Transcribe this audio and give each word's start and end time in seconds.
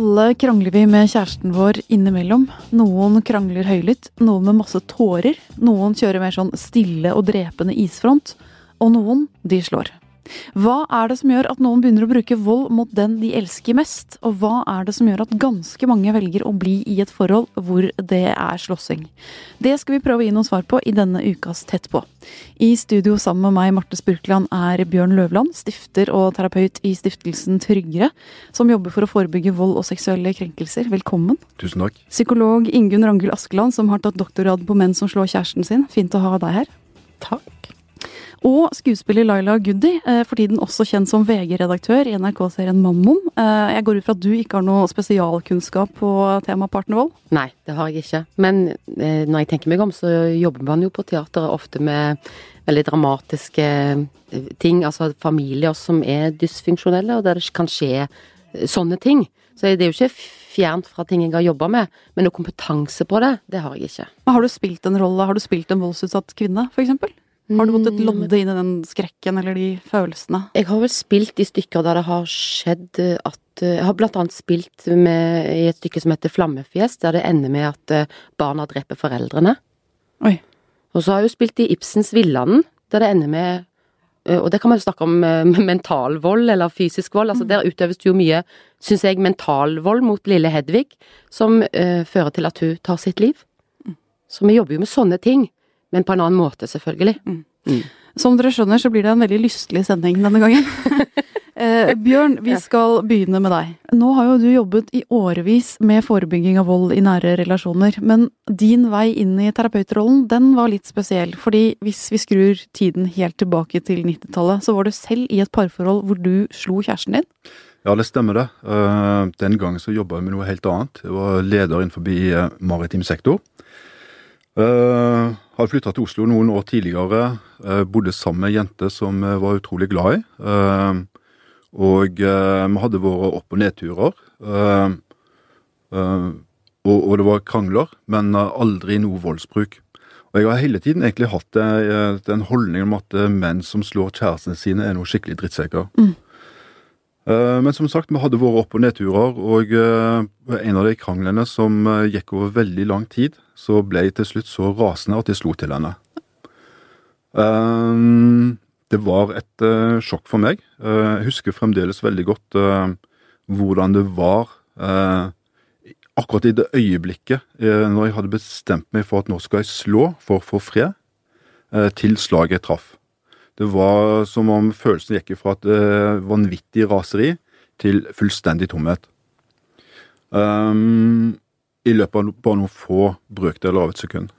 Alle 0.00 0.34
krangler 0.34 0.72
vi 0.72 0.86
med 0.88 1.10
kjæresten 1.12 1.52
vår 1.52 1.82
innimellom. 1.92 2.46
Noen 2.72 3.18
krangler 3.20 3.66
høylytt, 3.68 4.08
noen 4.24 4.46
med 4.48 4.56
masse 4.62 4.80
tårer. 4.88 5.36
Noen 5.60 5.92
kjører 5.92 6.22
mer 6.22 6.32
sånn 6.32 6.54
stille 6.56 7.12
og 7.12 7.26
drepende 7.28 7.76
isfront. 7.76 8.32
Og 8.80 8.94
noen, 8.94 9.26
de 9.44 9.58
slår. 9.60 9.92
Hva 10.58 10.84
er 11.00 11.10
det 11.10 11.18
som 11.20 11.32
gjør 11.32 11.50
at 11.50 11.62
noen 11.62 11.82
begynner 11.82 12.06
å 12.06 12.10
bruke 12.10 12.38
vold 12.38 12.70
mot 12.74 12.90
den 12.96 13.18
de 13.22 13.32
elsker 13.38 13.76
mest? 13.78 14.18
Og 14.26 14.38
hva 14.42 14.60
er 14.70 14.86
det 14.88 14.94
som 14.96 15.08
gjør 15.10 15.24
at 15.24 15.34
ganske 15.40 15.90
mange 15.90 16.14
velger 16.16 16.44
å 16.46 16.54
bli 16.56 16.80
i 16.88 17.00
et 17.02 17.12
forhold 17.12 17.48
hvor 17.54 17.88
det 17.96 18.24
er 18.32 18.62
slåssing? 18.62 19.06
Det 19.62 19.76
skal 19.80 19.98
vi 19.98 20.04
prøve 20.04 20.24
å 20.24 20.28
gi 20.28 20.34
noen 20.34 20.48
svar 20.48 20.66
på 20.68 20.80
i 20.86 20.94
denne 20.96 21.22
ukas 21.26 21.64
Tett 21.70 21.90
på. 21.92 22.02
I 22.60 22.72
studio 22.76 23.16
sammen 23.20 23.48
med 23.48 23.56
meg, 23.56 23.74
Marte 23.76 23.98
Spurkland, 23.98 24.48
er 24.52 24.82
Bjørn 24.88 25.14
Løvland, 25.16 25.54
stifter 25.56 26.10
og 26.14 26.34
terapeut 26.36 26.80
i 26.86 26.92
stiftelsen 26.96 27.60
Tryggere, 27.62 28.10
som 28.56 28.70
jobber 28.72 28.92
for 28.94 29.06
å 29.06 29.10
forebygge 29.10 29.54
vold 29.56 29.78
og 29.80 29.86
seksuelle 29.88 30.34
krenkelser. 30.36 30.90
Velkommen. 30.92 31.38
Tusen 31.62 31.84
takk. 31.84 32.00
Psykolog 32.10 32.68
Ingunn 32.68 33.06
Rangul 33.06 33.32
Askeland, 33.34 33.76
som 33.76 33.92
har 33.92 34.02
tatt 34.04 34.18
doktorgrad 34.20 34.66
på 34.68 34.76
menn 34.76 34.96
som 34.96 35.10
slår 35.10 35.30
kjæresten 35.32 35.66
sin. 35.66 35.88
Fint 35.92 36.16
å 36.16 36.24
ha 36.24 36.36
deg 36.42 36.60
her. 36.62 36.76
Takk. 37.24 37.59
Og 38.46 38.72
skuespiller 38.72 39.26
Laila 39.28 39.58
Goody, 39.60 39.98
eh, 40.06 40.22
for 40.24 40.40
tiden 40.40 40.60
også 40.64 40.86
kjent 40.88 41.10
som 41.10 41.26
VG-redaktør 41.28 42.08
i 42.08 42.14
NRK-serien 42.16 42.78
Mammon. 42.80 43.18
Eh, 43.36 43.74
jeg 43.74 43.84
går 43.84 43.98
ut 43.98 44.06
fra 44.06 44.14
at 44.16 44.22
du 44.22 44.30
ikke 44.32 44.56
har 44.56 44.64
noe 44.64 44.88
spesialkunnskap 44.88 45.92
på 45.98 46.12
temaet 46.46 46.72
partnervold? 46.72 47.12
Nei, 47.36 47.50
det 47.68 47.76
har 47.76 47.90
jeg 47.90 48.04
ikke. 48.04 48.22
Men 48.40 48.62
eh, 48.96 49.26
når 49.28 49.44
jeg 49.44 49.50
tenker 49.52 49.72
meg 49.74 49.84
om, 49.84 49.92
så 49.92 50.32
jobber 50.32 50.64
man 50.72 50.80
jo 50.82 50.88
på 50.88 51.04
teateret 51.04 51.52
ofte 51.52 51.84
med 51.84 52.16
veldig 52.64 52.86
dramatiske 52.88 53.68
ting. 54.62 54.84
Altså 54.88 55.12
familier 55.20 55.76
som 55.76 56.00
er 56.02 56.32
dysfunksjonelle, 56.32 57.20
og 57.20 57.28
der 57.28 57.36
det 57.36 57.52
kan 57.52 57.68
skje 57.68 58.08
sånne 58.64 58.96
ting. 59.00 59.26
Så 59.58 59.74
det 59.76 59.84
er 59.84 59.90
jo 59.92 59.98
ikke 59.98 60.14
fjernt 60.50 60.88
fra 60.88 61.04
ting 61.04 61.22
jeg 61.26 61.34
har 61.34 61.44
jobba 61.44 61.68
med, 61.70 61.90
men 62.16 62.26
noe 62.26 62.34
kompetanse 62.34 63.04
på 63.08 63.20
det, 63.22 63.34
det 63.52 63.60
har 63.62 63.76
jeg 63.76 63.90
ikke. 63.90 64.06
Har 64.32 64.40
du 64.40 64.48
spilt 64.50 64.88
en 64.88 64.98
rolle, 65.00 65.26
har 65.28 65.36
du 65.36 65.42
spilt 65.42 65.70
en 65.70 65.82
voldsutsatt 65.84 66.32
kvinne, 66.38 66.70
for 66.74 66.82
eksempel? 66.82 67.12
Har 67.50 67.66
du 67.66 67.72
måttet 67.74 67.98
lodde 67.98 68.38
inn 68.38 68.50
i 68.50 68.54
den 68.54 68.68
skrekken 68.86 69.40
eller 69.40 69.56
de 69.58 69.70
følelsene? 69.90 70.44
Jeg 70.54 70.68
har 70.68 70.82
vel 70.82 70.92
spilt 70.92 71.40
i 71.42 71.46
stykker 71.48 71.82
der 71.82 71.98
det 71.98 72.04
har 72.06 72.28
skjedd 72.30 73.00
at 73.26 73.64
Jeg 73.64 73.82
har 73.84 73.96
blant 73.98 74.14
annet 74.16 74.32
spilt 74.32 74.86
med, 74.86 75.48
i 75.50 75.66
et 75.68 75.80
stykke 75.80 76.00
som 76.00 76.14
heter 76.14 76.32
Flammefjes, 76.32 76.94
der 77.02 77.18
det 77.18 77.24
ender 77.28 77.52
med 77.52 77.66
at 77.72 77.92
eh, 77.92 78.14
barna 78.40 78.64
dreper 78.70 78.96
foreldrene. 78.96 79.52
Oi. 80.24 80.38
Og 80.94 81.02
så 81.02 81.12
har 81.12 81.20
jeg 81.20 81.28
jo 81.28 81.34
spilt 81.34 81.60
i 81.60 81.66
Ibsens 81.74 82.14
Villanden, 82.16 82.64
der 82.88 83.04
det 83.04 83.10
ender 83.12 83.28
med 83.34 83.50
eh, 84.24 84.38
og 84.38 84.48
det 84.54 84.62
kan 84.62 84.72
man 84.72 84.80
jo 84.80 84.86
snakke 84.86 85.04
om 85.04 85.20
eh, 85.26 85.60
mental 85.72 86.16
vold 86.24 86.48
eller 86.54 86.72
fysisk 86.72 87.18
vold. 87.18 87.34
altså 87.34 87.44
mm. 87.44 87.50
Der 87.52 87.68
utøves 87.68 88.00
det 88.00 88.08
jo 88.08 88.16
mye, 88.16 88.40
syns 88.80 89.04
jeg, 89.04 89.20
mental 89.20 89.82
vold 89.84 90.06
mot 90.06 90.30
lille 90.30 90.48
Hedvig, 90.54 90.86
som 91.28 91.60
uh, 91.60 92.02
fører 92.08 92.32
til 92.32 92.48
at 92.48 92.64
hun 92.64 92.76
tar 92.86 92.96
sitt 93.02 93.20
liv. 93.20 93.44
Mm. 93.84 93.96
Så 94.30 94.46
vi 94.46 94.56
jobber 94.56 94.78
jo 94.78 94.86
med 94.86 94.94
sånne 94.94 95.20
ting. 95.20 95.50
Men 95.94 96.06
på 96.06 96.14
en 96.14 96.22
annen 96.24 96.38
måte, 96.38 96.68
selvfølgelig. 96.70 97.18
Mm. 97.26 97.42
Mm. 97.68 97.82
Som 98.18 98.38
dere 98.38 98.52
skjønner, 98.54 98.80
så 98.80 98.90
blir 98.92 99.06
det 99.06 99.12
en 99.12 99.22
veldig 99.22 99.40
lystelig 99.44 99.84
sending 99.86 100.18
denne 100.22 100.40
gangen. 100.42 100.66
eh, 101.62 101.92
Bjørn, 101.98 102.36
vi 102.44 102.56
skal 102.62 103.00
begynne 103.06 103.40
med 103.42 103.52
deg. 103.54 103.72
Nå 103.96 104.10
har 104.16 104.32
jo 104.32 104.36
du 104.42 104.48
jobbet 104.50 104.90
i 104.96 105.04
årevis 105.14 105.76
med 105.86 106.04
forebygging 106.06 106.58
av 106.60 106.68
vold 106.70 106.94
i 106.96 107.02
nære 107.04 107.36
relasjoner. 107.40 108.00
Men 108.02 108.28
din 108.46 108.88
vei 108.92 109.08
inn 109.22 109.36
i 109.42 109.52
terapeutrollen, 109.54 110.24
den 110.30 110.52
var 110.58 110.72
litt 110.72 110.90
spesiell. 110.90 111.36
Fordi 111.38 111.78
hvis 111.84 112.08
vi 112.12 112.22
skrur 112.22 112.66
tiden 112.76 113.08
helt 113.14 113.38
tilbake 113.40 113.82
til 113.86 114.02
90-tallet, 114.06 114.66
så 114.66 114.74
var 114.76 114.88
du 114.88 114.94
selv 114.94 115.30
i 115.30 115.42
et 115.44 115.54
parforhold 115.54 116.04
hvor 116.08 116.20
du 116.20 116.46
slo 116.54 116.82
kjæresten 116.82 117.20
din? 117.20 117.28
Ja, 117.86 117.94
det 117.96 118.04
stemmer 118.10 118.36
det. 118.36 118.48
Uh, 118.60 119.30
den 119.40 119.56
gangen 119.56 119.80
så 119.80 119.94
jobba 119.94 120.18
jeg 120.18 120.26
med 120.26 120.34
noe 120.34 120.48
helt 120.48 120.66
annet. 120.68 121.00
Jeg 121.00 121.14
var 121.14 121.40
leder 121.46 121.80
innenfor 121.80 122.04
uh, 122.04 122.50
maritim 122.60 123.06
sektor. 123.06 123.40
Uh, 124.58 125.36
hadde 125.54 125.70
flytta 125.70 125.92
til 125.94 126.04
Oslo 126.08 126.26
noen 126.26 126.50
år 126.50 126.64
tidligere. 126.66 127.38
Uh, 127.62 127.84
bodde 127.86 128.12
sammen 128.14 128.42
med 128.44 128.50
ei 128.50 128.58
jente 128.58 128.90
som 128.90 129.22
jeg 129.22 129.42
var 129.42 129.60
utrolig 129.60 129.90
glad 129.92 130.18
i. 130.18 130.22
Og 131.70 132.18
vi 132.18 132.80
hadde 132.82 132.98
våre 132.98 133.28
opp- 133.38 133.54
og 133.54 133.60
nedturer. 133.62 134.16
Og, 135.90 136.96
og, 136.96 137.12
det 137.20 137.26
var 137.28 137.44
krangler, 137.46 137.92
men 138.10 138.34
aldri 138.34 138.98
noe 138.98 139.20
voldsbruk. 139.22 139.76
Og 140.32 140.40
jeg 140.40 140.48
har 140.48 140.58
hele 140.58 140.80
tiden 140.82 141.04
egentlig 141.06 141.30
hatt 141.30 141.54
den 142.26 142.42
holdningen 142.48 142.88
om 142.88 142.96
at 142.98 143.14
menn 143.30 143.62
som 143.62 143.84
slår 143.86 144.10
kjærestene 144.18 144.58
sine, 144.58 144.82
er 144.82 144.98
noe 144.98 145.06
skikkelig 145.06 145.38
drittsekker. 145.44 145.86
Mm. 145.94 146.16
Eh, 147.28 147.58
men 147.60 147.74
som 147.76 147.88
sagt, 147.88 148.10
vi 148.10 148.20
hadde 148.20 148.40
våre 148.40 148.62
opp- 148.62 148.74
og 148.74 148.80
nedturer, 148.84 149.36
og 149.36 149.72
eh, 149.76 150.60
en 150.64 150.80
av 150.80 150.86
de 150.88 150.96
kranglene 150.96 151.44
som 151.48 151.84
eh, 151.86 152.08
gikk 152.14 152.32
over 152.36 152.54
veldig 152.62 152.86
lang 152.88 153.04
tid, 153.12 153.36
så 153.54 153.82
ble 153.84 154.06
jeg 154.06 154.16
til 154.18 154.30
slutt 154.30 154.48
så 154.48 154.70
rasende 154.72 155.20
at 155.20 155.28
jeg 155.28 155.40
slo 155.42 155.52
til 155.58 155.74
henne. 155.74 155.94
Det 158.90 158.98
var 159.06 159.34
et 159.38 159.64
sjokk 160.02 160.24
for 160.26 160.42
meg. 160.42 160.64
Jeg 160.82 161.26
husker 161.28 161.54
fremdeles 161.54 162.00
veldig 162.02 162.24
godt 162.26 162.56
hvordan 163.54 163.94
det 163.94 164.02
var 164.16 164.50
akkurat 166.18 166.48
i 166.48 166.54
det 166.58 166.66
øyeblikket 166.74 167.44
når 167.60 168.08
jeg 168.08 168.16
hadde 168.16 168.32
bestemt 168.32 168.88
meg 168.96 169.06
for 169.06 169.22
at 169.22 169.30
nå 169.30 169.38
skal 169.44 169.62
jeg 169.62 169.70
slå 169.70 170.08
for 170.18 170.40
å 170.40 170.46
få 170.48 170.58
fred, 170.72 170.96
til 172.00 172.18
slaget 172.18 172.56
jeg 172.56 172.66
traff. 172.66 172.96
Det 173.60 173.68
var 173.68 174.24
som 174.24 174.48
om 174.48 174.70
følelsen 174.72 175.18
gikk 175.18 175.34
fra 175.36 175.52
et 175.52 175.66
uh, 175.68 176.16
vanvittig 176.24 176.86
raseri 176.88 177.34
til 177.80 178.06
fullstendig 178.16 178.70
tomhet. 178.72 179.04
Um, 180.32 181.36
I 181.84 181.92
løpet 181.92 182.22
av 182.22 182.30
bare 182.40 182.60
noen 182.62 182.72
få 182.72 183.10
brøkdeler 183.28 183.84
av 183.84 183.92
et 183.92 184.00
sekund. 184.00 184.32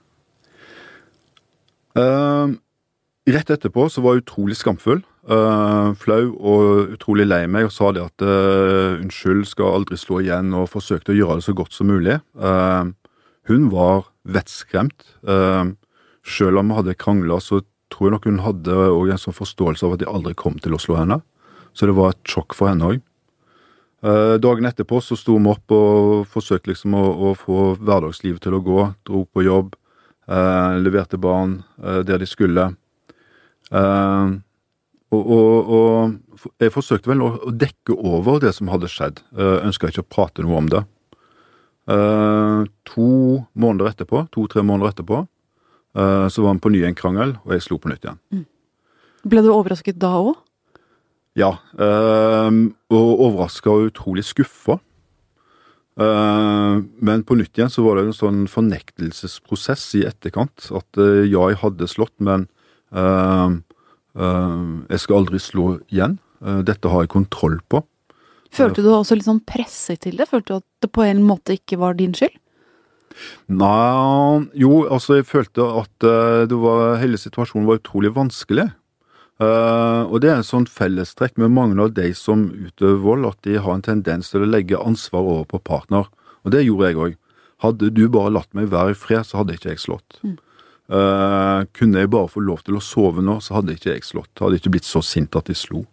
Um, 1.94 2.56
rett 3.28 3.54
etterpå 3.54 3.86
så 3.92 4.02
var 4.02 4.16
jeg 4.16 4.24
utrolig 4.24 4.58
skamfull, 4.58 5.04
uh, 5.30 5.94
flau 6.02 6.32
og 6.34 6.94
utrolig 6.96 7.28
lei 7.28 7.44
meg 7.46 7.68
og 7.68 7.74
sa 7.74 7.92
det 7.94 8.02
at 8.08 8.26
uh, 8.26 8.98
unnskyld, 8.98 9.44
skal 9.52 9.76
aldri 9.76 10.00
slå 10.00 10.22
igjen, 10.24 10.50
og 10.56 10.70
forsøkte 10.72 11.14
å 11.14 11.20
gjøre 11.20 11.38
det 11.38 11.46
så 11.46 11.54
godt 11.54 11.78
som 11.78 11.92
mulig. 11.94 12.18
hun 13.46 13.70
var 13.70 14.08
vettskremt. 14.24 15.04
selv 16.24 16.58
om 16.58 16.68
vi 16.68 16.74
hadde 16.74 16.94
krangla, 16.94 17.40
så 17.40 17.60
tror 17.92 18.08
jeg 18.08 18.16
nok 18.16 18.28
hun 18.28 18.42
hadde 18.46 18.76
en 19.12 19.20
sånn 19.20 19.36
forståelse 19.36 19.86
av 19.86 19.96
at 19.96 20.02
de 20.02 20.10
aldri 20.10 20.34
kom 20.38 20.58
til 20.62 20.74
å 20.76 20.80
slå 20.80 20.98
henne. 21.02 21.20
Så 21.76 21.88
det 21.88 21.96
var 21.96 22.12
et 22.12 22.28
sjokk 22.28 22.56
for 22.56 22.72
henne 22.72 22.88
òg. 22.88 23.02
Eh, 24.02 24.36
dagen 24.42 24.66
etterpå 24.66 24.98
så 25.04 25.16
sto 25.18 25.36
vi 25.38 25.50
opp 25.52 25.72
og 25.76 26.24
forsøkte 26.32 26.72
liksom 26.72 26.96
å, 26.98 27.04
å, 27.28 27.34
få 27.38 27.74
hverdagslivet 27.78 28.42
til 28.42 28.56
å 28.58 28.62
gå. 28.64 28.86
Dro 29.06 29.24
på 29.30 29.44
jobb, 29.46 29.76
eh, 30.26 30.78
leverte 30.82 31.20
barn 31.22 31.60
eh, 31.78 32.00
der 32.06 32.18
de 32.18 32.26
skulle. 32.26 32.72
Eh, 33.70 34.32
og, 35.12 35.22
og, 35.36 35.70
og, 35.76 36.50
jeg 36.58 36.74
forsøkte 36.74 37.12
vel 37.12 37.22
å, 37.22 37.30
å, 37.46 37.52
dekke 37.54 37.94
over 37.94 38.40
det 38.42 38.54
som 38.56 38.72
hadde 38.72 38.90
skjedd. 38.90 39.22
Eh, 39.36 39.60
Ønska 39.68 39.92
ikke 39.92 40.02
å 40.02 40.10
prate 40.16 40.44
noe 40.44 40.58
om 40.64 40.72
det. 40.72 40.82
Eh, 41.92 42.60
to 42.88 43.12
måneder 43.54 43.92
etterpå, 43.92 44.26
to-tre 44.34 44.66
måneder 44.66 44.96
etterpå, 44.96 45.22
så 45.92 46.40
var 46.40 46.54
han 46.54 46.60
på 46.62 46.70
ny 46.72 46.86
en 46.88 46.96
krangel, 46.96 47.34
og 47.44 47.52
jeg 47.52 47.64
slo 47.66 47.76
på 47.76 47.90
nytt 47.90 48.06
igjen. 48.06 48.20
Mm. 48.32 48.46
Ble 49.28 49.42
du 49.44 49.50
overrasket 49.52 49.98
da 50.02 50.14
òg? 50.18 50.38
Ja, 51.38 51.54
ehm, 51.80 52.74
og 52.92 53.20
overraska 53.28 53.72
og 53.72 53.92
utrolig 53.92 54.24
skuffa. 54.28 54.78
Eh, 56.00 56.74
men 57.04 57.24
på 57.24 57.36
nytt 57.36 57.56
igjen 57.56 57.72
så 57.72 57.84
var 57.86 57.96
det 57.96 58.08
en 58.08 58.16
sånn 58.16 58.42
fornektelsesprosess 58.52 59.86
i 60.00 60.04
etterkant. 60.08 60.68
At 60.74 61.00
eh, 61.00 61.24
ja, 61.30 61.46
jeg 61.52 61.62
hadde 61.62 61.88
slått, 61.88 62.14
men 62.20 62.48
ehm, 62.92 63.62
jeg 64.12 65.00
skal 65.00 65.22
aldri 65.22 65.40
slå 65.40 65.78
igjen. 65.88 66.18
Dette 66.66 66.90
har 66.90 67.04
jeg 67.04 67.14
kontroll 67.14 67.60
på. 67.70 67.80
Følte 68.52 68.82
du 68.84 68.90
også 68.92 69.16
litt 69.16 69.24
sånn 69.24 69.40
presset 69.48 70.02
til 70.04 70.18
det? 70.18 70.26
Følte 70.28 70.50
du 70.50 70.58
at 70.58 70.66
det 70.84 70.90
på 70.92 71.04
en 71.06 71.22
måte 71.24 71.54
ikke 71.56 71.78
var 71.80 71.96
din 71.96 72.12
skyld? 72.18 72.34
Nei 73.52 74.46
Jo, 74.58 74.84
altså, 74.86 75.18
jeg 75.20 75.28
følte 75.28 75.66
at 75.82 76.06
uh, 76.06 76.44
det 76.48 76.58
var, 76.58 76.96
hele 77.02 77.20
situasjonen 77.20 77.68
var 77.68 77.80
utrolig 77.80 78.12
vanskelig. 78.16 78.70
Uh, 79.42 80.04
og 80.06 80.20
det 80.22 80.30
er 80.30 80.38
en 80.38 80.46
sånn 80.46 80.68
fellestrekk 80.70 81.38
med 81.40 81.54
mange 81.54 81.80
av 81.82 81.94
de 81.96 82.12
som 82.14 82.46
utøver 82.52 83.00
vold, 83.02 83.26
at 83.32 83.40
de 83.48 83.58
har 83.58 83.74
en 83.74 83.84
tendens 83.84 84.30
til 84.30 84.44
å 84.44 84.50
legge 84.50 84.78
ansvar 84.78 85.24
over 85.24 85.48
på 85.50 85.62
partner. 85.66 86.10
Og 86.46 86.54
det 86.54 86.64
gjorde 86.66 86.90
jeg 86.90 87.00
òg. 87.06 87.18
Hadde 87.62 87.92
du 87.94 88.04
bare 88.10 88.34
latt 88.34 88.50
meg 88.58 88.70
være 88.72 88.94
i 88.94 88.98
fred, 88.98 89.26
så 89.26 89.40
hadde 89.40 89.56
ikke 89.56 89.72
jeg 89.72 89.82
slått. 89.82 90.18
Mm. 90.22 90.36
Uh, 90.92 91.62
kunne 91.72 92.02
jeg 92.02 92.10
bare 92.12 92.28
få 92.28 92.42
lov 92.44 92.64
til 92.66 92.76
å 92.76 92.84
sove 92.84 93.22
nå, 93.24 93.38
så 93.40 93.58
hadde 93.58 93.76
ikke 93.78 93.94
jeg 93.94 94.06
slått. 94.06 94.32
Hadde 94.42 94.58
ikke 94.60 94.74
blitt 94.74 94.88
så 94.88 95.02
sint 95.06 95.38
at 95.38 95.50
jeg 95.50 95.60
slo. 95.60 95.84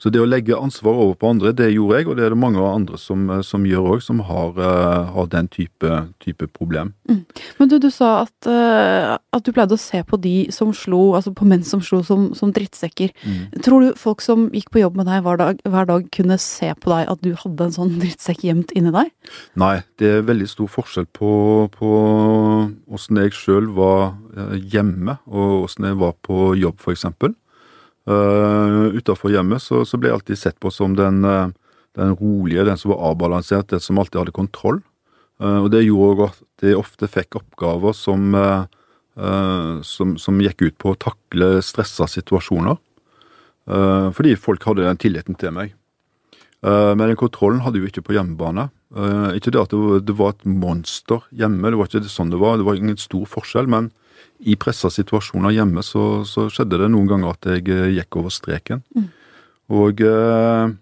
Så 0.00 0.08
det 0.12 0.22
å 0.22 0.28
legge 0.28 0.56
ansvar 0.56 0.96
over 0.96 1.16
på 1.20 1.28
andre, 1.34 1.52
det 1.56 1.68
gjorde 1.74 1.98
jeg, 1.98 2.08
og 2.08 2.16
det 2.16 2.24
er 2.24 2.32
det 2.32 2.40
mange 2.40 2.62
andre 2.64 2.96
som, 3.00 3.26
som 3.44 3.66
gjør 3.68 3.96
òg, 3.96 4.04
som 4.04 4.22
har, 4.24 4.54
uh, 4.56 5.10
har 5.12 5.28
den 5.32 5.50
type, 5.52 5.90
type 6.24 6.48
problem. 6.56 6.94
Mm. 7.10 7.18
Men 7.58 7.70
du, 7.72 7.76
du 7.82 7.90
sa 7.92 8.22
at, 8.22 8.48
uh, 8.48 9.18
at, 9.20 9.44
du 9.44 9.52
pleide 9.52 9.76
å 9.76 9.80
se 9.80 10.00
på 10.08 10.16
de 10.24 10.34
som 10.56 10.72
slo, 10.76 11.10
altså 11.18 11.34
på 11.36 11.48
menn 11.48 11.66
som 11.68 11.82
slo 11.84 12.00
som, 12.06 12.30
som 12.38 12.54
drittsekker. 12.56 13.12
Mm. 13.20 13.60
Tror 13.66 13.84
du 13.84 14.00
folk 14.00 14.24
som 14.24 14.48
gikk 14.56 14.72
på 14.72 14.80
jobb 14.80 14.96
med 15.02 15.10
deg 15.10 15.20
hver 15.26 15.42
dag, 15.42 15.60
hver 15.68 15.90
dag, 15.92 16.08
kunne 16.16 16.40
se 16.40 16.72
på 16.80 16.94
deg 16.94 17.12
at 17.12 17.20
du 17.26 17.34
hadde 17.44 17.68
en 17.68 17.76
sånn 17.76 17.92
drittsekk 18.00 18.46
gjemt 18.48 18.72
inni 18.76 18.94
deg? 18.94 19.12
Nei, 19.60 19.74
det 20.00 20.14
er 20.16 20.26
veldig 20.28 20.48
stor 20.48 20.72
forskjell 20.80 21.10
på, 21.12 21.34
på 21.76 21.92
åssen 22.88 23.20
jeg 23.20 23.36
sjøl 23.36 23.68
var 23.76 24.14
eh, 24.32 24.56
hjemme, 24.72 25.18
og 25.28 25.66
åssen 25.66 25.90
jeg 25.90 26.00
var 26.00 26.16
på 26.24 26.54
jobb, 26.58 26.80
f.eks. 26.80 27.06
Uh, 28.10 28.86
eh, 28.90 28.98
Utafor 28.98 29.30
hjemmet 29.30 29.62
så, 29.62 29.84
så, 29.86 29.98
ble 29.98 30.10
jeg 30.10 30.18
alltid 30.18 30.38
sett 30.40 30.60
på 30.60 30.72
som 30.74 30.96
den, 30.98 31.22
uh, 31.24 31.52
den, 31.98 32.14
rolige, 32.18 32.66
den 32.66 32.78
som 32.80 32.94
var 32.94 33.04
avbalansert, 33.12 33.70
den 33.70 33.82
som 33.82 34.00
alltid 34.00 34.22
hadde 34.22 34.36
kontroll. 34.36 34.80
Uh, 35.40 35.62
og 35.62 35.70
Det 35.74 35.84
gjorde 35.84 36.30
at 36.30 36.66
jeg 36.66 36.78
ofte 36.80 37.08
fikk 37.08 37.38
oppgaver 37.40 37.94
som, 37.96 38.34
som, 39.80 40.10
som, 40.20 40.40
gikk 40.44 40.66
ut 40.66 40.74
på 40.76 40.92
å 40.92 40.98
takle 41.00 41.46
stressa 41.64 42.04
situasjoner. 42.04 42.76
fordi 44.12 44.34
folk 44.36 44.64
hadde 44.68 44.84
den 44.84 45.00
tilliten 45.00 45.38
til 45.40 45.54
meg. 45.56 45.72
men 46.60 46.98
den 46.98 47.16
kontrollen 47.16 47.62
hadde 47.64 47.78
jeg 47.78 47.86
jo 47.86 47.88
ikke 47.94 48.04
på 48.10 48.16
hjemmebane. 48.18 48.68
ikke 49.32 49.50
det 49.50 49.62
at 49.62 49.72
det 49.72 49.80
var, 49.80 50.00
det 50.04 50.16
var, 50.18 50.36
et 50.36 50.44
monster 50.44 51.24
hjemme, 51.32 51.70
det 51.70 51.80
var 51.80 51.88
ikke 51.88 52.12
sånn 52.12 52.30
det 52.30 52.42
var. 52.44 52.58
Det 52.58 52.68
var 52.68 52.76
ingen 52.76 53.00
stor 53.00 53.24
forskjell. 53.24 53.66
men 53.66 53.90
i 54.40 54.56
pressa 54.56 54.90
situasjoner 54.92 55.52
hjemme 55.54 55.82
så, 55.84 56.22
så, 56.28 56.48
skjedde 56.52 56.80
det 56.80 56.90
noen 56.92 57.08
ganger 57.10 57.34
at 57.34 57.48
jeg 57.50 57.66
eh, 57.72 57.90
gikk 57.98 58.20
over 58.22 58.32
streken. 58.32 58.82
Mm. 58.96 59.08
Og 59.80 60.02
eh, 60.04 60.72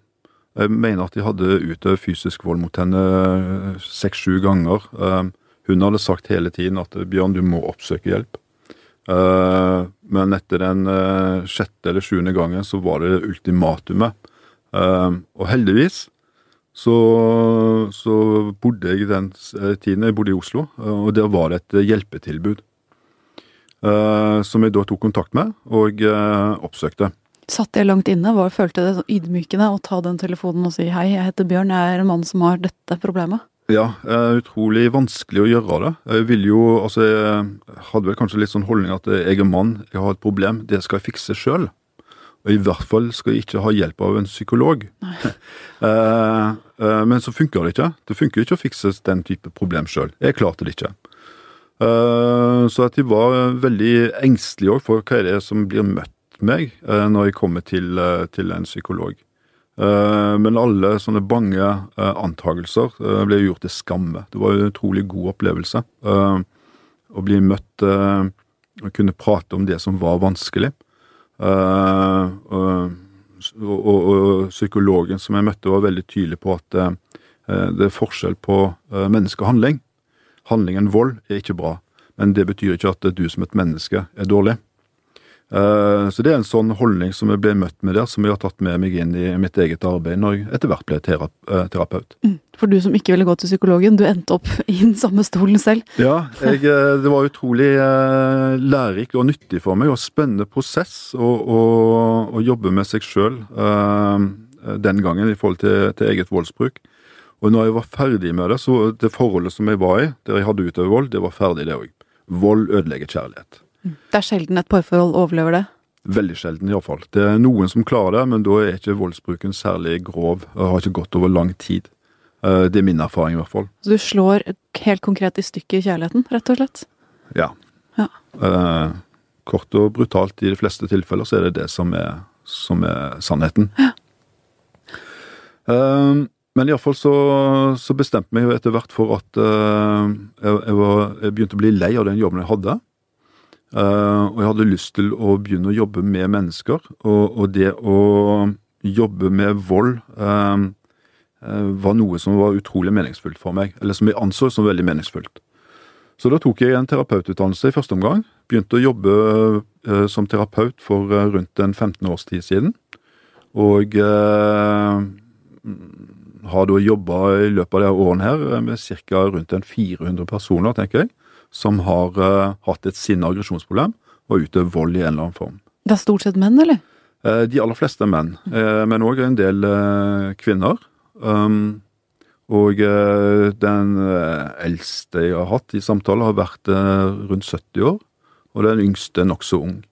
jeg 0.58 0.74
mener 0.74 1.04
at 1.04 1.14
de 1.14 1.24
hadde 1.26 1.60
utøvd 1.72 2.00
fysisk 2.02 2.46
vold 2.46 2.62
mot 2.62 2.80
henne 2.80 2.98
eh, 2.98 3.80
seks-sju 3.82 4.38
ganger. 4.44 4.86
Eh, 4.94 5.30
hun 5.68 5.84
hadde 5.84 6.02
sagt 6.02 6.30
hele 6.32 6.52
tiden 6.54 6.80
at 6.80 6.94
Bjørn, 7.10 7.36
du 7.36 7.42
må 7.44 7.60
oppsøke 7.68 8.12
hjelp. 8.12 8.38
Eh, 9.08 9.80
men 10.14 10.36
etter 10.36 10.62
den 10.62 10.86
eh, 10.92 11.48
sjette 11.50 11.92
eller 11.92 12.04
sjuende 12.04 12.34
gangen 12.36 12.66
så 12.66 12.80
var 12.84 13.02
det 13.04 13.24
ultimatumet. 13.26 14.14
og 14.68 15.44
heldigvis 15.48 16.10
så, 16.76 16.96
så, 17.90 18.14
bodde 18.60 18.92
jeg 18.92 19.08
den 19.08 19.30
tiden 19.80 20.04
jeg 20.04 20.14
bodde 20.14 20.34
i 20.34 20.36
Oslo, 20.36 20.66
og 20.76 21.14
der 21.16 21.30
var 21.32 21.48
det 21.48 21.62
et 21.62 21.86
hjelpetilbud. 21.88 22.60
Uh, 23.78 24.42
som 24.42 24.64
jeg 24.66 24.72
da 24.74 24.82
tok 24.82 24.98
kontakt 25.04 25.36
med 25.38 25.52
og 25.70 26.00
uh, 26.02 26.58
oppsøkte. 26.66 27.12
Satt 27.48 27.76
det 27.76 27.84
langt 27.86 28.08
inne? 28.10 28.32
Var, 28.34 28.50
følte 28.50 28.82
det 28.82 29.04
ydmykende 29.06 29.68
å 29.70 29.78
ta 29.78 30.00
den 30.02 30.18
telefonen 30.18 30.66
og 30.66 30.74
si 30.74 30.88
hei, 30.90 31.12
jeg 31.12 31.28
heter 31.28 31.46
Bjørn, 31.46 31.70
jeg 31.70 31.92
er 31.94 32.02
en 32.02 32.10
mann 32.10 32.24
som 32.26 32.42
har 32.42 32.58
dette 32.64 32.98
problemet? 32.98 33.46
Ja, 33.70 33.92
uh, 34.02 34.34
utrolig 34.40 34.88
vanskelig 34.90 35.44
å 35.44 35.48
gjøre 35.52 35.78
det. 35.84 35.92
Jeg 36.10 36.26
ville 36.32 36.50
jo, 36.50 36.62
altså 36.82 37.06
jeg 37.06 37.80
hadde 37.92 38.10
vel 38.10 38.18
kanskje 38.18 38.42
litt 38.42 38.50
sånn 38.56 38.66
holdning 38.66 38.90
at 38.96 39.06
jeg 39.14 39.38
er 39.38 39.46
mann, 39.46 39.76
jeg 39.92 40.02
har 40.02 40.16
et 40.16 40.24
problem, 40.26 40.64
det 40.66 40.82
skal 40.82 40.98
jeg 40.98 41.12
fikse 41.12 41.38
sjøl. 41.38 41.70
Og 42.46 42.54
i 42.54 42.58
hvert 42.58 42.86
fall 42.90 43.12
skal 43.14 43.36
jeg 43.36 43.46
ikke 43.46 43.62
ha 43.62 43.70
hjelp 43.76 44.02
av 44.02 44.18
en 44.18 44.26
psykolog. 44.26 44.86
men 47.10 47.22
så 47.22 47.34
funker 47.34 47.66
det 47.66 47.74
ikke. 47.74 47.88
Det 48.08 48.16
funker 48.16 48.44
ikke 48.44 48.56
å 48.56 48.60
fikse 48.62 48.92
den 49.04 49.24
type 49.26 49.52
problem 49.58 49.90
sjøl. 49.90 50.14
Jeg 50.22 50.38
klarte 50.38 50.64
det 50.64 50.78
ikke. 50.78 50.94
Eh, 51.78 52.66
så 52.66 52.88
jeg 52.88 53.06
var 53.06 53.54
veldig 53.62 53.94
engstelig 54.26 54.72
òg 54.74 54.84
for 54.86 55.04
hva 55.06 55.20
er 55.20 55.28
det 55.28 55.38
som 55.46 55.68
blir 55.70 55.86
møtt 55.86 56.38
meg 56.42 56.72
eh, 56.82 57.06
når 57.10 57.28
jeg 57.28 57.38
kommer 57.38 57.62
til, 57.66 57.92
eh, 58.02 58.26
til 58.34 58.54
en 58.54 58.66
psykolog. 58.68 59.14
Men 59.78 60.58
alle 60.58 60.96
sånne 60.98 61.20
bange 61.22 61.62
antagelser 61.94 62.96
ble 62.98 63.36
gjort 63.44 63.60
til 63.62 63.70
skamme. 63.70 64.24
Det 64.26 64.40
var 64.42 64.56
en 64.56 64.72
utrolig 64.72 65.04
god 65.06 65.28
opplevelse 65.36 65.84
å 66.02 67.22
bli 67.22 67.38
møtt 67.46 67.84
og 67.86 68.90
kunne 68.96 69.14
prate 69.14 69.54
om 69.54 69.68
det 69.70 69.78
som 69.78 70.00
var 70.02 70.18
vanskelig. 70.24 70.72
Og, 71.38 72.42
og, 72.58 74.10
og 74.10 74.50
psykologen 74.50 75.22
som 75.22 75.38
jeg 75.38 75.46
møtte, 75.46 75.70
var 75.70 75.86
veldig 75.86 76.06
tydelig 76.10 76.40
på 76.42 76.58
at 76.58 76.80
det 77.46 77.86
er 77.86 77.98
forskjell 78.00 78.34
på 78.42 78.58
menneskehandling 78.90 79.78
Handlingen 80.48 80.92
vold 80.94 81.18
er 81.28 81.42
ikke 81.42 81.56
bra, 81.58 81.78
men 82.16 82.34
det 82.36 82.48
betyr 82.48 82.76
ikke 82.76 82.94
at 82.94 83.10
du 83.14 83.28
som 83.28 83.44
et 83.44 83.56
menneske 83.58 84.06
er 84.08 84.28
dårlig. 84.28 84.58
Eh, 85.48 86.08
så 86.12 86.24
det 86.24 86.32
er 86.32 86.38
en 86.42 86.44
sånn 86.46 86.74
holdning 86.76 87.14
som 87.16 87.30
jeg 87.32 87.40
ble 87.40 87.54
møtt 87.56 87.76
med 87.86 87.96
der, 87.96 88.08
som 88.10 88.24
jeg 88.24 88.34
har 88.34 88.40
tatt 88.42 88.58
med 88.64 88.82
meg 88.82 88.96
inn 89.00 89.14
i 89.16 89.30
mitt 89.40 89.56
eget 89.56 89.84
arbeid 89.88 90.20
når 90.20 90.34
jeg 90.36 90.48
etter 90.58 90.72
hvert 90.72 90.88
ble 90.88 90.98
eh, 91.00 91.68
terapeut. 91.72 92.16
Mm. 92.26 92.36
For 92.58 92.68
du 92.68 92.76
som 92.84 92.96
ikke 92.96 93.14
ville 93.14 93.26
gå 93.28 93.36
til 93.40 93.52
psykologen, 93.52 93.96
du 93.96 94.04
endte 94.04 94.36
opp 94.36 94.50
i 94.66 94.76
den 94.82 94.92
samme 94.98 95.24
stolen 95.24 95.60
selv. 95.62 95.88
Ja, 96.00 96.26
jeg, 96.42 96.60
eh, 96.68 96.96
det 97.00 97.12
var 97.12 97.30
utrolig 97.30 97.70
lærerikt 97.78 99.16
og 99.16 99.28
nyttig 99.30 99.62
for 99.64 99.78
meg, 99.78 99.92
og 99.92 100.00
spennende 100.00 100.48
prosess 100.48 101.14
å, 101.16 101.30
jobbe 102.38 102.70
med 102.70 102.86
seg 102.86 103.02
sjøl 103.02 103.40
den 104.78 105.00
gangen 105.02 105.28
i 105.28 105.34
forhold 105.36 105.58
til, 105.60 105.90
til 105.98 106.12
eget 106.12 106.30
voldsbruk. 106.30 106.78
Og 107.42 107.54
når 107.54 107.68
jeg 107.68 107.74
var 107.76 107.88
ferdig 107.94 108.34
med 108.34 108.50
det, 108.50 108.58
så 108.58 108.76
det 108.98 109.12
forholdet 109.14 109.54
som 109.54 109.68
jeg 109.70 109.78
var 109.78 110.00
i, 110.02 110.06
der 110.26 110.40
jeg 110.40 110.48
hadde 110.48 110.68
utøvd 110.68 110.90
vold, 110.90 111.10
det 111.12 111.22
var 111.22 111.34
ferdig, 111.34 111.68
det 111.68 111.76
òg. 111.76 111.90
Vold 112.28 112.70
ødelegger 112.70 113.12
kjærlighet. 113.14 113.60
Mm. 113.86 113.94
Det 114.10 114.18
er 114.18 114.26
sjelden 114.26 114.60
et 114.60 114.68
parforhold 114.68 115.14
overlever 115.16 115.54
det? 115.54 115.64
Veldig 116.08 116.38
sjelden, 116.40 116.72
iallfall. 116.72 117.04
Det 117.14 117.22
er 117.22 117.38
noen 117.42 117.70
som 117.70 117.84
klarer 117.86 118.18
det, 118.18 118.24
men 118.32 118.44
da 118.46 118.58
er 118.62 118.78
ikke 118.78 118.96
voldsbruken 118.98 119.54
særlig 119.54 120.00
grov. 120.08 120.46
og 120.54 120.64
har 120.72 120.82
ikke 120.82 120.98
gått 121.02 121.18
over 121.18 121.30
lang 121.30 121.54
tid. 121.62 121.88
Eh, 122.42 122.64
det 122.72 122.80
er 122.80 122.86
min 122.86 123.00
erfaring, 123.00 123.36
i 123.36 123.40
hvert 123.40 123.52
fall. 123.52 123.68
Så 123.82 123.94
du 123.94 124.02
slår 124.02 124.46
helt 124.84 125.04
konkret 125.04 125.38
i 125.38 125.44
stykker 125.46 125.82
kjærligheten, 125.84 126.26
rett 126.32 126.50
og 126.50 126.58
slett? 126.58 126.84
Ja. 127.36 127.52
ja. 127.98 128.08
Eh, 128.40 128.96
kort 129.48 129.78
og 129.78 129.92
brutalt 129.96 130.42
i 130.42 130.52
de 130.52 130.58
fleste 130.58 130.88
tilfeller 130.90 131.28
så 131.28 131.38
er 131.38 131.48
det 131.48 131.58
det 131.62 131.68
som 131.72 131.94
er, 131.96 132.22
som 132.48 132.84
er 132.86 133.18
sannheten. 133.24 133.70
Ja. 133.78 133.92
Um, 135.68 136.28
men 136.58 136.72
iallfall 136.72 136.96
så, 136.98 137.14
så 137.78 137.94
bestemte 137.94 138.34
jeg 138.34 138.48
meg 138.48 138.56
etter 138.56 138.72
hvert 138.74 138.90
for 138.90 139.14
at 139.14 139.38
uh, 139.38 140.10
jeg, 140.42 140.54
jeg, 140.66 140.74
var, 140.74 141.02
jeg, 141.22 141.34
begynte 141.36 141.54
å 141.54 141.60
bli 141.60 141.70
lei 141.76 141.92
av 141.94 142.08
den 142.08 142.18
jobben 142.18 142.42
jeg 142.42 142.50
hadde. 142.50 142.74
Uh, 143.76 144.24
og 144.32 144.40
jeg 144.40 144.48
hadde 144.48 144.66
lyst 144.66 144.94
til 144.96 145.12
å 145.14 145.36
begynne 145.38 145.70
å 145.70 145.76
jobbe 145.76 146.02
med 146.02 146.32
mennesker. 146.34 146.82
Og, 147.06 147.38
og 147.38 147.52
det 147.54 147.70
å 147.78 147.98
jobbe 148.82 149.30
med 149.30 149.60
vold 149.68 150.00
uh, 150.18 150.66
var 151.86 151.94
noe 151.94 152.18
som 152.18 152.40
var 152.40 152.58
utrolig 152.58 152.90
meningsfullt 152.96 153.38
for 153.38 153.54
meg. 153.54 153.76
Eller 153.78 153.94
som 153.94 154.10
jeg 154.10 154.18
anså 154.18 154.50
som 154.50 154.66
veldig 154.66 154.88
meningsfullt. 154.88 155.38
Så 156.18 156.32
da 156.32 156.42
tok 156.42 156.64
jeg 156.64 156.74
en 156.74 156.88
terapeututdannelse 156.90 157.70
i 157.70 157.76
første 157.76 157.94
omgang. 157.94 158.24
Begynte 158.50 158.80
å 158.80 158.82
jobbe 158.82 160.08
som 160.10 160.26
terapeut 160.26 160.74
for 160.82 161.06
rundt 161.06 161.62
en 161.62 161.70
15 161.70 162.08
års 162.10 162.26
tid 162.26 162.42
siden. 162.42 162.72
Og 163.54 163.94
har 166.46 166.68
da 166.70 166.78
jobba 166.78 167.20
i 167.46 167.48
løpet 167.50 167.78
av 167.78 167.84
de 167.84 168.04
årene 168.04 168.26
her 168.26 168.60
med 168.64 168.78
ca. 168.78 169.24
rundt 169.30 169.52
en 169.52 169.64
400 169.64 170.26
personer, 170.26 170.76
tenker 170.76 171.04
jeg, 171.04 171.10
som 171.50 171.80
har 171.86 172.18
uh, 172.18 172.54
hatt 172.68 172.86
et 172.86 172.96
sinne- 172.96 173.26
og 173.26 173.36
aggresjonsproblem 173.36 173.94
og 174.28 174.44
utøvd 174.44 174.70
vold 174.74 174.96
i 174.96 175.02
en 175.02 175.12
eller 175.12 175.28
annen 175.28 175.36
form. 175.36 175.58
Det 175.88 175.96
er 175.96 176.02
stort 176.02 176.26
sett 176.26 176.36
menn, 176.36 176.58
eller? 176.60 176.80
Uh, 177.26 177.44
de 177.48 177.60
aller 177.62 177.78
fleste 177.78 178.04
er 178.04 178.12
menn, 178.12 178.34
uh, 178.52 178.84
men 178.88 179.04
òg 179.04 179.22
en 179.24 179.38
del 179.38 179.64
kvinner. 180.40 180.80
Um, 181.18 181.80
og 182.48 182.78
den 182.80 183.88
eldste 184.64 185.20
jeg 185.20 185.34
har 185.36 185.50
hatt 185.50 185.74
i 185.76 185.82
samtale, 185.84 186.24
har 186.24 186.36
vært 186.38 186.70
rundt 186.72 187.44
70 187.44 187.82
år, 187.84 187.98
og 188.56 188.64
den 188.64 188.80
yngste 188.86 189.26
nokså 189.28 189.58
ung. 189.66 189.82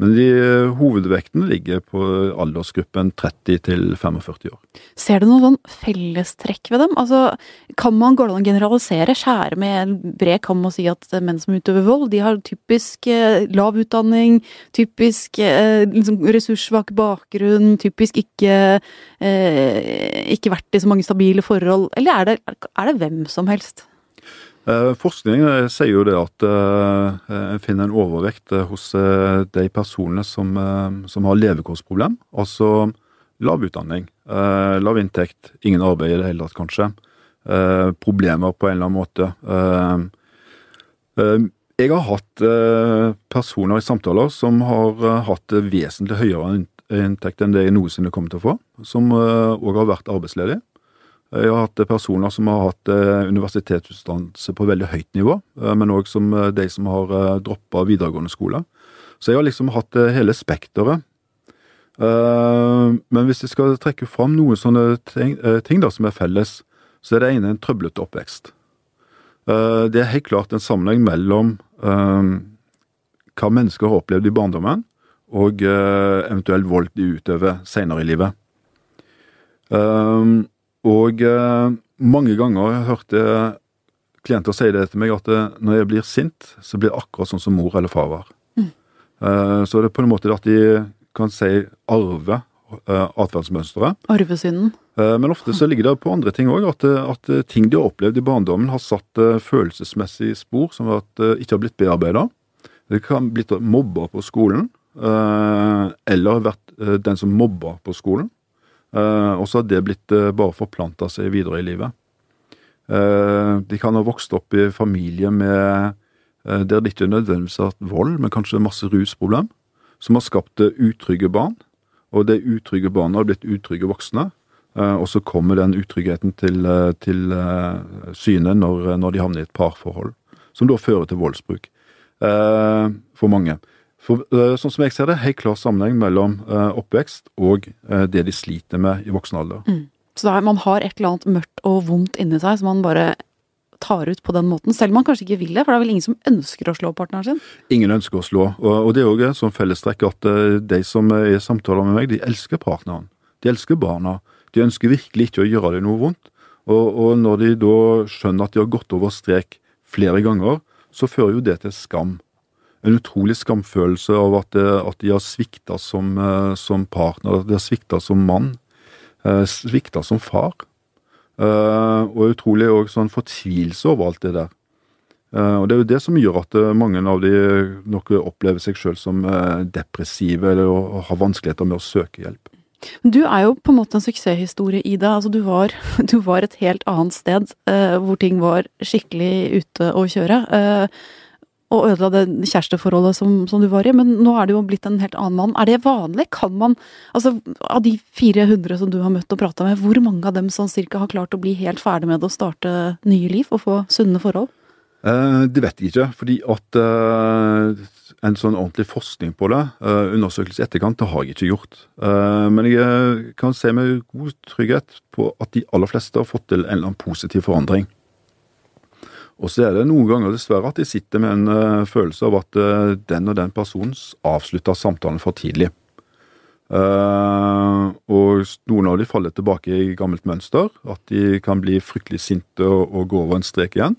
Men 0.00 0.14
de, 0.16 0.26
eh, 0.32 0.70
hovedvekten 0.80 1.44
ligger 1.50 1.82
på 1.84 2.00
aldersgruppen 2.40 3.10
30 3.20 3.58
til 3.66 3.82
45 4.00 4.48
år. 4.48 4.60
Ser 4.96 5.20
du 5.20 5.26
noen 5.28 5.42
sånn 5.44 5.58
fellestrekk 5.68 6.70
ved 6.72 6.80
dem? 6.86 6.94
Altså, 7.00 7.36
kan 7.76 7.96
man 7.98 8.16
gå 8.16 8.24
an 8.24 8.38
å 8.38 8.46
generalisere, 8.46 9.12
skjære 9.18 9.58
med 9.60 9.76
en 9.82 10.14
bred 10.16 10.40
kam 10.46 10.64
og 10.64 10.72
si 10.72 10.86
at 10.88 11.04
menn 11.20 11.40
som 11.42 11.52
utøver 11.52 11.84
vold, 11.84 12.08
de 12.14 12.22
har 12.24 12.40
typisk 12.46 13.10
eh, 13.12 13.44
lav 13.52 13.76
utdanning, 13.76 14.40
typisk 14.76 15.38
eh, 15.44 15.84
liksom, 15.84 16.22
ressurssvak 16.24 16.94
bakgrunn, 16.96 17.76
typisk 17.82 18.16
ikke, 18.24 18.80
eh, 19.20 20.32
ikke 20.32 20.56
vært 20.56 20.72
i 20.72 20.80
så 20.80 20.88
mange 20.88 21.04
stabile 21.04 21.44
forhold, 21.44 21.90
eller 22.00 22.22
er 22.22 22.32
det, 22.32 22.40
er 22.72 22.88
det 22.88 22.98
hvem 23.02 23.22
som 23.28 23.52
helst? 23.52 23.84
Eh, 24.70 24.92
forskning 24.98 25.42
eh, 25.42 25.66
sier 25.72 25.90
jo 25.90 26.04
det 26.06 26.14
at 26.14 26.44
en 26.46 27.18
eh, 27.32 27.58
finner 27.62 27.88
en 27.88 27.96
overvekt 27.96 28.52
hos 28.70 28.90
de 28.92 29.66
personene 29.72 30.24
som, 30.26 30.52
som 31.10 31.28
har 31.28 31.38
levekårsproblem. 31.38 32.18
Altså 32.38 32.90
lav 33.40 33.62
utdanning, 33.64 34.04
lav 34.84 34.98
inntekt, 35.00 35.54
ingen 35.64 35.80
arbeid 35.80 36.12
i 36.12 36.18
det 36.20 36.26
hele 36.28 36.44
tatt, 36.44 36.58
kanskje. 36.58 36.90
Problemer 38.04 38.52
på 38.52 38.68
en 38.68 38.74
eller 38.74 38.90
annen 38.90 38.98
måte. 38.98 39.30
Jeg 41.80 41.88
har 41.88 42.04
hatt 42.04 42.44
personer 43.32 43.80
i 43.80 43.86
samtaler 43.86 44.28
som 44.34 44.60
har 44.68 45.00
hatt 45.24 45.56
vesentlig 45.72 46.20
høyere 46.20 46.50
inntekt 47.00 47.40
enn 47.40 47.56
det 47.56 47.64
jeg 47.64 47.76
noensinne 47.78 48.12
kommer 48.12 48.28
til 48.34 48.42
å 48.42 48.44
få, 48.44 48.54
som 48.84 49.08
òg 49.08 49.80
har 49.80 49.88
vært 49.94 50.12
arbeidsledig. 50.12 50.60
Jeg 51.30 51.52
har 51.52 51.68
hatt 51.68 51.86
personer 51.86 52.32
som 52.34 52.48
har 52.50 52.64
hatt 52.72 52.90
universitetsutdannelse 53.30 54.54
på 54.58 54.66
veldig 54.66 54.88
høyt 54.90 55.06
nivå, 55.14 55.36
men 55.78 55.92
òg 55.94 56.08
som 56.10 56.32
de 56.56 56.66
som 56.72 56.88
har 56.90 57.38
droppa 57.46 57.84
videregående 57.86 58.32
skole. 58.32 58.64
Så 59.22 59.30
jeg 59.30 59.38
har 59.38 59.46
liksom 59.46 59.70
hatt 59.70 59.94
hele 60.16 60.34
spekteret. 60.34 61.06
Men 62.00 63.28
hvis 63.28 63.44
jeg 63.44 63.52
skal 63.52 63.78
trekke 63.78 64.08
fram 64.10 64.34
noen 64.34 64.58
sånne 64.58 64.98
ting, 65.06 65.36
ting 65.62 65.78
da 65.84 65.90
som 65.94 66.08
er 66.08 66.16
felles, 66.16 66.64
så 66.98 67.16
er 67.16 67.22
det 67.22 67.32
ene 67.36 67.54
en 67.54 67.62
trøblete 67.62 68.02
oppvekst. 68.02 68.50
Det 69.46 70.00
er 70.02 70.10
helt 70.10 70.26
klart 70.26 70.50
en 70.52 70.62
sammenheng 70.62 71.04
mellom 71.06 71.58
hva 71.78 73.48
mennesker 73.54 73.86
har 73.86 74.02
opplevd 74.02 74.26
i 74.26 74.34
barndommen, 74.34 74.82
og 75.30 75.62
eventuell 75.62 76.66
vold 76.66 76.90
de 76.98 77.14
utøver 77.20 77.62
senere 77.68 78.02
i 78.02 78.08
livet. 78.10 78.34
Og 80.88 81.22
eh, 81.24 81.72
mange 82.00 82.36
ganger 82.38 82.62
har 82.62 82.76
jeg 82.76 82.88
hørt 82.88 83.16
klienter 84.26 84.56
si 84.56 84.68
det 84.72 84.90
til 84.92 85.00
meg, 85.00 85.14
at 85.14 85.28
uh, 85.32 85.56
når 85.64 85.78
jeg 85.78 85.88
blir 85.88 86.04
sint, 86.04 86.52
så 86.60 86.76
blir 86.76 86.92
det 86.92 87.00
akkurat 87.00 87.30
sånn 87.30 87.40
som 87.40 87.54
mor 87.56 87.72
eller 87.76 87.88
far 87.88 88.08
var. 88.10 88.26
Mm. 88.60 88.68
så 89.68 89.80
det 89.80 89.88
er 89.88 89.94
på 89.96 90.02
en 90.04 90.10
måte 90.10 90.32
at 90.32 90.44
de 90.44 90.58
kan 91.16 91.32
si 91.32 91.48
arve 91.88 92.36
eh, 92.36 93.06
atferdsmønsteret. 93.16 93.96
Arvesynden. 94.12 94.74
men 94.96 95.32
ofte 95.32 95.54
så 95.56 95.68
ligger 95.68 95.88
det 95.88 96.02
på 96.04 96.12
andre 96.12 96.32
ting 96.36 96.50
òg, 96.52 96.66
at, 96.68 96.84
at, 96.84 97.32
ting 97.48 97.70
de 97.72 97.80
har 97.80 97.88
opplevd 97.88 98.20
i 98.20 98.24
barndommen, 98.24 98.68
har 98.72 98.82
satt 98.84 99.20
følelsesmessige 99.44 100.36
spor 100.36 100.68
som 100.76 100.92
at, 100.92 101.08
ikke 101.40 101.56
har 101.56 101.62
blitt 101.64 101.80
bearbeida. 101.80 102.26
Det 102.90 103.02
kan 103.06 103.30
blitt 103.30 103.52
mobba 103.62 104.08
på 104.10 104.22
skolen, 104.24 104.68
eh, 104.98 105.84
eller 106.10 106.42
vært 106.42 106.72
eh, 106.80 106.96
den 106.98 107.18
som 107.18 107.30
mobba 107.38 107.76
på 107.86 107.94
skolen. 107.94 108.30
Eh, 108.96 109.32
og 109.36 109.46
så 109.48 109.60
har 109.60 109.68
det 109.70 109.84
blitt 109.86 110.10
bare 110.10 110.56
forplanta 110.56 111.08
seg 111.12 111.32
videre 111.34 111.60
i 111.60 111.66
livet. 111.66 111.96
De 112.90 113.76
kan 113.78 113.94
ha 113.94 114.00
vokst 114.02 114.32
opp 114.34 114.50
i 114.58 114.64
familie 114.74 115.28
med 115.30 115.92
der 116.42 116.80
det 116.82 116.90
ikke 116.90 117.06
nødvendigvis 117.06 117.60
har 117.62 117.68
vært 117.68 117.84
vold, 117.92 118.16
men 118.18 118.32
kanskje 118.34 118.58
masse 118.58 118.88
rusproblem, 118.90 119.46
som 120.02 120.18
har 120.18 120.24
skapt 120.26 120.58
utrygge 120.58 121.30
barn. 121.30 121.54
Og 122.10 122.26
de 122.26 122.40
utrygge 122.42 122.90
barna 122.90 123.20
har 123.20 123.28
blitt 123.28 123.46
utrygge 123.46 123.86
voksne. 123.86 124.32
Og 124.74 125.06
så 125.06 125.22
kommer 125.22 125.60
den 125.60 125.76
utryggheten 125.78 126.34
til, 126.34 126.66
til 126.98 127.30
syne 128.10 128.56
når, 128.58 128.96
når, 128.98 129.14
de 129.14 129.22
havner 129.22 129.44
i 129.44 129.46
et 129.46 129.54
parforhold, 129.54 130.10
som 130.50 130.66
da 130.66 130.74
fører 130.74 131.06
til 131.06 131.22
voldsbruk. 131.22 131.70
Eh, 132.20 132.86
for 133.16 133.32
mange. 133.32 133.56
For, 134.00 134.24
eh, 134.32 134.56
sånn 134.60 134.72
som 134.72 134.84
jeg 134.84 134.94
ser 134.96 135.10
det, 135.10 135.20
helt 135.20 135.38
klar 135.40 135.58
sammenheng 135.60 135.98
mellom 136.00 136.38
eh, 136.48 136.70
oppvekst 136.80 137.28
og 137.36 137.68
det 138.12 138.22
de 138.26 138.32
sliter 138.32 138.80
med 138.80 139.04
i 139.04 139.12
voksen 139.12 139.40
alder. 139.42 139.64
Mm. 139.68 139.88
Så 140.16 140.28
da, 140.28 140.38
man 140.44 140.60
har 140.62 140.84
et 140.84 140.96
eller 140.96 141.14
annet 141.14 141.28
mørkt 141.38 141.60
og 141.68 141.84
vondt 141.88 142.16
inni 142.20 142.40
seg 142.40 142.60
som 142.60 142.70
man 142.70 142.80
bare 142.84 143.12
tar 143.80 144.10
ut 144.10 144.20
på 144.20 144.34
den 144.36 144.48
måten, 144.48 144.74
selv 144.76 144.92
om 144.92 144.98
man 145.00 145.06
kanskje 145.08 145.24
ikke 145.24 145.38
vil 145.40 145.54
det, 145.56 145.62
for 145.64 145.72
det 145.72 145.78
er 145.78 145.84
vel 145.84 145.92
ingen 145.94 146.04
som 146.04 146.16
ønsker 146.28 146.68
å 146.68 146.74
slå 146.76 146.90
partneren 146.96 147.24
sin? 147.24 147.38
Ingen 147.72 147.94
ønsker 147.94 148.20
å 148.20 148.24
slå, 148.24 148.50
og, 148.58 148.74
og 148.74 148.90
det 148.96 149.00
er 149.00 149.08
òg 149.08 149.22
et 149.24 149.38
sånn 149.38 149.54
fellestrekk 149.56 150.04
at 150.10 150.28
de 150.68 150.80
som 150.84 151.08
er 151.16 151.30
i 151.30 151.40
samtaler 151.40 151.88
med 151.88 151.96
meg, 151.96 152.10
de 152.12 152.20
elsker 152.26 152.60
partneren. 152.60 153.08
De 153.40 153.48
elsker 153.52 153.78
barna. 153.80 154.18
De 154.52 154.64
ønsker 154.64 154.92
virkelig 154.92 155.30
ikke 155.30 155.44
å 155.44 155.48
gjøre 155.48 155.78
dem 155.78 155.86
noe 155.88 156.00
vondt. 156.00 156.32
Og, 156.70 156.86
og 157.02 157.12
når 157.18 157.40
de 157.40 157.52
da 157.62 157.76
skjønner 158.10 158.46
at 158.46 158.54
de 158.54 158.62
har 158.62 158.72
gått 158.72 158.92
over 158.94 159.12
strek 159.14 159.58
flere 159.90 160.20
ganger, 160.24 160.60
så 160.94 161.08
fører 161.10 161.38
jo 161.38 161.44
det 161.44 161.60
til 161.64 161.74
skam. 161.74 162.18
En 162.86 162.96
utrolig 162.96 163.36
skamfølelse 163.36 164.14
av 164.16 164.38
at, 164.38 164.56
at 164.56 165.02
de 165.02 165.10
har 165.12 165.20
svikta 165.20 165.76
som, 165.80 166.14
eh, 166.16 166.54
som, 166.56 166.86
partner, 166.88 167.42
at 167.42 167.50
de 167.50 167.56
har 167.58 167.62
svikta 167.62 168.00
som 168.00 168.22
mann, 168.24 168.54
eh, 169.24 169.44
svikta 169.44 170.02
som 170.06 170.20
far. 170.22 170.54
Eh, 171.40 172.02
og 172.08 172.32
utrolig 172.32 172.70
òg 172.72 172.88
sånn 172.92 173.12
fortvilelse 173.12 173.92
over 173.92 174.10
alt 174.10 174.24
det 174.24 174.34
der. 174.38 174.56
Og 175.30 175.68
Det 175.68 175.74
er 175.76 175.78
jo 175.78 175.92
det 175.92 175.98
som 176.02 176.16
gjør 176.18 176.40
at 176.40 176.56
mange 176.74 176.98
av 177.06 177.20
de 177.22 177.30
nok 177.86 178.08
opplever 178.18 178.58
seg 178.58 178.74
sjøl 178.74 178.96
som 178.98 179.22
depressive 179.70 180.42
eller 180.42 180.66
har 181.06 181.20
vanskeligheter 181.20 181.68
med 181.70 181.78
å 181.78 181.84
søke 181.84 182.24
hjelp. 182.24 182.50
Du 183.04 183.22
er 183.26 183.44
jo 183.44 183.54
på 183.60 183.72
en 183.72 183.78
måte 183.80 183.98
en 183.98 184.04
suksesshistorie 184.04 184.82
Ida. 184.86 185.14
Altså, 185.16 185.30
du, 185.32 185.40
var, 185.46 185.74
du 186.10 186.18
var 186.24 186.44
et 186.44 186.56
helt 186.62 186.84
annet 186.90 187.16
sted 187.16 187.54
eh, 187.70 187.96
hvor 188.00 188.20
ting 188.20 188.40
var 188.42 188.68
skikkelig 188.82 189.60
ute 189.60 189.90
å 189.96 190.06
kjøre. 190.10 190.42
Uh, 190.48 191.02
og 191.70 191.86
ødela 191.90 192.10
det 192.12 192.50
kjæresteforholdet 192.50 193.18
som, 193.18 193.34
som, 193.50 193.62
du 193.62 193.68
var 193.70 193.86
i, 193.86 193.94
men 193.96 194.16
nå 194.24 194.34
er 194.36 194.48
du 194.48 194.56
jo 194.56 194.64
blitt 194.66 194.88
en 194.88 195.00
helt 195.02 195.14
annen 195.14 195.38
mann. 195.38 195.54
Er 195.60 195.70
det 195.70 195.82
vanlig? 195.86 196.26
Kan 196.34 196.56
man 196.58 196.76
Altså, 197.14 197.36
av 197.66 197.82
de 197.84 197.96
400 198.16 198.80
som 198.80 198.90
du 198.90 199.00
har 199.02 199.12
møtt 199.12 199.30
og 199.32 199.40
prata 199.40 199.66
med, 199.66 199.78
hvor 199.80 199.98
mange 200.02 200.26
av 200.26 200.34
dem 200.36 200.50
sånn 200.52 200.70
cirka 200.70 201.02
har 201.02 201.10
klart 201.12 201.34
å 201.34 201.40
bli 201.42 201.54
helt 201.58 201.82
ferdig 201.82 202.10
med 202.10 202.20
det 202.20 202.28
og 202.30 202.34
starte 202.34 202.74
nye 203.08 203.30
liv 203.30 203.50
og 203.50 203.62
få 203.64 203.78
sunne 203.92 204.22
forhold? 204.22 204.50
Eh, 205.06 205.46
det 205.48 205.62
vet 205.64 205.80
jeg 205.80 205.92
ikke, 205.92 206.10
fordi 206.18 206.38
at 206.50 206.80
en 208.26 208.36
sånn 208.36 208.56
ordentlig 208.58 208.86
forskning 208.90 209.32
på 209.38 209.48
det, 209.52 209.60
eh, 209.80 210.14
undersøkelse 210.16 210.60
i 210.60 210.66
etterkant, 210.66 210.98
det 210.98 211.08
har 211.08 211.24
jeg 211.24 211.36
ikke 211.36 211.50
gjort. 211.50 211.78
Uh, 212.02 212.48
men 212.52 212.68
jeg 212.68 212.80
eh, 212.84 213.32
kan 213.40 213.54
se 213.56 213.72
med 213.72 214.02
god 214.12 214.34
trygghet 214.48 215.00
på 215.14 215.30
at 215.40 215.52
de 215.56 215.64
aller 215.72 215.88
fleste 215.88 216.20
har 216.20 216.28
fått 216.28 216.48
til 216.52 216.64
en 216.64 216.68
eller 216.68 216.90
annen 216.90 217.00
positiv 217.00 217.46
forandring. 217.48 217.88
Og 219.40 219.48
så 219.48 219.66
er 219.66 219.76
det 219.78 219.86
noen 219.88 220.08
ganger 220.08 220.34
dessverre 220.34 220.68
at 220.68 220.76
de 220.80 220.84
sitter 220.84 221.22
med 221.22 221.32
en 221.32 221.48
uh, 221.48 221.88
følelse 221.88 222.26
av 222.28 222.40
at 222.42 222.58
den 223.08 223.30
og 223.32 223.38
den 223.38 223.52
personen 223.56 223.94
avslutta 224.26 224.74
samtalen 224.76 225.20
for 225.22 225.36
tidlig. 225.36 225.70
og 226.70 228.46
noen 228.70 228.86
av 228.86 228.98
de 229.00 229.06
faller 229.08 229.32
tilbake 229.34 229.72
i 229.74 229.96
gammelt 229.98 230.22
mønster, 230.28 230.68
at 230.86 231.00
de 231.10 231.40
kan 231.42 231.58
bli 231.60 231.80
fryktelig 231.82 232.20
sinte 232.22 232.62
og, 232.62 232.94
og 232.94 233.08
gå 233.10 233.24
over 233.24 233.40
en 233.40 233.46
strek 233.48 233.74
igjen. 233.74 233.96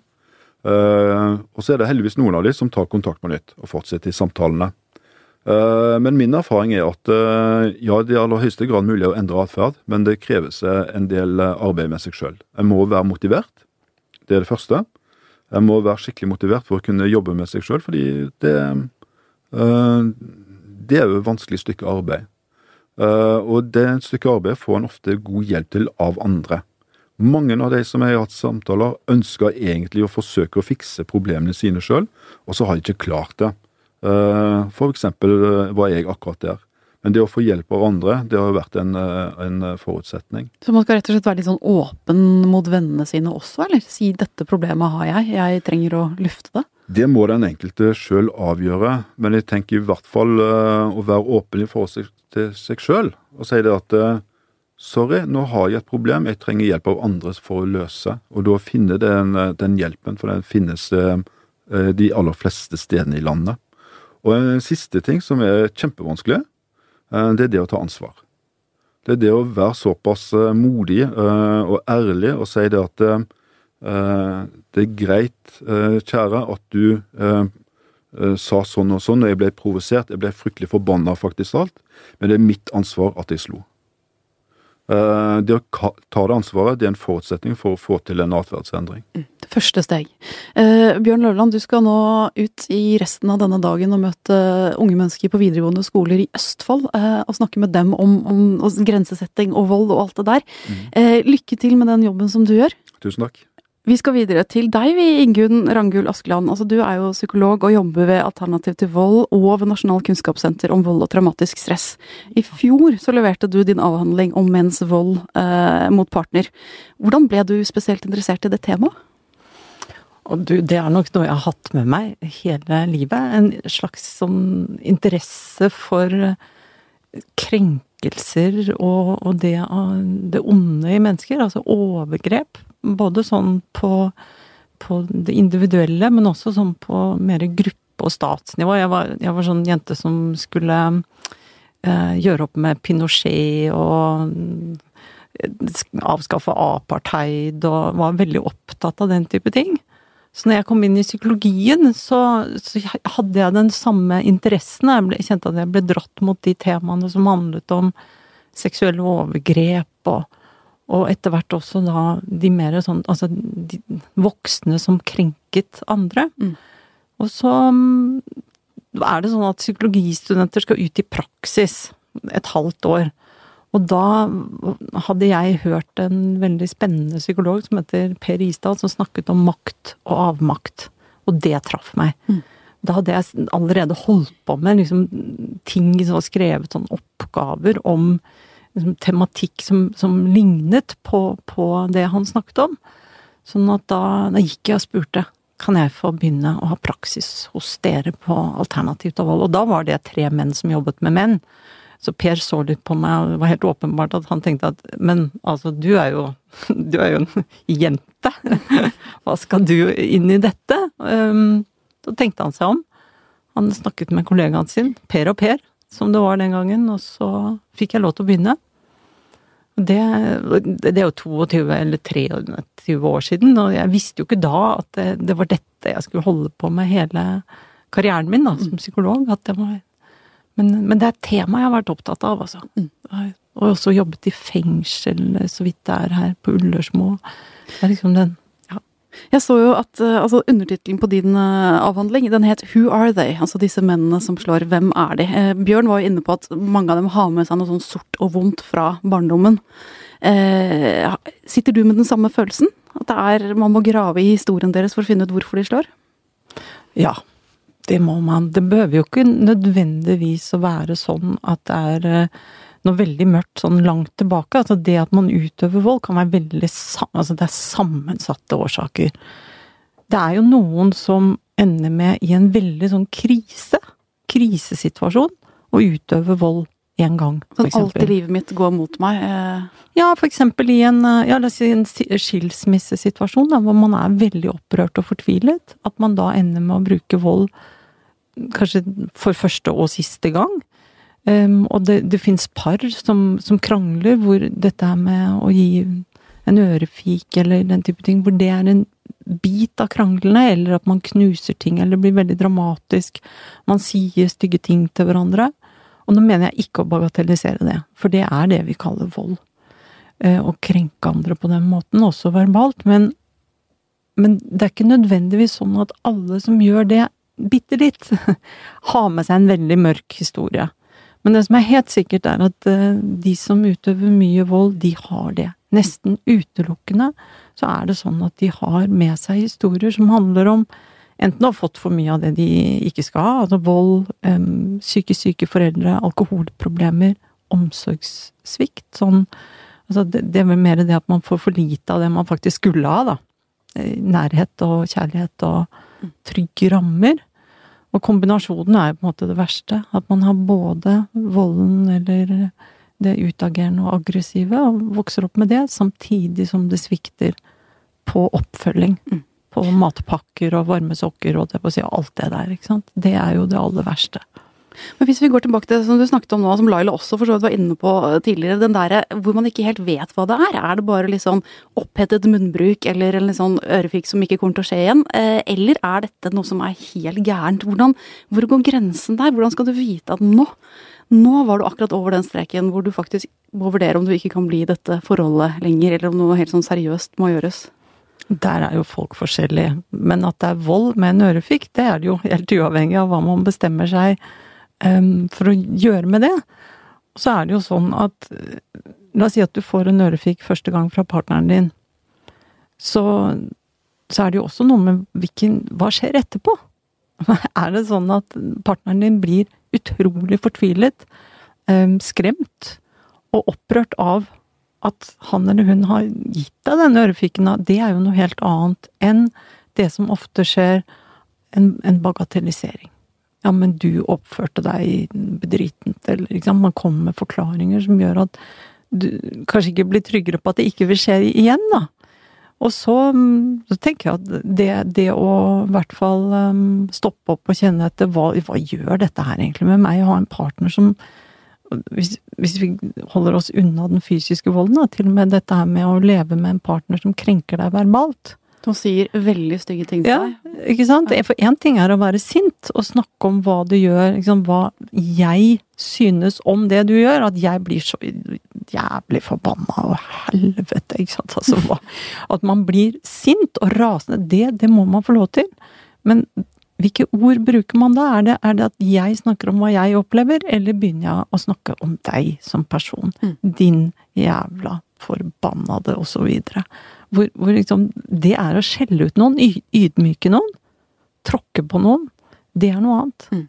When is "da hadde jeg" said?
173.87-175.61, 182.83-183.47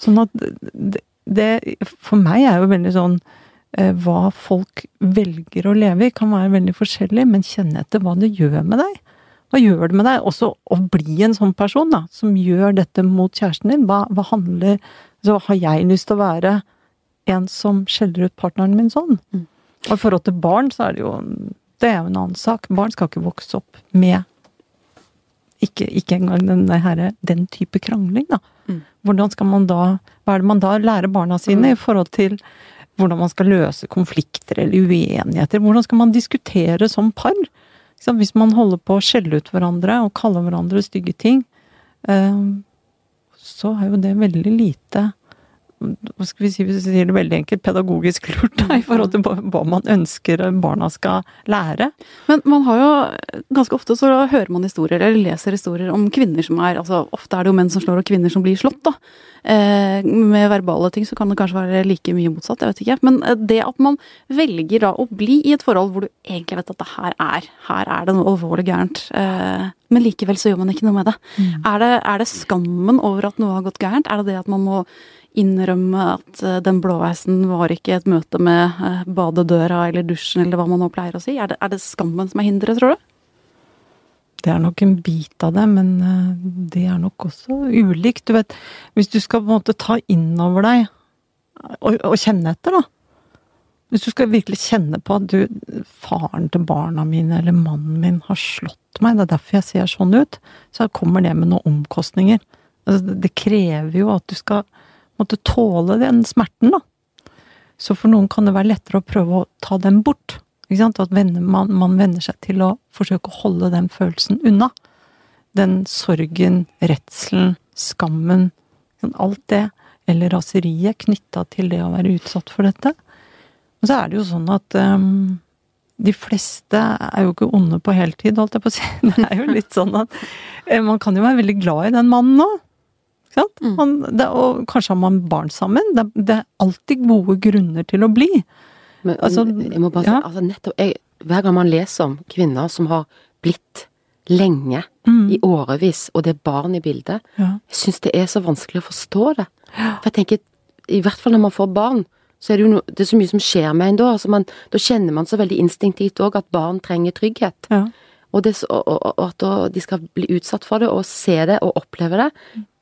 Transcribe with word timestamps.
Sånn 0.00 0.20
at 0.22 0.32
det, 0.36 1.02
det 1.24 1.50
For 1.88 2.20
meg 2.20 2.44
er 2.44 2.60
jo 2.60 2.70
veldig 2.72 2.92
sånn 2.94 3.18
eh, 3.78 3.92
Hva 4.04 4.30
folk 4.34 4.84
velger 5.00 5.68
å 5.68 5.76
leve 5.76 6.08
i, 6.08 6.14
kan 6.14 6.32
være 6.34 6.54
veldig 6.56 6.76
forskjellig, 6.76 7.26
men 7.28 7.44
kjenne 7.46 7.82
etter 7.84 8.04
hva 8.04 8.16
det 8.18 8.32
gjør 8.36 8.62
med 8.62 8.80
deg. 8.82 9.02
Hva 9.52 9.60
gjør 9.62 9.90
det 9.90 9.98
med 10.00 10.08
deg 10.08 10.24
også 10.26 10.52
å 10.58 10.78
bli 10.92 11.20
en 11.22 11.36
sånn 11.36 11.54
person, 11.56 11.92
da, 11.92 12.04
som 12.10 12.34
gjør 12.36 12.74
dette 12.80 13.04
mot 13.06 13.30
kjæresten 13.32 13.72
din? 13.72 13.84
Hva, 13.88 14.04
hva 14.10 14.26
handler 14.32 14.80
Så 15.24 15.38
har 15.46 15.58
jeg 15.58 15.86
lyst 15.88 16.08
til 16.10 16.18
å 16.18 16.24
være 16.24 16.56
en 17.30 17.46
som 17.50 17.84
skjeller 17.90 18.28
ut 18.28 18.36
partneren 18.38 18.76
min 18.78 18.90
sånn? 18.92 19.16
Mm. 19.34 19.46
Og 19.86 19.94
i 19.94 20.00
forhold 20.02 20.26
til 20.26 20.36
barn, 20.42 20.70
så 20.74 20.88
er 20.88 20.96
det 20.96 21.02
jo 21.02 21.12
Det 21.80 21.90
er 21.90 21.98
jo 22.00 22.10
en 22.10 22.16
annen 22.22 22.38
sak. 22.38 22.68
Barn 22.72 22.94
skal 22.94 23.10
ikke 23.10 23.24
vokse 23.24 23.58
opp 23.58 23.80
med 23.92 24.24
ikke, 25.64 25.86
ikke 25.88 26.18
engang 26.18 26.46
den, 26.46 26.68
her, 26.68 27.10
den 27.24 27.46
type 27.52 27.80
krangling, 27.80 28.26
da. 28.28 28.38
Mm. 28.68 28.80
Hvordan 29.06 29.32
skal 29.32 29.48
man 29.48 29.66
da 29.70 29.82
Hva 30.26 30.34
er 30.34 30.42
det 30.42 30.50
man 30.50 30.60
da 30.60 30.76
lærer 30.78 31.08
barna 31.12 31.38
sine 31.38 31.70
Mm. 31.70 31.72
i 31.72 31.78
forhold 31.80 32.10
til 32.10 32.38
hvordan 32.96 33.18
man 33.18 33.28
skal 33.28 33.46
løse 33.46 33.86
konflikter 33.86 34.58
eller 34.58 34.72
uenigheter? 34.88 35.60
Hvordan 35.60 35.82
skal 35.84 35.98
man 35.98 36.12
diskutere 36.12 36.88
som 36.88 37.12
par? 37.12 37.34
Hvis 38.04 38.34
man 38.34 38.52
holder 38.52 38.78
på 38.78 38.96
å 38.96 39.04
skjelle 39.04 39.36
ut 39.36 39.50
hverandre 39.52 40.04
og 40.04 40.14
kalle 40.14 40.40
hverandre 40.44 40.82
stygge 40.82 41.12
ting, 41.16 41.44
eh, 42.08 42.42
så 43.36 43.72
er 43.80 43.90
jo 43.90 43.96
det 43.96 44.16
veldig 44.16 44.44
lite 44.44 45.12
hva 45.76 46.24
skal 46.24 46.46
vi 46.46 46.50
si, 46.52 46.64
hvis 46.64 46.86
vi 46.86 46.94
sier 46.94 47.08
det 47.08 47.16
veldig 47.16 47.40
enkelt, 47.42 47.62
pedagogisk 47.64 48.30
lurt 48.32 48.56
da, 48.62 48.78
i 48.78 48.84
forhold 48.84 49.12
til 49.12 49.24
hva 49.24 49.62
man 49.68 49.84
ønsker 49.92 50.40
barna 50.62 50.88
skal 50.92 51.26
lære. 51.50 51.90
Men 52.30 52.42
man 52.48 52.64
har 52.68 52.80
jo 52.80 52.90
ganske 53.58 53.76
ofte 53.76 53.96
så 53.98 54.10
hører 54.32 54.52
man 54.52 54.64
historier, 54.64 55.02
eller 55.02 55.20
leser 55.32 55.56
historier 55.56 55.92
om 55.92 56.08
kvinner 56.12 56.46
som 56.46 56.60
er 56.64 56.80
altså 56.80 57.04
Ofte 57.16 57.36
er 57.36 57.46
det 57.46 57.52
jo 57.52 57.56
menn 57.56 57.70
som 57.72 57.82
slår, 57.84 58.00
og 58.00 58.08
kvinner 58.08 58.32
som 58.32 58.42
blir 58.44 58.56
slått, 58.58 58.80
da. 58.86 58.94
Eh, 59.46 60.02
med 60.02 60.48
verbale 60.50 60.90
ting 60.90 61.04
så 61.06 61.14
kan 61.14 61.30
det 61.30 61.36
kanskje 61.38 61.60
være 61.60 61.84
like 61.86 62.14
mye 62.16 62.32
motsatt, 62.34 62.64
jeg 62.64 62.72
vet 62.72 62.82
ikke. 62.82 62.96
Men 63.06 63.20
eh, 63.22 63.36
det 63.38 63.60
at 63.62 63.78
man 63.82 63.98
velger 64.32 64.82
da 64.82 64.94
å 64.96 65.06
bli 65.06 65.38
i 65.46 65.54
et 65.54 65.62
forhold 65.62 65.92
hvor 65.94 66.06
du 66.06 66.10
egentlig 66.26 66.58
vet 66.58 66.72
at 66.72 66.80
det 66.80 66.88
her 66.96 67.14
er 67.22 67.50
Her 67.68 67.92
er 67.98 68.08
det 68.08 68.16
noe 68.16 68.32
alvorlig 68.32 68.66
gærent. 68.66 69.04
Eh, 69.14 69.68
men 69.94 70.02
likevel 70.02 70.40
så 70.40 70.50
gjør 70.50 70.64
man 70.64 70.72
ikke 70.72 70.88
noe 70.88 70.96
med 70.98 71.06
det. 71.12 71.14
Er 71.62 71.78
det. 71.82 71.92
Er 72.02 72.18
det 72.18 72.26
skammen 72.32 72.98
over 72.98 73.28
at 73.28 73.38
noe 73.38 73.54
har 73.54 73.66
gått 73.68 73.78
gærent? 73.82 74.10
Er 74.10 74.22
det 74.22 74.32
det 74.32 74.40
at 74.40 74.50
man 74.50 74.66
må 74.66 74.82
innrømme 75.38 76.06
at 76.16 76.42
eh, 76.42 76.60
den 76.64 76.80
blåveisen 76.84 77.44
var 77.50 77.72
ikke 77.72 77.98
et 77.98 78.08
møte 78.10 78.40
med 78.42 78.80
eh, 78.80 79.04
badedøra 79.06 79.86
eller 79.90 80.06
dusjen 80.06 80.46
eller 80.46 80.60
hva 80.60 80.68
man 80.70 80.82
nå 80.84 80.90
pleier 80.94 81.18
å 81.18 81.22
si? 81.22 81.36
Er 81.38 81.52
det, 81.52 81.60
er 81.60 81.72
det 81.72 81.82
skammen 81.84 82.30
som 82.32 82.42
er 82.42 82.48
hinderet, 82.48 82.80
tror 82.80 82.96
du? 82.96 83.04
Det 84.46 84.52
er 84.52 84.60
nok 84.62 84.82
en 84.84 84.98
bit 85.02 85.42
av 85.42 85.56
det, 85.56 85.64
men 85.72 85.94
eh, 86.00 86.34
det 86.74 86.84
er 86.88 86.98
nok 87.02 87.28
også 87.28 87.62
ulikt. 87.70 88.26
Du 88.28 88.36
vet, 88.36 88.56
hvis 88.98 89.10
du 89.12 89.18
skal 89.22 89.42
på 89.42 89.50
en 89.50 89.58
måte 89.58 89.76
ta 89.76 89.98
inn 90.12 90.34
over 90.42 90.66
deg 90.66 90.86
og, 91.80 91.96
og 91.96 92.18
kjenne 92.20 92.52
etter, 92.54 92.76
da. 92.76 92.84
Hvis 93.94 94.02
du 94.02 94.10
skal 94.10 94.32
virkelig 94.32 94.58
kjenne 94.64 94.98
på 94.98 95.20
at 95.20 95.28
du, 95.30 95.84
faren 96.02 96.48
til 96.50 96.64
barna 96.66 97.04
mine 97.06 97.38
eller 97.38 97.54
mannen 97.54 98.00
min 98.02 98.18
har 98.26 98.38
slått 98.40 98.98
meg, 99.04 99.14
det 99.14 99.28
er 99.28 99.34
derfor 99.36 99.58
jeg 99.60 99.66
ser 99.68 99.90
sånn 99.90 100.16
ut, 100.16 100.40
så 100.74 100.88
kommer 100.90 101.22
det 101.22 101.36
med 101.38 101.52
noen 101.52 101.68
omkostninger. 101.70 102.40
Altså, 102.86 103.14
det 103.22 103.30
krever 103.38 103.94
jo 104.00 104.10
at 104.14 104.26
du 104.30 104.34
skal 104.38 104.64
måtte 105.20 105.38
tåle 105.46 105.98
den 106.02 106.22
smerten, 106.26 106.74
da. 106.74 106.82
Så 107.76 107.96
for 107.98 108.08
noen 108.12 108.28
kan 108.32 108.48
det 108.48 108.54
være 108.56 108.72
lettere 108.72 109.02
å 109.02 109.06
prøve 109.06 109.40
å 109.40 109.46
ta 109.64 109.78
den 109.80 110.00
bort. 110.04 110.38
At 110.72 111.12
man, 111.14 111.70
man 111.70 111.96
venner 111.98 112.24
seg 112.24 112.38
til 112.42 112.62
å 112.64 112.74
forsøke 112.94 113.30
å 113.30 113.40
holde 113.42 113.70
den 113.74 113.90
følelsen 113.92 114.40
unna. 114.48 114.70
Den 115.56 115.84
sorgen, 115.88 116.64
redselen, 116.80 117.54
skammen, 117.76 118.50
alt 119.14 119.42
det. 119.52 119.68
Eller 120.10 120.32
raseriet 120.32 121.04
knytta 121.04 121.44
til 121.52 121.70
det 121.70 121.82
å 121.84 121.92
være 121.94 122.16
utsatt 122.16 122.50
for 122.52 122.66
dette. 122.66 122.94
Og 123.82 123.90
så 123.90 124.00
er 124.00 124.10
det 124.10 124.18
jo 124.18 124.26
sånn 124.26 124.48
at 124.50 124.76
um, 124.80 125.38
de 126.02 126.12
fleste 126.16 126.78
er 126.78 127.24
jo 127.24 127.32
ikke 127.32 127.50
onde 127.56 127.78
på 127.82 127.94
heltid, 127.96 128.38
holdt 128.40 128.56
jeg 128.56 128.64
på 128.64 128.72
å 128.72 128.76
si. 128.76 128.86
Det 129.16 129.26
er 129.28 129.40
jo 129.40 129.48
litt 129.50 129.76
sånn 129.76 129.94
at 129.98 130.12
eh, 130.66 130.82
man 130.84 131.00
kan 131.02 131.16
jo 131.16 131.24
være 131.24 131.40
veldig 131.42 131.58
glad 131.60 131.90
i 131.90 131.96
den 131.98 132.10
mannen 132.12 132.40
nå. 132.40 132.48
Mm. 133.62 133.74
Man, 133.76 133.92
det, 134.16 134.26
og 134.28 134.62
kanskje 134.70 134.94
har 134.94 135.00
man 135.00 135.20
barn 135.28 135.50
sammen. 135.50 135.82
Det, 135.96 136.04
det 136.14 136.36
er 136.38 136.44
alltid 136.62 137.02
gode 137.08 137.36
grunner 137.40 137.84
til 137.88 138.04
å 138.06 138.08
bli. 138.12 138.28
Men 139.06 139.16
Altså, 139.22 139.44
jeg 139.46 139.80
må 139.80 139.90
bare 139.92 140.04
si, 140.04 140.10
ja. 140.10 140.20
altså 140.24 140.42
nettopp, 140.44 140.74
jeg, 140.80 140.96
Hver 141.26 141.42
gang 141.46 141.54
man 141.56 141.70
leser 141.72 142.04
om 142.04 142.18
kvinner 142.28 142.68
som 142.68 142.86
har 142.92 143.06
blitt 143.42 143.86
lenge, 144.28 144.82
Mm. 145.06 145.30
i 145.30 145.38
årevis, 145.46 146.10
og 146.14 146.24
det 146.26 146.32
er 146.34 146.40
barn 146.44 146.74
i 146.74 146.80
bildet, 146.80 147.20
Ja. 147.38 147.60
jeg 147.70 147.76
syns 147.78 148.00
det 148.02 148.10
er 148.14 148.26
så 148.26 148.40
vanskelig 148.42 148.82
å 148.82 148.88
forstå 148.88 149.36
det. 149.36 149.46
For 150.02 150.10
jeg 150.10 150.12
tenker, 150.18 150.38
i 150.88 151.00
hvert 151.00 151.16
fall 151.22 151.32
når 151.32 151.40
man 151.44 151.50
får 151.54 151.72
barn, 151.72 152.00
så 152.40 152.52
er 152.52 152.56
det 152.58 152.64
jo 152.66 152.70
no, 152.72 152.80
det 152.88 153.00
er 153.00 153.04
så 153.12 153.16
mye 153.16 153.28
som 153.30 153.38
skjer 153.40 153.72
med 153.74 153.88
en 153.88 153.96
da. 153.96 154.08
Altså 154.12 154.28
man, 154.28 154.44
da 154.70 154.78
kjenner 154.78 155.12
man 155.12 155.24
så 155.26 155.38
veldig 155.38 155.58
instinktivt 155.62 156.18
òg 156.20 156.36
at 156.36 156.50
barn 156.50 156.80
trenger 156.80 157.12
trygghet. 157.12 157.70
Ja. 157.70 157.86
Og, 158.34 158.42
det, 158.42 158.56
og, 158.68 158.82
og, 158.86 159.14
og 159.16 159.28
at 159.30 159.72
de 159.72 159.80
skal 159.80 160.02
bli 160.14 160.26
utsatt 160.36 160.64
for 160.66 160.78
det, 160.82 160.88
og 160.90 161.04
se 161.06 161.38
det 161.46 161.60
og 161.62 161.72
oppleve 161.78 162.18
det. 162.26 162.30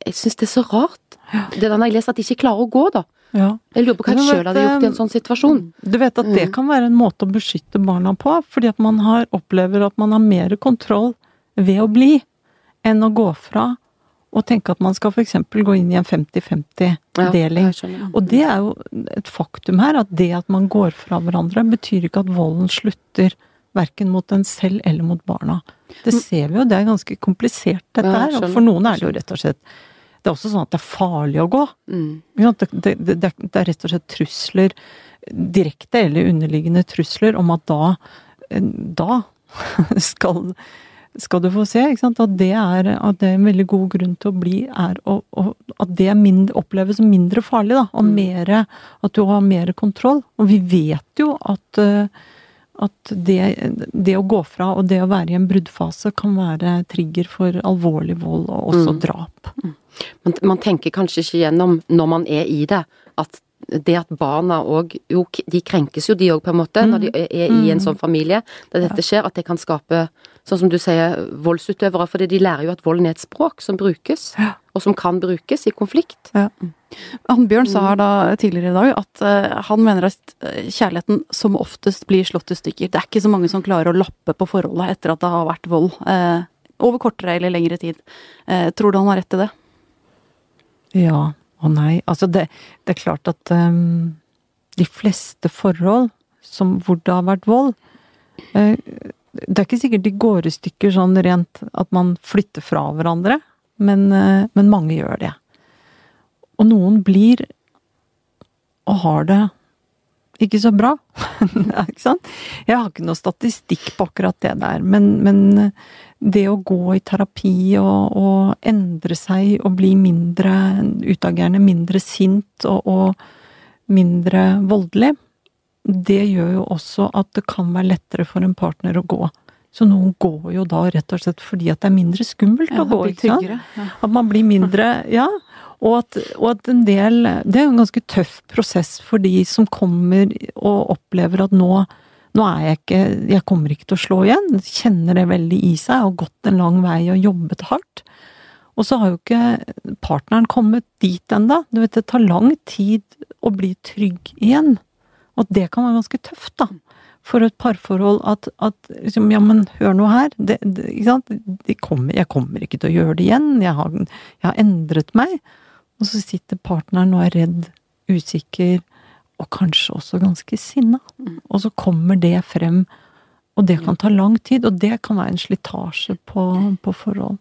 Jeg 0.06 0.14
syns 0.18 0.36
det 0.40 0.46
er 0.48 0.52
så 0.52 0.64
rart. 0.70 1.18
Det 1.54 1.62
er 1.64 1.70
da 1.72 1.76
når 1.80 1.88
jeg 1.90 1.96
leser 1.98 2.10
at 2.14 2.16
de 2.20 2.24
ikke 2.26 2.40
klarer 2.44 2.64
å 2.66 2.70
gå, 2.70 2.84
da. 2.94 3.04
ja. 3.34 3.48
Jeg 3.74 3.84
lurer 3.86 3.96
på 3.98 4.04
hva 4.06 4.14
jeg 4.14 4.26
sjøl 4.28 4.46
hadde 4.50 4.62
gjort 4.64 4.82
i 4.84 4.88
en 4.90 4.98
sånn 4.98 5.12
situasjon. 5.14 5.60
Du 5.82 5.96
vet 5.98 6.18
at 6.18 6.26
det 6.34 6.48
Mm. 6.48 6.52
kan 6.52 6.66
være 6.68 6.86
en 6.90 6.94
måte 6.98 7.24
å 7.26 7.30
beskytte 7.32 7.80
barna 7.84 8.14
på, 8.14 8.36
fordi 8.48 8.68
at 8.68 8.78
man 8.78 8.98
har, 9.00 9.26
opplever 9.32 9.84
at 9.86 9.96
man 9.98 10.12
har 10.12 10.20
mer 10.20 10.54
kontroll 10.56 11.14
ved 11.56 11.80
å 11.80 11.88
bli, 11.90 12.22
enn 12.84 13.00
å 13.02 13.10
gå 13.14 13.34
fra 13.36 13.76
og 14.34 14.44
tenke 14.46 14.70
at 14.74 14.80
man 14.80 14.94
skal 14.94 15.12
f.eks. 15.14 15.32
gå 15.48 15.76
inn 15.78 15.92
i 15.92 15.96
en 15.96 16.04
50-50-deling. 16.04 17.68
Ja. 17.70 18.08
Og 18.12 18.26
det 18.28 18.42
er 18.42 18.58
jo 18.58 18.74
et 19.14 19.28
faktum 19.30 19.78
her, 19.82 19.96
at 20.00 20.10
det 20.10 20.32
at 20.34 20.48
man 20.50 20.68
går 20.68 20.90
fra 20.96 21.20
hverandre, 21.22 21.62
betyr 21.70 22.08
ikke 22.08 22.24
at 22.24 22.32
volden 22.34 22.68
slutter 22.68 23.34
verken 23.74 24.10
mot 24.10 24.30
en 24.34 24.44
selv 24.46 24.80
eller 24.84 25.02
mot 25.06 25.22
barna. 25.26 25.60
Det 26.04 26.14
ser 26.14 26.48
vi 26.50 26.58
jo, 26.60 26.64
det 26.66 26.76
er 26.80 26.84
ganske 26.88 27.16
komplisert 27.22 27.82
dette 27.94 28.10
Ja, 28.10 28.26
her. 28.26 28.36
Og 28.42 28.52
for 28.52 28.60
noen 28.62 28.86
er 28.86 28.98
det 28.98 29.06
jo 29.08 29.14
rett 29.14 29.32
og 29.34 29.38
slett 29.38 29.58
Det 30.24 30.30
er 30.30 30.36
også 30.38 30.50
sånn 30.54 30.64
at 30.64 30.72
det 30.72 30.78
er 30.80 30.86
farlig 30.88 31.40
å 31.42 31.50
gå. 31.52 31.62
Mm. 31.92 32.12
Det, 32.40 32.68
det, 32.72 32.94
det, 33.04 33.32
det 33.44 33.58
er 33.60 33.68
rett 33.68 33.84
og 33.84 33.92
slett 33.92 34.06
trusler, 34.08 34.72
direkte 35.28 36.00
eller 36.06 36.30
underliggende 36.32 36.82
trusler, 36.88 37.36
om 37.36 37.52
at 37.54 37.66
da 37.68 37.94
Da 38.50 39.22
skal, 40.02 40.52
skal 41.20 41.40
du 41.44 41.48
få 41.54 41.64
se, 41.68 41.84
ikke 41.90 42.02
sant. 42.02 42.20
At 42.24 42.34
det 42.40 42.50
er, 42.56 42.88
at 42.96 43.20
det 43.20 43.28
er 43.30 43.36
en 43.38 43.48
veldig 43.48 43.66
god 43.70 43.86
grunn 43.94 44.14
til 44.20 44.32
å 44.32 44.38
bli, 44.44 44.58
er 44.68 44.98
å, 45.08 45.20
å, 45.36 45.44
at 45.80 45.92
det 46.00 46.10
mindre, 46.18 46.56
oppleves 46.60 46.98
som 47.00 47.08
mindre 47.10 47.42
farlig, 47.44 47.76
da. 47.78 47.86
Og 47.92 48.04
Mm. 48.04 48.14
mere 48.16 48.64
At 49.04 49.12
du 49.16 49.24
har 49.28 49.40
mer 49.44 49.72
kontroll. 49.72 50.22
Og 50.38 50.48
vi 50.50 50.58
vet 50.58 51.20
jo 51.20 51.36
at, 51.40 51.78
eh, 51.78 52.08
At 52.82 53.12
det, 53.14 53.38
det 53.94 54.16
å 54.18 54.24
gå 54.26 54.40
fra 54.44 54.72
og 54.74 54.88
det 54.90 54.98
å 55.02 55.06
være 55.08 55.30
i 55.30 55.34
en 55.38 55.46
bruddfase 55.46 56.10
kan 56.16 56.34
være 56.34 56.84
trigger 56.90 57.28
for 57.30 57.52
alvorlig 57.62 58.16
vold 58.18 58.48
og 58.50 58.72
også 58.74 58.94
Mm. 58.96 59.00
drap. 59.00 59.52
Man, 60.24 60.34
man 60.42 60.58
tenker 60.58 60.90
kanskje 60.90 61.22
ikke 61.22 61.38
gjennom 61.44 61.82
når 61.88 62.08
man 62.08 62.26
er 62.26 62.44
i 62.50 62.64
det, 62.66 62.84
at 63.16 63.40
det 63.86 63.94
at 63.96 64.08
barna 64.18 64.58
òg 64.66 64.98
Jo, 65.08 65.22
de 65.48 65.60
krenkes 65.62 66.08
jo 66.10 66.14
de 66.14 66.28
òg, 66.34 66.42
på 66.42 66.50
en 66.50 66.58
måte, 66.58 66.82
når 66.84 67.00
de 67.00 67.10
er 67.14 67.28
er 67.30 67.48
i 67.64 67.70
en 67.70 67.78
sånn 67.80 67.96
familie 67.96 68.42
der 68.72 68.80
dette 68.88 69.00
skjer, 69.06 69.24
at 69.24 69.34
det 69.34 69.44
kan 69.46 69.56
skape, 69.56 70.08
sånn 70.44 70.58
som 70.58 70.68
du 70.68 70.76
sier, 70.76 71.14
voldsutøvere. 71.32 72.08
fordi 72.08 72.26
de 72.28 72.38
lærer 72.40 72.64
jo 72.64 72.72
at 72.72 72.82
volden 72.84 73.06
er 73.06 73.10
et 73.14 73.22
språk 73.22 73.62
som 73.62 73.76
brukes, 73.76 74.34
Ja. 74.38 74.56
og 74.74 74.82
som 74.82 74.92
kan 74.94 75.20
brukes 75.20 75.66
i 75.66 75.70
konflikt. 75.70 76.32
Han 77.30 77.46
Bjørn 77.50 77.68
sa 77.70 77.82
her 77.88 78.00
da 78.00 78.08
tidligere 78.40 78.72
i 78.72 78.78
dag 78.78 78.90
at 78.98 79.22
eh, 79.24 79.54
han 79.68 79.84
mener 79.84 80.08
at 80.08 80.34
eh, 80.44 80.66
kjærligheten 80.68 81.22
som 81.34 81.58
oftest 81.60 82.08
blir 82.10 82.26
slått 82.28 82.52
i 82.54 82.58
stykker. 82.58 82.90
Det 82.90 83.00
er 83.00 83.08
ikke 83.08 83.24
så 83.24 83.32
mange 83.32 83.50
som 83.52 83.64
klarer 83.64 83.92
å 83.92 83.96
lappe 83.96 84.34
på 84.36 84.48
forholdet 84.50 84.96
etter 84.96 85.14
at 85.14 85.22
det 85.22 85.32
har 85.34 85.48
vært 85.48 85.70
vold. 85.70 85.92
eh, 86.06 86.44
over 86.84 86.98
kortere 86.98 87.36
eller 87.36 87.52
lengre 87.54 87.76
tid. 87.78 88.00
Tror 88.74 88.92
du 88.92 88.98
han 88.98 89.06
har 89.06 89.20
rett 89.20 89.36
i 89.36 89.38
det? 89.44 89.46
Ja 90.98 91.20
og 91.64 91.72
nei. 91.72 92.02
Altså, 92.10 92.28
det, 92.30 92.48
det 92.84 92.94
er 92.94 93.00
klart 93.00 93.30
at 93.30 93.52
um, 93.54 94.14
de 94.78 94.86
fleste 94.88 95.50
forhold 95.52 96.10
som, 96.44 96.76
hvor 96.84 97.00
det 97.00 97.14
har 97.14 97.24
vært 97.24 97.46
vold 97.48 97.72
uh, 98.52 98.74
Det 98.74 99.56
er 99.56 99.64
ikke 99.64 99.80
sikkert 99.80 100.04
de 100.04 100.12
går 100.26 100.48
i 100.48 100.54
stykker 100.54 100.92
sånn 100.94 101.16
rent 101.24 101.62
at 101.72 101.88
man 101.94 102.14
flytter 102.22 102.64
fra 102.64 102.84
hverandre, 102.94 103.40
men, 103.82 104.06
uh, 104.12 104.44
men 104.52 104.72
mange 104.72 104.98
gjør 104.98 105.18
det. 105.24 105.32
Og 106.58 106.68
noen 106.70 107.02
blir 107.06 107.44
og 108.84 108.98
har 109.04 109.28
det 109.28 109.42
ikke 110.42 110.58
så 110.60 110.72
bra. 110.74 110.90
Ikke 111.86 112.02
sant? 112.02 112.30
Jeg 112.66 112.74
har 112.74 112.88
ikke 112.90 113.04
noe 113.06 113.16
statistikk 113.16 113.92
på 113.94 114.08
akkurat 114.08 114.34
det 114.42 114.56
der, 114.60 114.82
men, 114.82 115.22
men 115.22 115.38
det 116.18 116.42
å 116.50 116.56
gå 116.58 116.96
i 116.96 117.02
terapi 117.06 117.76
og, 117.78 118.16
og 118.18 118.66
endre 118.66 119.16
seg 119.18 119.62
og 119.62 119.76
bli 119.78 119.92
mindre 119.98 120.54
utagerende, 121.06 121.62
mindre 121.62 122.02
sint 122.02 122.66
og, 122.66 122.82
og 122.82 123.94
mindre 123.94 124.58
voldelig, 124.66 125.14
det 125.84 126.22
gjør 126.24 126.52
jo 126.58 126.66
også 126.72 127.10
at 127.14 127.30
det 127.36 127.46
kan 127.50 127.70
være 127.74 127.92
lettere 127.92 128.26
for 128.26 128.44
en 128.44 128.56
partner 128.58 128.98
å 128.98 129.06
gå. 129.06 129.28
Så 129.74 129.86
noen 129.86 130.14
går 130.22 130.52
jo 130.54 130.66
da 130.70 130.84
rett 130.94 131.14
og 131.14 131.22
slett 131.22 131.42
fordi 131.42 131.70
at 131.72 131.82
det 131.82 131.90
er 131.90 131.96
mindre 131.96 132.26
skummelt 132.26 132.74
å 132.78 132.86
gå. 132.90 133.00
ikke 133.10 133.32
sant? 133.34 133.46
Ja. 133.46 133.88
At 134.00 134.10
man 134.10 134.30
blir 134.30 134.46
mindre 134.46 135.04
Ja. 135.12 135.28
Og 135.84 135.98
at, 136.00 136.16
og 136.38 136.46
at 136.54 136.70
en 136.72 136.80
del 136.86 137.26
Det 137.44 137.60
er 137.60 137.66
jo 137.66 137.74
en 137.74 137.82
ganske 137.82 138.02
tøff 138.08 138.38
prosess 138.48 138.96
for 139.04 139.20
de 139.20 139.42
som 139.48 139.68
kommer 139.68 140.32
og 140.56 140.94
opplever 140.96 141.44
at 141.44 141.52
nå 141.54 141.84
nå 142.34 142.42
er 142.48 142.62
jeg 142.64 142.78
ikke 142.80 143.02
Jeg 143.30 143.46
kommer 143.46 143.70
ikke 143.74 143.86
til 143.86 143.96
å 143.96 144.04
slå 144.04 144.16
igjen. 144.26 144.48
Kjenner 144.58 145.18
det 145.20 145.28
veldig 145.30 145.58
i 145.68 145.74
seg. 145.78 146.02
Har 146.02 146.16
gått 146.24 146.48
en 146.50 146.58
lang 146.58 146.80
vei 146.82 147.04
og 147.12 147.20
jobbet 147.22 147.62
hardt. 147.70 148.02
Og 148.74 148.88
så 148.88 148.98
har 148.98 149.12
jo 149.12 149.20
ikke 149.20 149.94
partneren 150.02 150.48
kommet 150.50 150.86
dit 151.02 151.22
vet, 151.30 151.94
det 151.94 152.06
tar 152.10 152.24
lang 152.24 152.56
tid 152.66 153.04
å 153.38 153.52
bli 153.54 153.74
trygg 153.86 154.32
igjen. 154.34 154.78
Og 155.38 155.46
det 155.54 155.68
kan 155.70 155.86
være 155.86 156.00
ganske 156.00 156.22
tøft, 156.26 156.56
da. 156.58 156.68
For 157.24 157.40
et 157.40 157.54
parforhold 157.56 158.18
at, 158.28 158.50
at 158.58 158.74
liksom, 158.90 159.30
Ja, 159.32 159.40
men 159.40 159.64
hør 159.78 159.94
nå 159.96 160.08
her. 160.10 160.34
Det, 160.36 160.58
det, 160.60 160.90
ikke 160.90 161.06
sant? 161.06 161.30
De 161.68 161.76
kommer, 161.78 162.18
jeg 162.18 162.28
kommer 162.34 162.66
ikke 162.66 162.82
til 162.82 162.90
å 162.90 162.96
gjøre 162.98 163.18
det 163.20 163.28
igjen. 163.28 163.52
Jeg 163.62 163.78
har, 163.78 163.94
jeg 163.94 164.48
har 164.48 164.58
endret 164.60 165.14
meg. 165.14 165.38
Og 166.00 166.10
så 166.10 166.20
sitter 166.22 166.60
partneren 166.60 167.14
og 167.16 167.24
er 167.26 167.38
redd, 167.38 167.70
usikker, 168.10 168.82
og 169.42 169.50
kanskje 169.54 169.96
også 169.96 170.20
ganske 170.22 170.58
sinna. 170.60 171.00
Og 171.50 171.64
så 171.64 171.70
kommer 171.78 172.18
det 172.20 172.36
frem, 172.46 172.84
og 173.54 173.66
det 173.68 173.76
kan 173.84 173.94
ta 173.98 174.10
lang 174.10 174.34
tid, 174.42 174.64
og 174.66 174.80
det 174.82 174.96
kan 175.06 175.18
være 175.20 175.34
en 175.34 175.38
slitasje 175.38 176.16
på, 176.26 176.44
på 176.82 176.94
forhold. 177.04 177.36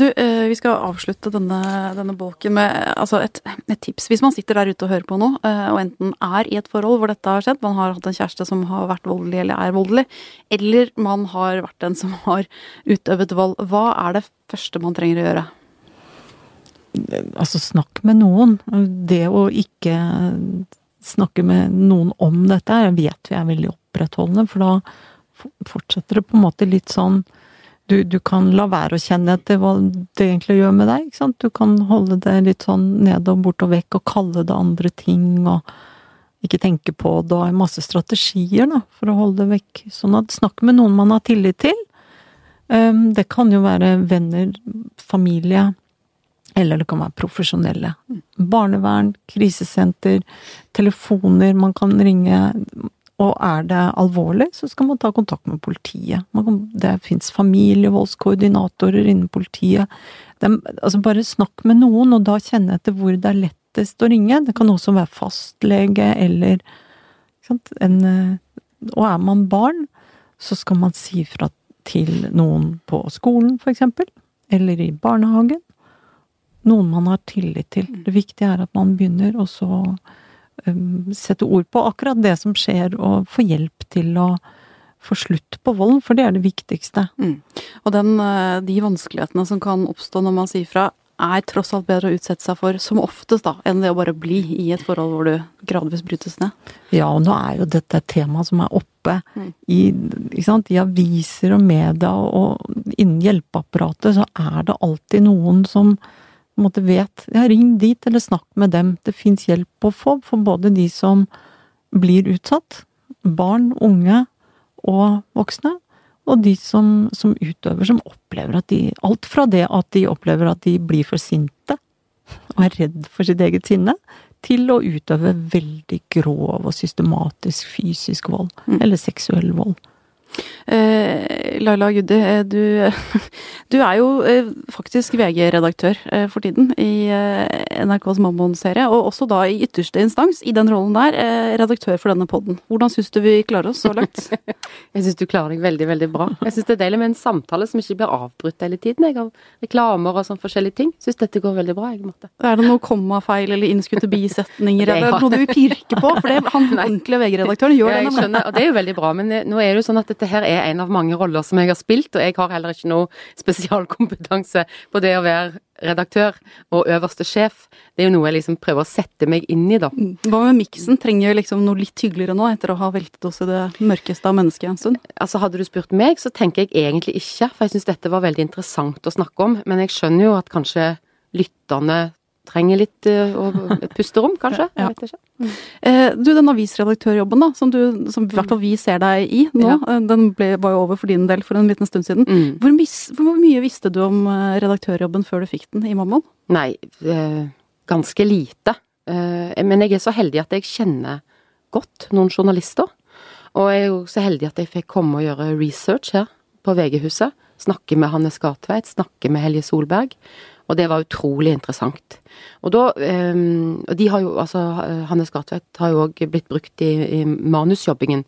Du, 0.00 0.06
eh, 0.08 0.46
vi 0.48 0.56
skal 0.56 0.80
avslutte 0.86 1.32
denne, 1.34 1.60
denne 1.96 2.14
bolken 2.16 2.54
med 2.56 2.72
altså 2.94 3.20
et, 3.24 3.42
et 3.68 3.80
tips. 3.84 4.08
Hvis 4.08 4.24
man 4.24 4.32
sitter 4.32 4.56
der 4.56 4.72
ute 4.72 4.86
og 4.86 4.94
hører 4.94 5.08
på 5.08 5.20
noe, 5.20 5.36
eh, 5.44 5.66
og 5.68 5.82
enten 5.82 6.14
er 6.24 6.48
i 6.48 6.56
et 6.60 6.72
forhold 6.72 7.02
hvor 7.02 7.12
dette 7.12 7.36
har 7.36 7.44
skjedd, 7.44 7.60
man 7.64 7.76
har 7.76 7.92
hatt 7.98 8.08
en 8.08 8.16
kjæreste 8.16 8.48
som 8.48 8.64
har 8.70 8.88
vært 8.88 9.08
voldelig 9.08 9.44
eller 9.44 9.60
er 9.60 9.76
voldelig, 9.76 10.06
eller 10.56 10.92
man 10.96 11.28
har 11.34 11.60
vært 11.68 11.84
den 11.84 12.00
som 12.00 12.16
har 12.24 12.48
utøvet 12.88 13.36
vold, 13.36 13.58
hva 13.68 13.90
er 14.08 14.20
det 14.20 14.26
første 14.48 14.80
man 14.80 14.96
trenger 14.96 15.20
å 15.20 15.28
gjøre? 15.28 15.46
Altså, 17.34 17.60
snakk 17.62 18.02
med 18.02 18.20
noen. 18.22 18.58
Det 19.08 19.26
å 19.28 19.48
ikke 19.50 19.96
snakke 21.04 21.44
med 21.46 21.72
noen 21.72 22.12
om 22.18 22.46
dette, 22.50 22.82
jeg 22.84 22.96
vet 22.98 23.30
vi 23.30 23.36
er 23.38 23.48
veldig 23.48 23.70
opprettholdende, 23.70 24.46
for 24.50 24.64
da 24.64 25.48
fortsetter 25.68 26.18
det 26.18 26.26
på 26.28 26.36
en 26.36 26.44
måte 26.48 26.66
litt 26.66 26.90
sånn 26.90 27.22
du, 27.88 28.02
du 28.04 28.18
kan 28.20 28.50
la 28.52 28.66
være 28.68 28.98
å 28.98 29.00
kjenne 29.00 29.38
etter 29.38 29.56
hva 29.62 29.70
det 29.80 30.26
egentlig 30.26 30.58
gjør 30.58 30.74
med 30.76 30.90
deg, 30.90 31.06
ikke 31.06 31.20
sant. 31.22 31.38
Du 31.40 31.48
kan 31.48 31.78
holde 31.88 32.18
det 32.20 32.34
litt 32.44 32.66
sånn 32.66 32.82
nede 33.06 33.32
og 33.32 33.46
bort 33.46 33.64
og 33.64 33.70
vekk, 33.72 33.96
og 33.96 34.04
kalle 34.12 34.44
det 34.44 34.52
andre 34.52 34.90
ting, 34.92 35.46
og 35.48 35.72
ikke 36.44 36.60
tenke 36.60 36.92
på 36.92 37.14
det, 37.24 37.32
og 37.32 37.56
masse 37.56 37.80
strategier, 37.80 38.68
da, 38.68 38.82
for 38.92 39.08
å 39.08 39.16
holde 39.16 39.40
det 39.40 39.56
vekk. 39.56 39.86
Sånn 39.94 40.18
at 40.20 40.36
snakk 40.36 40.60
med 40.60 40.76
noen 40.76 40.98
man 40.98 41.14
har 41.16 41.24
tillit 41.24 41.62
til. 41.64 41.80
Um, 42.68 43.14
Det 43.16 43.24
kan 43.32 43.48
jo 43.56 43.62
være 43.64 43.94
venner, 44.04 44.52
familie, 45.00 45.70
eller 46.58 46.80
det 46.80 46.88
kan 46.90 47.02
være 47.04 47.14
profesjonelle. 47.20 47.92
Barnevern, 48.50 49.12
krisesenter, 49.30 50.22
telefoner 50.74 51.54
man 51.54 51.74
kan 51.76 51.94
ringe. 52.02 52.38
Og 53.18 53.32
er 53.42 53.64
det 53.66 53.82
alvorlig, 53.98 54.48
så 54.54 54.68
skal 54.70 54.90
man 54.90 54.98
ta 55.02 55.10
kontakt 55.14 55.46
med 55.50 55.60
politiet. 55.62 56.26
Kan, 56.34 56.58
det 56.74 56.96
fins 57.06 57.30
familievoldskoordinatorer 57.34 59.06
innen 59.06 59.30
politiet. 59.30 59.90
Det, 60.38 60.52
altså 60.82 61.00
bare 61.02 61.26
snakk 61.26 61.64
med 61.66 61.80
noen, 61.82 62.14
og 62.14 62.26
da 62.26 62.38
kjenne 62.42 62.78
etter 62.78 62.94
hvor 62.94 63.14
det 63.14 63.30
er 63.30 63.40
lettest 63.48 64.02
å 64.02 64.10
ringe. 64.10 64.42
Det 64.46 64.54
kan 64.58 64.70
også 64.70 64.94
være 64.98 65.14
fastlege 65.14 66.12
eller 66.14 66.62
sant? 67.46 67.74
En, 67.82 68.02
Og 68.94 69.04
er 69.06 69.18
man 69.18 69.48
barn, 69.50 69.86
så 70.38 70.54
skal 70.54 70.78
man 70.78 70.94
si 70.94 71.24
fra 71.26 71.50
til 71.88 72.28
noen 72.36 72.76
på 72.86 73.02
skolen, 73.10 73.56
for 73.58 73.72
eksempel. 73.72 74.06
Eller 74.52 74.80
i 74.80 74.92
barnehagen. 74.92 75.60
Noen 76.66 76.90
man 76.90 77.06
har 77.06 77.20
tillit 77.26 77.70
til. 77.70 77.86
Det 78.04 78.14
viktige 78.14 78.50
er 78.54 78.64
at 78.64 78.72
man 78.74 78.96
begynner, 78.98 79.36
å 79.38 79.46
så 79.46 79.96
um, 80.66 81.12
sette 81.14 81.46
ord 81.46 81.68
på 81.70 81.84
akkurat 81.86 82.20
det 82.22 82.36
som 82.40 82.54
skjer, 82.58 82.96
og 82.98 83.28
få 83.30 83.46
hjelp 83.46 83.86
til 83.94 84.16
å 84.18 84.30
få 84.98 85.14
slutt 85.14 85.60
på 85.62 85.72
volden, 85.78 86.00
for 86.02 86.18
det 86.18 86.24
er 86.26 86.32
det 86.34 86.42
viktigste. 86.42 87.08
Og 87.84 87.92
den, 87.94 88.18
eh, 88.20 88.60
de 88.66 88.80
vanskelighetene 88.82 89.46
som 89.46 89.60
kan 89.62 89.86
oppstå 89.86 90.20
når 90.26 90.34
man 90.34 90.50
sier 90.50 90.66
fra, 90.66 90.90
er 91.18 91.42
tross 91.42 91.72
alt 91.74 91.86
bedre 91.86 92.10
å 92.10 92.14
utsette 92.14 92.42
seg 92.44 92.58
for, 92.58 92.78
som 92.78 93.00
oftest, 93.02 93.46
da, 93.46 93.56
enn 93.66 93.80
det 93.82 93.90
å 93.90 93.96
bare 93.98 94.14
bli 94.14 94.38
i 94.58 94.68
et 94.74 94.82
forhold 94.86 95.14
hvor 95.14 95.26
du 95.26 95.66
gradvis 95.66 96.04
brytes 96.06 96.38
ned. 96.42 96.50
Ja, 96.94 97.08
og 97.10 97.24
nå 97.26 97.34
er 97.34 97.58
jo 97.58 97.66
dette 97.66 97.98
et 97.98 98.06
tema 98.10 98.44
som 98.46 98.60
er 98.60 98.74
oppe 98.74 98.94
Mm. 99.08 99.54
i, 99.68 100.42
sant, 100.42 100.70
i 100.70 100.76
aviser 100.76 101.54
og 101.54 101.62
media, 101.62 102.10
og 102.12 102.60
innen 102.98 103.22
hjelpeapparatet 103.24 104.18
så 104.18 104.26
er 104.36 104.66
det 104.68 104.76
alltid 104.84 105.22
noen 105.24 105.64
som 105.64 105.94
på 106.58 106.62
en 106.64 106.66
måte 106.66 106.82
vet 106.82 107.24
Ja, 107.32 107.46
ring 107.48 107.76
dit, 107.78 107.98
eller 108.06 108.18
snakk 108.20 108.44
med 108.58 108.72
dem. 108.74 108.96
Det 109.06 109.14
fins 109.14 109.46
hjelp 109.46 109.86
å 109.86 109.94
få 109.94 110.18
for 110.26 110.42
både 110.42 110.72
de 110.74 110.88
som 110.90 111.28
blir 111.94 112.26
utsatt, 112.28 112.82
barn, 113.22 113.70
unge 113.80 114.26
og 114.84 115.22
voksne, 115.38 115.76
og 116.28 116.42
de 116.44 116.52
som, 116.60 117.08
som 117.16 117.32
utøver, 117.40 117.86
som 117.88 118.02
opplever 118.04 118.58
at 118.58 118.66
de 118.68 118.92
Alt 119.06 119.24
fra 119.24 119.46
det 119.48 119.64
at 119.70 119.88
de 119.96 120.04
opplever 120.10 120.50
at 120.50 120.60
de 120.66 120.76
blir 120.78 121.06
for 121.08 121.16
sinte 121.22 121.78
og 122.58 122.64
er 122.66 122.74
redd 122.76 123.06
for 123.08 123.24
sitt 123.24 123.40
eget 123.40 123.64
sinne, 123.70 123.94
til 124.44 124.68
å 124.70 124.82
utøve 124.84 125.32
veldig 125.54 126.00
grov 126.12 126.66
og 126.66 126.74
systematisk 126.76 127.70
fysisk 127.72 128.28
vold, 128.28 128.50
Mm. 128.66 128.82
eller 128.82 128.96
seksuell 129.00 129.52
vold. 129.56 129.78
Eh, 130.68 131.60
Laila 131.60 131.88
Guddi, 131.92 132.14
eh, 132.14 132.42
du, 132.44 132.90
du 133.72 133.76
er 133.80 133.98
jo 133.98 134.08
eh, 134.28 134.50
faktisk 134.72 135.16
VG-redaktør 135.16 135.96
for 136.28 136.44
tiden 136.44 136.70
i 136.80 137.08
NRKs 137.08 138.20
Mammon-serie, 138.22 138.84
og 138.92 139.08
også 139.08 139.28
da 139.30 139.42
i 139.48 139.62
ytterste 139.64 140.02
instans, 140.02 140.42
i 140.44 140.52
den 140.56 140.68
rollen 140.72 140.96
der, 140.96 141.16
redaktør 141.60 141.96
for 142.00 142.12
denne 142.12 142.28
podden. 142.28 142.58
Hvordan 142.68 142.92
syns 142.92 143.10
du 143.14 143.20
vi 143.24 143.38
klarer 143.48 143.72
oss 143.72 143.82
så 143.84 143.94
langt? 143.96 144.28
Jeg 144.94 145.04
syns 145.04 145.18
du 145.18 145.24
klarer 145.28 145.54
deg 145.54 145.62
veldig, 145.64 145.88
veldig 145.88 146.08
bra. 146.12 146.28
Jeg 146.44 146.54
syns 146.56 146.68
det 146.68 146.76
er 146.76 146.80
deilig 146.84 147.00
med 147.00 147.10
en 147.10 147.18
samtale 147.18 147.68
som 147.68 147.80
ikke 147.80 147.98
blir 148.00 148.12
avbrutt 148.12 148.64
hele 148.64 148.78
tiden, 148.80 149.06
jeg, 149.06 149.16
av 149.20 149.64
reklamer 149.64 150.16
og 150.16 150.26
sånn 150.26 150.40
forskjellige 150.40 150.76
ting. 150.80 150.92
Syns 151.02 151.18
dette 151.20 151.42
går 151.44 151.56
veldig 151.60 151.76
bra, 151.76 151.92
jeg, 151.94 152.02
Marte. 152.06 152.30
Er 152.44 152.58
det 152.58 152.66
noe 152.66 152.80
kommafeil 152.82 153.52
eller 153.54 153.72
innskutte 153.72 154.10
bisetninger, 154.10 154.90
eller 154.94 155.16
noe 155.16 155.32
du 155.32 155.38
vil 155.44 155.50
pirke 155.50 155.98
på? 155.98 156.12
For 156.18 156.28
det, 156.28 156.40
han 156.52 156.68
ordentlige 156.74 157.20
VG-redaktøren 157.22 157.76
gjør 157.78 157.92
Ja, 157.92 157.98
det 158.00 158.08
jeg 158.08 158.16
skjønner, 158.18 158.48
og 158.48 158.56
det 158.56 158.62
er 158.62 158.68
jo 158.68 158.76
veldig 158.78 158.96
bra, 158.98 159.12
men 159.20 159.34
nå 159.48 159.62
er 159.62 159.70
det 159.70 159.82
jo 159.82 159.86
sånn 159.90 160.02
at 160.02 160.12
dette 160.12 160.27
her 160.30 160.46
er 160.46 160.66
en 160.68 160.82
av 160.84 160.92
mange 160.92 161.16
roller 161.18 161.44
som 161.46 161.60
jeg 161.60 161.70
har 161.70 161.78
spilt, 161.78 162.10
og 162.14 162.22
jeg 162.22 162.36
har 162.36 162.52
heller 162.52 162.74
ikke 162.74 162.90
noe 162.90 163.08
spesialkompetanse 163.38 164.64
på 164.92 165.02
det 165.04 165.14
å 165.18 165.24
være 165.24 165.58
redaktør 165.84 166.36
og 166.74 166.88
øverste 166.90 167.26
sjef. 167.26 167.66
Det 167.94 168.02
er 168.02 168.08
jo 168.08 168.14
noe 168.16 168.28
jeg 168.28 168.38
liksom 168.38 168.58
prøver 168.62 168.82
å 168.82 168.88
sette 168.88 169.28
meg 169.30 169.46
inn 169.52 169.66
i, 169.70 169.78
da. 169.80 169.90
Mm. 169.94 170.16
Hva 170.26 170.42
med 170.48 170.60
miksen? 170.62 170.98
Trenger 171.00 171.30
jo 171.30 171.38
liksom 171.38 171.64
noe 171.66 171.78
litt 171.78 172.04
hyggeligere 172.04 172.36
nå, 172.38 172.48
etter 172.50 172.74
å 172.74 172.78
ha 172.80 172.90
veltet 172.94 173.28
oss 173.28 173.42
i 173.44 173.48
det 173.48 173.62
mørkeste 173.78 174.30
av 174.30 174.38
mennesket 174.38 174.72
en 174.72 174.80
stund? 174.80 175.10
Altså 175.16 175.42
Hadde 175.42 175.60
du 175.60 175.66
spurt 175.66 175.94
meg, 175.94 176.18
så 176.18 176.32
tenker 176.34 176.66
jeg 176.66 176.74
egentlig 176.82 177.14
ikke, 177.20 177.50
for 177.54 177.66
jeg 177.66 177.76
syns 177.76 177.88
dette 177.92 178.12
var 178.12 178.24
veldig 178.26 178.48
interessant 178.48 179.06
å 179.06 179.14
snakke 179.14 179.44
om. 179.44 179.58
Men 179.70 179.84
jeg 179.84 179.94
skjønner 179.94 180.28
jo 180.28 180.38
at 180.38 180.50
kanskje 180.52 180.96
lytterne 181.36 182.08
trenger 182.48 182.80
litt 182.80 183.08
uh, 183.10 183.76
pusterom, 183.96 184.34
kanskje. 184.40 184.66
Ja. 184.72 184.88
Jeg 184.88 184.94
vet 184.96 185.10
ikke. 185.10 185.20
Eh, 185.86 186.16
du, 186.18 186.32
den 186.34 186.48
avisredaktørjobben 186.50 187.44
da, 187.44 187.50
som, 187.54 187.70
du, 187.70 188.08
som 188.10 188.24
i 188.26 188.34
hvert 188.34 188.50
fall 188.50 188.58
vi 188.62 188.72
ser 188.80 188.98
deg 189.02 189.28
i 189.30 189.44
nå, 189.52 189.66
Ja. 189.68 189.76
eh, 189.92 190.00
den 190.08 190.30
ble, 190.38 190.54
var 190.58 190.74
jo 190.74 190.80
over 190.86 190.98
for 190.98 191.10
din 191.12 191.28
del 191.30 191.44
for 191.46 191.60
en 191.60 191.68
liten 191.70 191.86
stund 191.86 192.08
siden. 192.08 192.26
Mm. 192.26 192.56
Hvor, 192.62 192.74
mis, 192.74 192.96
hvor 193.14 193.38
mye 193.38 193.62
visste 193.64 193.92
du 193.94 194.00
om 194.06 194.24
eh, 194.32 194.58
redaktørjobben 194.64 195.26
før 195.28 195.44
du 195.44 195.52
fikk 195.52 195.68
den 195.76 195.86
i 195.86 195.94
Mammon? 195.98 196.24
Nei, 196.50 196.72
eh, 197.04 197.44
ganske 197.88 198.26
lite. 198.26 198.74
Eh, 199.08 199.52
men 199.64 199.84
jeg 199.86 199.98
er 200.00 200.04
så 200.08 200.16
heldig 200.16 200.42
at 200.46 200.56
jeg 200.58 200.66
kjenner 200.68 201.22
godt 201.76 202.08
noen 202.16 202.32
journalister. 202.32 202.88
Og 203.58 203.70
jeg 203.72 203.84
er 203.86 203.90
jo 203.92 204.02
så 204.10 204.22
heldig 204.24 204.50
at 204.50 204.58
jeg 204.60 204.72
fikk 204.72 204.90
komme 204.98 205.20
og 205.20 205.26
gjøre 205.28 205.52
research 205.60 206.12
her 206.16 206.26
på 206.66 206.74
VG-huset. 206.76 207.32
Snakke 207.58 207.96
med 207.98 208.12
Hanne 208.12 208.30
Skartveit, 208.30 208.86
snakke 208.86 209.30
med 209.34 209.42
Helje 209.42 209.64
Solberg. 209.66 210.12
Og 210.68 210.76
det 210.76 210.88
var 210.90 211.04
utrolig 211.04 211.54
interessant. 211.56 212.20
Og 212.62 212.72
da 212.74 212.84
eh, 213.00 213.34
Og 213.88 213.94
de 213.96 214.08
har 214.12 214.20
jo, 214.20 214.36
altså 214.38 214.60
Hanne 215.08 215.26
Skartveit 215.26 215.80
har 215.80 215.94
jo 215.94 216.06
òg 216.06 216.24
blitt 216.28 216.48
brukt 216.48 216.84
i, 216.84 216.92
i 217.20 217.24
manusjobbingen. 217.24 218.24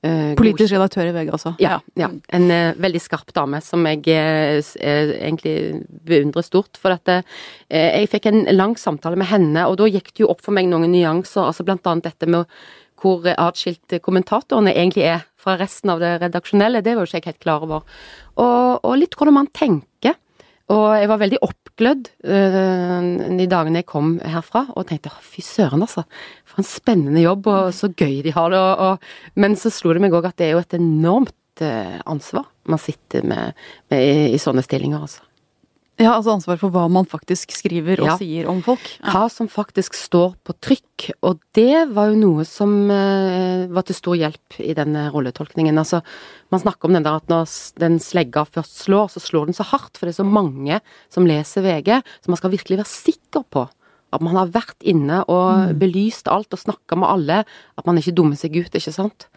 Eh, 0.00 0.32
Politisk 0.32 0.72
redaktør 0.72 1.10
i 1.10 1.12
VG, 1.12 1.28
altså. 1.28 1.50
ja, 1.60 1.74
ja. 2.00 2.06
En 2.32 2.46
uh, 2.48 2.72
veldig 2.80 3.02
skarp 3.04 3.34
dame 3.36 3.58
som 3.60 3.84
jeg 3.84 4.00
uh, 4.08 4.60
egentlig 4.80 5.82
beundrer 6.08 6.46
stort. 6.46 6.80
For 6.80 6.96
at 6.96 7.10
uh, 7.12 7.42
jeg 7.68 8.08
fikk 8.08 8.30
en 8.30 8.46
lang 8.54 8.78
samtale 8.80 9.20
med 9.20 9.28
henne, 9.28 9.66
og 9.68 9.76
da 9.82 9.90
gikk 9.90 10.14
det 10.14 10.24
jo 10.24 10.30
opp 10.32 10.40
for 10.46 10.56
meg 10.56 10.70
noen 10.72 10.88
nyanser. 10.94 11.50
altså 11.50 11.68
Blant 11.68 11.90
annet 11.90 12.08
dette 12.08 12.30
med 12.30 12.48
hvor 13.00 13.24
atskilt 13.32 13.96
kommentatorene 14.04 14.72
egentlig 14.76 15.06
er 15.08 15.22
fra 15.40 15.54
resten 15.60 15.92
av 15.92 16.00
det 16.02 16.18
redaksjonelle. 16.20 16.82
Det 16.84 16.96
var 16.96 17.04
jo 17.04 17.08
ikke 17.08 17.20
jeg 17.20 17.30
helt 17.30 17.44
klar 17.44 17.64
over. 17.64 17.84
Og, 18.40 18.80
og 18.84 18.98
litt 19.00 19.16
hvordan 19.16 19.36
man 19.36 19.52
tenker. 19.52 19.86
Og 20.70 20.84
jeg 20.94 21.08
var 21.10 21.20
veldig 21.20 21.40
oppglødd 21.42 22.10
øh, 22.30 23.08
de 23.40 23.46
dagene 23.50 23.82
jeg 23.82 23.88
kom 23.90 24.12
herfra, 24.22 24.66
og 24.76 24.86
tenkte 24.86 25.12
fy 25.24 25.42
søren, 25.42 25.82
altså. 25.86 26.04
For 26.46 26.62
en 26.62 26.68
spennende 26.68 27.24
jobb, 27.24 27.48
og 27.50 27.72
så 27.74 27.90
gøy 27.90 28.20
de 28.26 28.34
har 28.36 28.52
det. 28.52 28.60
Og, 28.60 28.84
og, 28.86 29.08
men 29.40 29.58
så 29.58 29.72
slo 29.74 29.96
det 29.96 30.04
meg 30.04 30.14
òg 30.14 30.30
at 30.30 30.38
det 30.38 30.50
er 30.50 30.54
jo 30.54 30.62
et 30.62 30.78
enormt 30.78 31.64
øh, 31.66 31.98
ansvar 32.06 32.46
man 32.70 32.78
sitter 32.78 33.26
med, 33.26 33.58
med 33.90 34.06
i, 34.06 34.30
i 34.36 34.40
sånne 34.42 34.62
stillinger, 34.66 35.02
altså. 35.08 35.26
Ja, 36.00 36.14
altså 36.16 36.32
ansvar 36.32 36.56
for 36.56 36.72
hva 36.72 36.86
man 36.88 37.04
faktisk 37.08 37.52
skriver 37.52 38.00
og 38.00 38.06
Ja. 38.08 38.16
sier 38.16 38.48
om 38.48 38.62
folk. 38.64 38.80
Ja. 39.02 39.12
Hva 39.12 39.24
som 39.30 39.48
faktisk 39.52 39.92
står 39.98 40.34
på 40.48 40.54
trykk. 40.64 41.10
Og 41.22 41.40
det 41.52 41.92
var 41.92 42.08
jo 42.08 42.16
noe 42.16 42.44
som 42.48 42.90
eh, 42.90 43.66
var 43.68 43.84
til 43.84 43.94
stor 43.98 44.16
hjelp 44.16 44.60
i 44.64 44.72
denne 44.74 45.10
rolletolkningen. 45.12 45.76
Altså, 45.76 46.00
man 46.50 46.60
snakker 46.62 46.88
om 46.88 46.94
den 46.96 47.04
der 47.04 47.18
at 47.20 47.28
når 47.28 47.44
den 47.78 47.98
slegga 48.00 48.46
først 48.48 48.80
slår, 48.86 49.10
så 49.12 49.20
slår 49.20 49.50
den 49.50 49.58
så 49.58 49.66
hardt, 49.68 49.98
for 49.98 50.06
det 50.08 50.14
er 50.16 50.22
så 50.24 50.26
mange 50.26 50.80
som 51.12 51.28
leser 51.28 51.62
VG, 51.62 52.00
så 52.24 52.32
man 52.32 52.40
skal 52.40 52.54
virkelig 52.56 52.80
være 52.80 52.88
sikker 52.90 53.44
på 53.52 53.68
at 54.12 54.22
man 54.26 54.34
har 54.34 54.48
vært 54.50 54.80
inne 54.82 55.20
og 55.30 55.76
belyst 55.78 56.26
alt 56.26 56.50
og 56.50 56.58
snakka 56.58 56.96
med 56.98 57.08
alle, 57.08 57.44
at 57.78 57.86
man 57.86 58.00
ikke 58.00 58.14
dummer 58.16 58.34
seg 58.40 58.56
ut, 58.56 58.72
ikke 58.74 58.92
sant. 58.92 59.28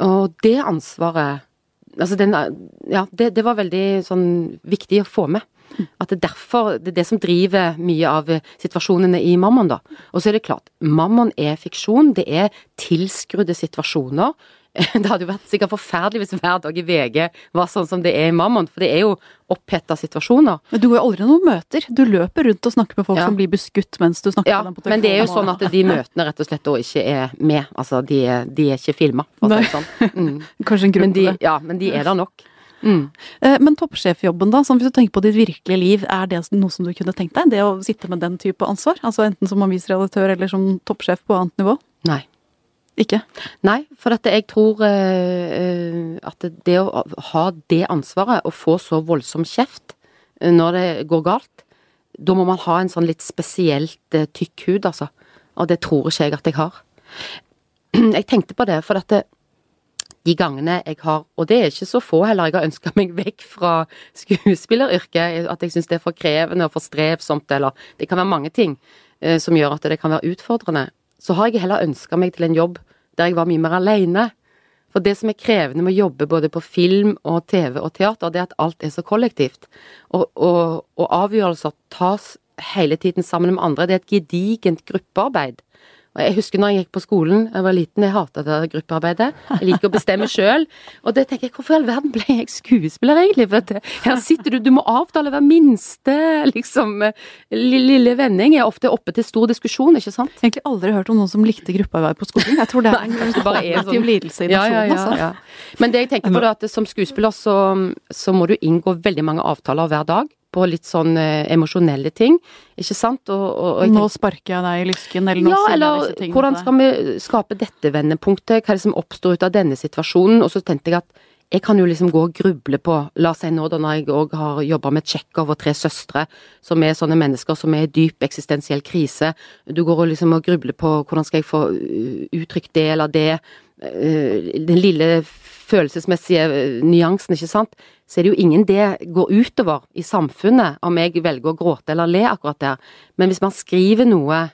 Og 0.00 0.32
det 0.42 0.56
ansvaret 0.64 1.44
Altså 1.98 2.14
den, 2.14 2.30
ja, 2.86 3.06
det, 3.10 3.32
det 3.34 3.42
var 3.42 3.56
veldig 3.58 4.04
sånn 4.06 4.60
viktig 4.62 5.00
å 5.02 5.06
få 5.08 5.24
med. 5.34 5.42
At 6.00 6.08
det 6.10 6.18
er 6.18 6.28
derfor 6.28 6.78
Det 6.78 6.88
er 6.92 6.98
det 7.00 7.06
som 7.06 7.18
driver 7.18 7.76
mye 7.78 8.06
av 8.08 8.28
eh, 8.30 8.40
situasjonene 8.62 9.20
i 9.22 9.36
Mammon, 9.36 9.68
da. 9.68 9.80
Og 10.12 10.22
så 10.22 10.28
er 10.30 10.38
det 10.38 10.44
klart, 10.48 10.70
Mammon 10.80 11.32
er 11.36 11.56
fiksjon. 11.56 12.14
Det 12.14 12.24
er 12.28 12.48
tilskrudde 12.76 13.54
situasjoner. 13.54 14.32
Det 14.92 15.08
hadde 15.08 15.24
jo 15.24 15.30
vært 15.32 15.48
sikkert 15.50 15.72
forferdelig 15.72 16.20
hvis 16.22 16.34
hver 16.38 16.60
dag 16.62 16.76
i 16.78 16.82
VG 16.86 17.16
var 17.56 17.66
sånn 17.72 17.86
som 17.88 18.02
det 18.04 18.12
er 18.14 18.28
i 18.28 18.34
Mammon, 18.36 18.68
for 18.70 18.84
det 18.84 18.90
er 18.94 19.00
jo 19.00 19.14
oppheta 19.50 19.96
situasjoner. 19.98 20.60
Men 20.70 20.82
du 20.82 20.86
går 20.90 20.98
jo 20.98 21.04
aldri 21.08 21.26
noen 21.26 21.46
møter. 21.48 21.86
Du 21.88 22.04
løper 22.06 22.46
rundt 22.46 22.68
og 22.68 22.74
snakker 22.76 23.00
med 23.00 23.06
folk 23.08 23.18
Ja. 23.18 23.24
som 23.26 23.34
blir 23.38 23.48
beskutt 23.50 23.98
mens 23.98 24.20
du 24.22 24.28
snakker 24.30 24.46
Ja, 24.52 24.58
med 24.62 24.68
dem 24.68 24.74
på 24.76 24.82
telefonen. 24.84 24.92
men 24.92 25.00
det 25.02 25.10
er 25.16 25.24
jo 25.24 25.32
sånn 25.32 25.50
at 25.50 25.64
de 25.72 25.82
møtene 25.88 26.26
rett 26.28 26.40
og 26.44 26.46
slett 26.50 26.62
da 26.68 26.76
ikke 26.84 27.02
er 27.16 27.32
med. 27.40 27.66
Altså, 27.74 28.02
de 28.06 28.20
de 28.54 28.68
er 28.70 28.76
ikke 28.78 28.94
filma, 28.94 29.24
for 29.40 29.48
å 29.48 29.56
si 29.56 29.64
det 29.64 29.72
sånn. 29.72 30.12
Mm. 30.14 30.38
Kanskje 30.68 30.84
en 30.84 30.92
grunn 30.98 31.14
til 31.16 31.24
det. 31.32 31.36
ja, 31.42 31.58
men 31.58 31.78
de 31.80 31.90
er 31.90 32.04
der 32.04 32.14
nok. 32.14 32.30
Mm. 32.82 33.10
Eh, 33.42 33.58
Men 33.60 33.76
toppsjefjobben, 33.78 34.52
da, 34.54 34.62
sånn 34.66 34.80
hvis 34.80 34.90
du 34.90 34.94
tenker 34.94 35.14
på 35.16 35.22
ditt 35.24 35.36
virkelige 35.36 35.80
liv, 35.80 36.06
er 36.08 36.26
det 36.30 36.40
noe 36.54 36.70
som 36.70 36.86
du 36.86 36.92
kunne 36.94 37.14
tenkt 37.16 37.34
deg? 37.34 37.50
Det 37.52 37.62
å 37.64 37.78
sitte 37.84 38.10
med 38.10 38.22
den 38.22 38.38
type 38.38 38.66
ansvar? 38.66 39.00
Altså 39.02 39.26
enten 39.26 39.50
som 39.50 39.62
avisredaktør 39.66 40.34
eller 40.34 40.50
som 40.50 40.78
toppsjef 40.88 41.24
på 41.26 41.36
annet 41.38 41.56
nivå? 41.62 41.76
Nei. 42.08 42.22
Ikke? 42.98 43.20
Nei, 43.62 43.84
for 43.94 44.14
at 44.16 44.26
jeg 44.26 44.48
tror 44.50 44.82
eh, 44.86 45.54
eh, 45.58 46.18
at 46.26 46.48
det 46.66 46.80
å 46.82 47.04
ha 47.32 47.44
det 47.70 47.84
ansvaret, 47.90 48.42
og 48.46 48.54
få 48.54 48.78
så 48.82 49.02
voldsom 49.06 49.46
kjeft 49.46 49.94
når 50.42 50.74
det 50.74 50.88
går 51.10 51.22
galt, 51.26 51.64
da 52.18 52.34
må 52.34 52.44
man 52.46 52.58
ha 52.62 52.80
en 52.80 52.90
sånn 52.90 53.06
litt 53.06 53.22
spesielt 53.22 53.98
tykk 54.10 54.66
hud, 54.66 54.86
altså. 54.90 55.08
Og 55.58 55.70
det 55.70 55.80
tror 55.82 56.10
ikke 56.10 56.26
jeg 56.26 56.34
at 56.34 56.50
jeg 56.50 56.58
har. 56.58 56.78
Jeg 58.18 58.26
tenkte 58.28 58.54
på 58.54 58.66
det, 58.68 58.82
for 58.84 59.00
at 59.00 59.08
det, 59.10 59.22
de 60.26 60.34
gangene 60.38 60.80
jeg 60.84 60.98
har, 61.02 61.24
og 61.36 61.48
det 61.48 61.58
er 61.58 61.72
ikke 61.72 61.88
så 61.88 62.00
få 62.02 62.22
heller, 62.26 62.48
jeg 62.48 62.58
har 62.58 62.66
ønska 62.68 62.92
meg 62.98 63.14
vekk 63.16 63.44
fra 63.46 63.74
skuespilleryrket, 64.16 65.46
at 65.50 65.62
jeg 65.62 65.74
syns 65.74 65.90
det 65.90 65.98
er 65.98 66.04
for 66.04 66.16
krevende 66.16 66.66
og 66.68 66.74
for 66.74 66.84
strevsomt, 66.84 67.50
eller 67.54 67.76
det 68.00 68.08
kan 68.10 68.20
være 68.20 68.32
mange 68.32 68.50
ting 68.54 68.76
eh, 69.20 69.38
som 69.42 69.56
gjør 69.56 69.78
at 69.78 69.88
det 69.88 70.00
kan 70.02 70.12
være 70.16 70.34
utfordrende, 70.34 70.88
så 71.18 71.34
har 71.38 71.50
jeg 71.50 71.62
heller 71.62 71.84
ønska 71.86 72.18
meg 72.18 72.34
til 72.36 72.48
en 72.48 72.58
jobb 72.58 72.82
der 73.18 73.30
jeg 73.30 73.38
var 73.38 73.48
mye 73.50 73.62
mer 73.62 73.78
aleine. 73.80 74.28
For 74.94 75.04
det 75.04 75.16
som 75.18 75.28
er 75.28 75.36
krevende 75.36 75.82
med 75.84 75.96
å 75.96 76.06
jobbe 76.06 76.28
både 76.30 76.48
på 76.52 76.62
film 76.64 77.16
og 77.26 77.42
TV 77.50 77.76
og 77.82 77.92
teater, 77.98 78.30
det 78.32 78.40
er 78.40 78.46
at 78.46 78.58
alt 78.62 78.84
er 78.84 78.92
så 78.94 79.02
kollektivt. 79.04 79.66
Og, 80.14 80.28
og, 80.34 80.84
og 80.96 81.08
avgjørelser 81.12 81.74
tas 81.92 82.36
hele 82.72 82.96
tiden 82.96 83.26
sammen 83.26 83.54
med 83.54 83.64
andre. 83.64 83.86
Det 83.86 83.96
er 83.96 84.02
et 84.02 84.14
gedigent 84.14 84.84
gruppearbeid. 84.88 85.60
Og 86.18 86.24
Jeg 86.26 86.34
husker 86.34 86.58
når 86.58 86.72
jeg 86.72 86.82
gikk 86.82 86.94
på 86.96 87.02
skolen, 87.04 87.44
jeg 87.54 87.62
var 87.62 87.74
liten, 87.76 88.02
jeg 88.02 88.10
hata 88.10 88.42
det 88.42 88.56
gruppearbeidet. 88.72 89.28
Jeg 89.52 89.68
liker 89.68 89.86
å 89.86 89.92
bestemme 89.94 90.26
sjøl. 90.30 90.64
Og 91.06 91.14
det 91.14 91.28
tenker 91.30 91.46
jeg, 91.46 91.54
hvorfor 91.54 91.76
i 91.76 91.78
all 91.78 91.86
verden 91.86 92.14
ble 92.14 92.24
jeg 92.40 92.48
skuespiller, 92.50 93.20
egentlig? 93.22 93.46
For 93.52 93.78
her 94.08 94.18
sitter 94.24 94.56
du, 94.56 94.58
du 94.66 94.72
må 94.74 94.82
avtale 94.82 95.30
hver 95.30 95.44
minste 95.46 96.16
liksom 96.50 96.96
lille, 97.54 98.16
vending. 98.18 98.56
Jeg 98.56 98.64
er 98.64 98.70
ofte 98.72 98.90
oppe 98.90 99.14
til 99.14 99.26
stor 99.26 99.46
diskusjon, 99.52 100.00
ikke 100.00 100.14
sant? 100.14 100.34
Jeg 100.34 100.40
har 100.40 100.48
egentlig 100.48 100.66
aldri 100.72 100.94
hørt 100.96 101.12
om 101.14 101.20
noen 101.20 101.30
som 101.30 101.46
likte 101.46 101.76
gruppearbeid 101.76 102.18
på 102.18 102.28
skolen. 102.32 102.58
Jeg 102.58 102.72
tror 102.72 102.86
det 102.88 102.94
er 102.96 103.06
en 103.06 103.14
det 103.38 103.44
bare 103.44 103.62
en 103.62 103.78
kognitiv 103.78 103.92
sånn. 103.92 104.08
lidelse 104.08 104.48
i 104.48 104.50
nasjonen, 104.50 104.96
altså. 104.96 105.20
ja. 105.22 105.30
Men 105.78 105.94
det 105.94 106.02
jeg 106.02 106.10
tenker 106.16 106.34
på 106.34 106.42
er 106.42 106.50
at 106.50 106.66
som 106.72 106.88
skuespiller 106.88 107.34
så, 107.34 107.54
så 108.10 108.34
må 108.34 108.50
du 108.50 108.56
inngå 108.58 108.98
veldig 109.04 109.24
mange 109.30 109.46
avtaler 109.46 109.90
hver 109.92 110.08
dag 110.08 110.34
på 110.54 110.64
litt 110.68 110.88
sånn 110.88 111.16
eh, 111.20 111.44
emosjonelle 111.52 112.12
ting, 112.16 112.38
ikke 112.78 112.96
sant? 112.96 113.24
Og, 113.28 113.46
og, 113.48 113.70
og 113.78 113.82
jeg 113.84 113.94
Nå 113.94 114.04
sparker 114.12 114.54
jeg 114.56 114.64
deg 114.64 114.82
i 114.82 114.90
lysken, 114.90 115.30
eller 115.32 115.44
nå 115.44 115.54
ja, 115.54 115.62
sier 115.62 115.74
jeg 115.74 115.78
eller 115.78 115.98
disse 116.02 116.18
tingene 116.20 116.36
hvordan 116.38 116.60
skal 116.62 116.78
vi 116.78 117.16
skape 117.24 117.58
dette 117.60 117.94
vendepunktet, 117.94 118.62
hva 118.62 118.74
er 118.74 118.80
det 118.80 118.86
som 118.86 118.96
oppstår 118.98 119.38
ut 119.38 119.48
av 119.48 119.56
denne 119.56 119.78
situasjonen? 119.78 120.44
Og 120.46 120.52
så 120.54 120.64
tenkte 120.64 120.94
jeg 120.94 121.02
at 121.02 121.26
jeg 121.48 121.62
kan 121.64 121.78
jo 121.80 121.86
liksom 121.88 122.10
gå 122.12 122.22
og 122.26 122.34
gruble 122.36 122.76
på, 122.84 122.94
la 123.24 123.30
oss 123.32 123.40
si 123.40 123.48
nå 123.52 123.70
da 123.72 123.78
når 123.80 123.94
jeg 123.96 124.08
òg 124.12 124.34
har 124.36 124.58
jobba 124.66 124.90
med 124.92 125.06
Tsjekhov 125.08 125.54
og 125.54 125.56
tre 125.60 125.72
søstre, 125.76 126.26
som 126.64 126.82
er 126.84 126.96
sånne 126.96 127.16
mennesker 127.16 127.56
som 127.56 127.72
er 127.76 127.86
i 127.86 127.92
dyp 127.92 128.26
eksistensiell 128.26 128.84
krise, 128.84 129.32
du 129.64 129.80
går 129.86 130.04
og 130.04 130.10
liksom 130.12 130.34
og 130.36 130.44
grubler 130.44 130.76
på 130.76 130.98
hvordan 131.00 131.24
skal 131.24 131.40
jeg 131.40 131.48
få 131.48 131.62
uh, 131.72 132.26
uttrykt 132.36 132.74
det 132.76 132.84
eller 132.92 133.08
det, 133.12 133.30
uh, 133.80 134.52
den 134.68 134.82
lille 134.82 135.08
følelsesmessige 135.68 136.44
uh, 136.48 136.84
nyansen, 136.86 137.36
ikke 137.36 137.50
sant, 137.50 137.78
så 138.08 138.20
er 138.20 138.26
det 138.26 138.32
jo 138.32 138.42
ingen 138.42 138.66
det 138.68 139.12
går 139.14 139.32
utover 139.32 139.84
i 139.94 140.04
samfunnet 140.06 140.78
om 140.82 141.00
jeg 141.00 141.20
velger 141.24 141.52
å 141.52 141.58
gråte 141.58 141.92
eller 141.92 142.10
le 142.10 142.24
akkurat 142.30 142.60
der, 142.64 142.94
men 143.16 143.32
hvis 143.32 143.42
man 143.44 143.54
skriver 143.54 144.08
noe 144.08 144.46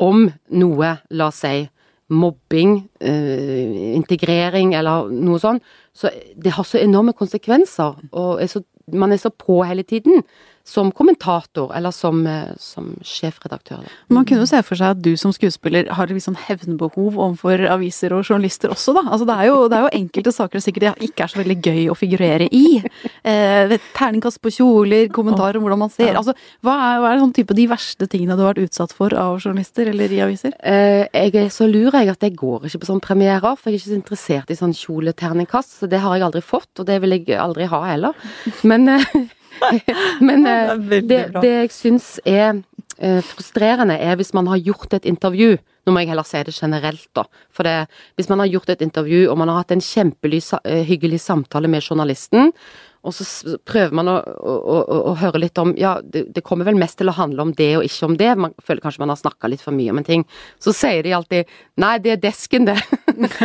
om 0.00 0.24
noe, 0.56 0.94
la 1.12 1.28
oss 1.28 1.42
si, 1.44 1.68
mobbing, 2.10 2.88
eh, 3.00 3.94
integrering 3.94 4.74
eller 4.74 5.10
noe 5.12 5.38
sånt, 5.38 5.62
så 5.94 6.10
det 6.34 6.54
har 6.56 6.66
så 6.66 6.80
enorme 6.80 7.14
konsekvenser, 7.14 8.00
og 8.10 8.42
er 8.42 8.50
så, 8.50 8.62
man 8.92 9.12
er 9.12 9.20
så 9.22 9.30
på 9.30 9.60
hele 9.62 9.84
tiden. 9.86 10.24
Som 10.70 10.92
kommentator, 10.94 11.72
eller 11.74 11.90
som, 11.90 12.22
eh, 12.26 12.52
som 12.58 12.92
sjefredaktør. 13.02 13.82
Man 14.08 14.24
kunne 14.24 14.44
jo 14.44 14.50
se 14.50 14.60
for 14.62 14.78
seg 14.78 14.94
at 14.94 15.02
du 15.02 15.16
som 15.18 15.32
skuespiller 15.34 15.90
har 15.96 16.10
et 16.10 16.22
sånn 16.22 16.38
hevnbehov 16.38 17.18
overfor 17.18 17.64
aviser 17.72 18.14
og 18.14 18.22
journalister 18.28 18.70
også, 18.70 18.94
da. 18.94 19.02
Altså 19.10 19.26
det 19.26 19.36
er 19.36 19.48
jo, 19.50 19.56
det 19.70 19.78
er 19.78 19.86
jo 19.86 19.98
enkelte 19.98 20.34
saker 20.36 20.58
det 20.60 20.64
sikkert 20.66 21.02
ikke 21.02 21.24
er 21.24 21.32
så 21.32 21.40
veldig 21.40 21.58
gøy 21.58 21.82
å 21.90 21.96
figurere 21.98 22.46
i. 22.54 22.82
Eh, 23.26 23.74
terningkast 23.96 24.40
på 24.44 24.52
kjoler, 24.60 25.08
kommentarer 25.14 25.58
om 25.58 25.66
hvordan 25.66 25.82
man 25.82 25.92
ser. 25.92 26.14
Altså, 26.14 26.36
hva 26.62 26.76
er, 26.76 27.02
hva 27.02 27.10
er 27.10 27.22
sånn 27.24 27.34
type 27.34 27.56
de 27.56 27.66
verste 27.70 28.06
tingene 28.10 28.38
du 28.38 28.44
har 28.44 28.52
vært 28.52 28.68
utsatt 28.68 28.94
for 28.94 29.14
av 29.16 29.40
journalister 29.40 29.90
eller 29.90 30.14
i 30.14 30.22
aviser? 30.22 30.54
Eh, 30.62 31.08
jeg 31.10 31.34
er 31.34 31.50
så 31.54 31.66
lur 31.70 31.90
jeg 31.98 32.12
at 32.14 32.22
jeg 32.22 32.38
går 32.38 32.68
ikke 32.68 32.84
på 32.84 32.90
sånne 32.92 33.04
premierer, 33.04 33.58
for 33.58 33.70
jeg 33.70 33.80
er 33.80 33.82
ikke 33.82 33.90
så 33.90 33.98
interessert 33.98 34.54
i 34.54 34.60
sånn 34.60 34.76
kjoleterningkast. 34.76 35.80
Så 35.80 35.90
det 35.90 36.02
har 36.04 36.14
jeg 36.14 36.28
aldri 36.28 36.44
fått, 36.44 36.70
og 36.78 36.86
det 36.86 37.00
vil 37.02 37.18
jeg 37.18 37.34
aldri 37.40 37.66
ha 37.70 37.84
heller. 37.90 38.30
Men 38.62 38.88
eh, 38.94 39.10
Men 40.28 40.44
Det 40.44 40.56
eh, 40.56 41.00
det, 41.02 41.20
det 41.40 41.54
jeg 41.54 41.72
syns 41.74 42.12
er 42.24 42.62
eh, 42.98 43.20
frustrerende, 43.24 43.98
er 43.98 44.18
hvis 44.20 44.34
man 44.36 44.50
har 44.50 44.60
gjort 44.62 44.94
et 44.98 45.08
intervju. 45.08 45.56
Nå 45.86 45.94
må 45.94 46.02
jeg 46.02 46.12
heller 46.12 46.28
si 46.28 46.42
det 46.44 46.54
generelt, 46.54 47.08
da. 47.16 47.24
For 47.54 47.66
det, 47.66 47.88
hvis 48.20 48.28
man 48.28 48.42
har 48.42 48.50
gjort 48.52 48.70
et 48.74 48.84
intervju, 48.84 49.24
og 49.30 49.40
man 49.40 49.48
har 49.48 49.62
hatt 49.62 49.74
en 49.74 49.84
kjempehyggelig 49.84 51.20
samtale 51.24 51.70
med 51.72 51.82
journalisten, 51.82 52.52
og 53.00 53.14
så 53.16 53.56
prøver 53.64 53.94
man 53.96 54.10
å, 54.12 54.18
å, 54.20 54.54
å, 54.60 54.96
å 55.08 55.12
høre 55.16 55.40
litt 55.40 55.56
om 55.60 55.70
Ja, 55.80 55.94
det, 56.04 56.26
det 56.36 56.42
kommer 56.44 56.68
vel 56.68 56.76
mest 56.76 56.98
til 57.00 57.08
å 57.08 57.14
handle 57.16 57.46
om 57.46 57.54
det 57.56 57.70
og 57.78 57.86
ikke 57.86 58.10
om 58.10 58.16
det. 58.20 58.28
Man 58.36 58.52
føler 58.60 58.84
kanskje 58.84 59.00
man 59.00 59.12
har 59.14 59.20
snakka 59.20 59.48
litt 59.48 59.64
for 59.64 59.72
mye 59.72 59.94
om 59.94 60.02
en 60.02 60.06
ting. 60.06 60.26
Så 60.60 60.74
sier 60.76 61.00
de 61.06 61.14
alltid 61.16 61.48
Nei, 61.80 61.94
det 62.04 62.12
er 62.18 62.20
desken, 62.20 62.68
det. 62.68 62.76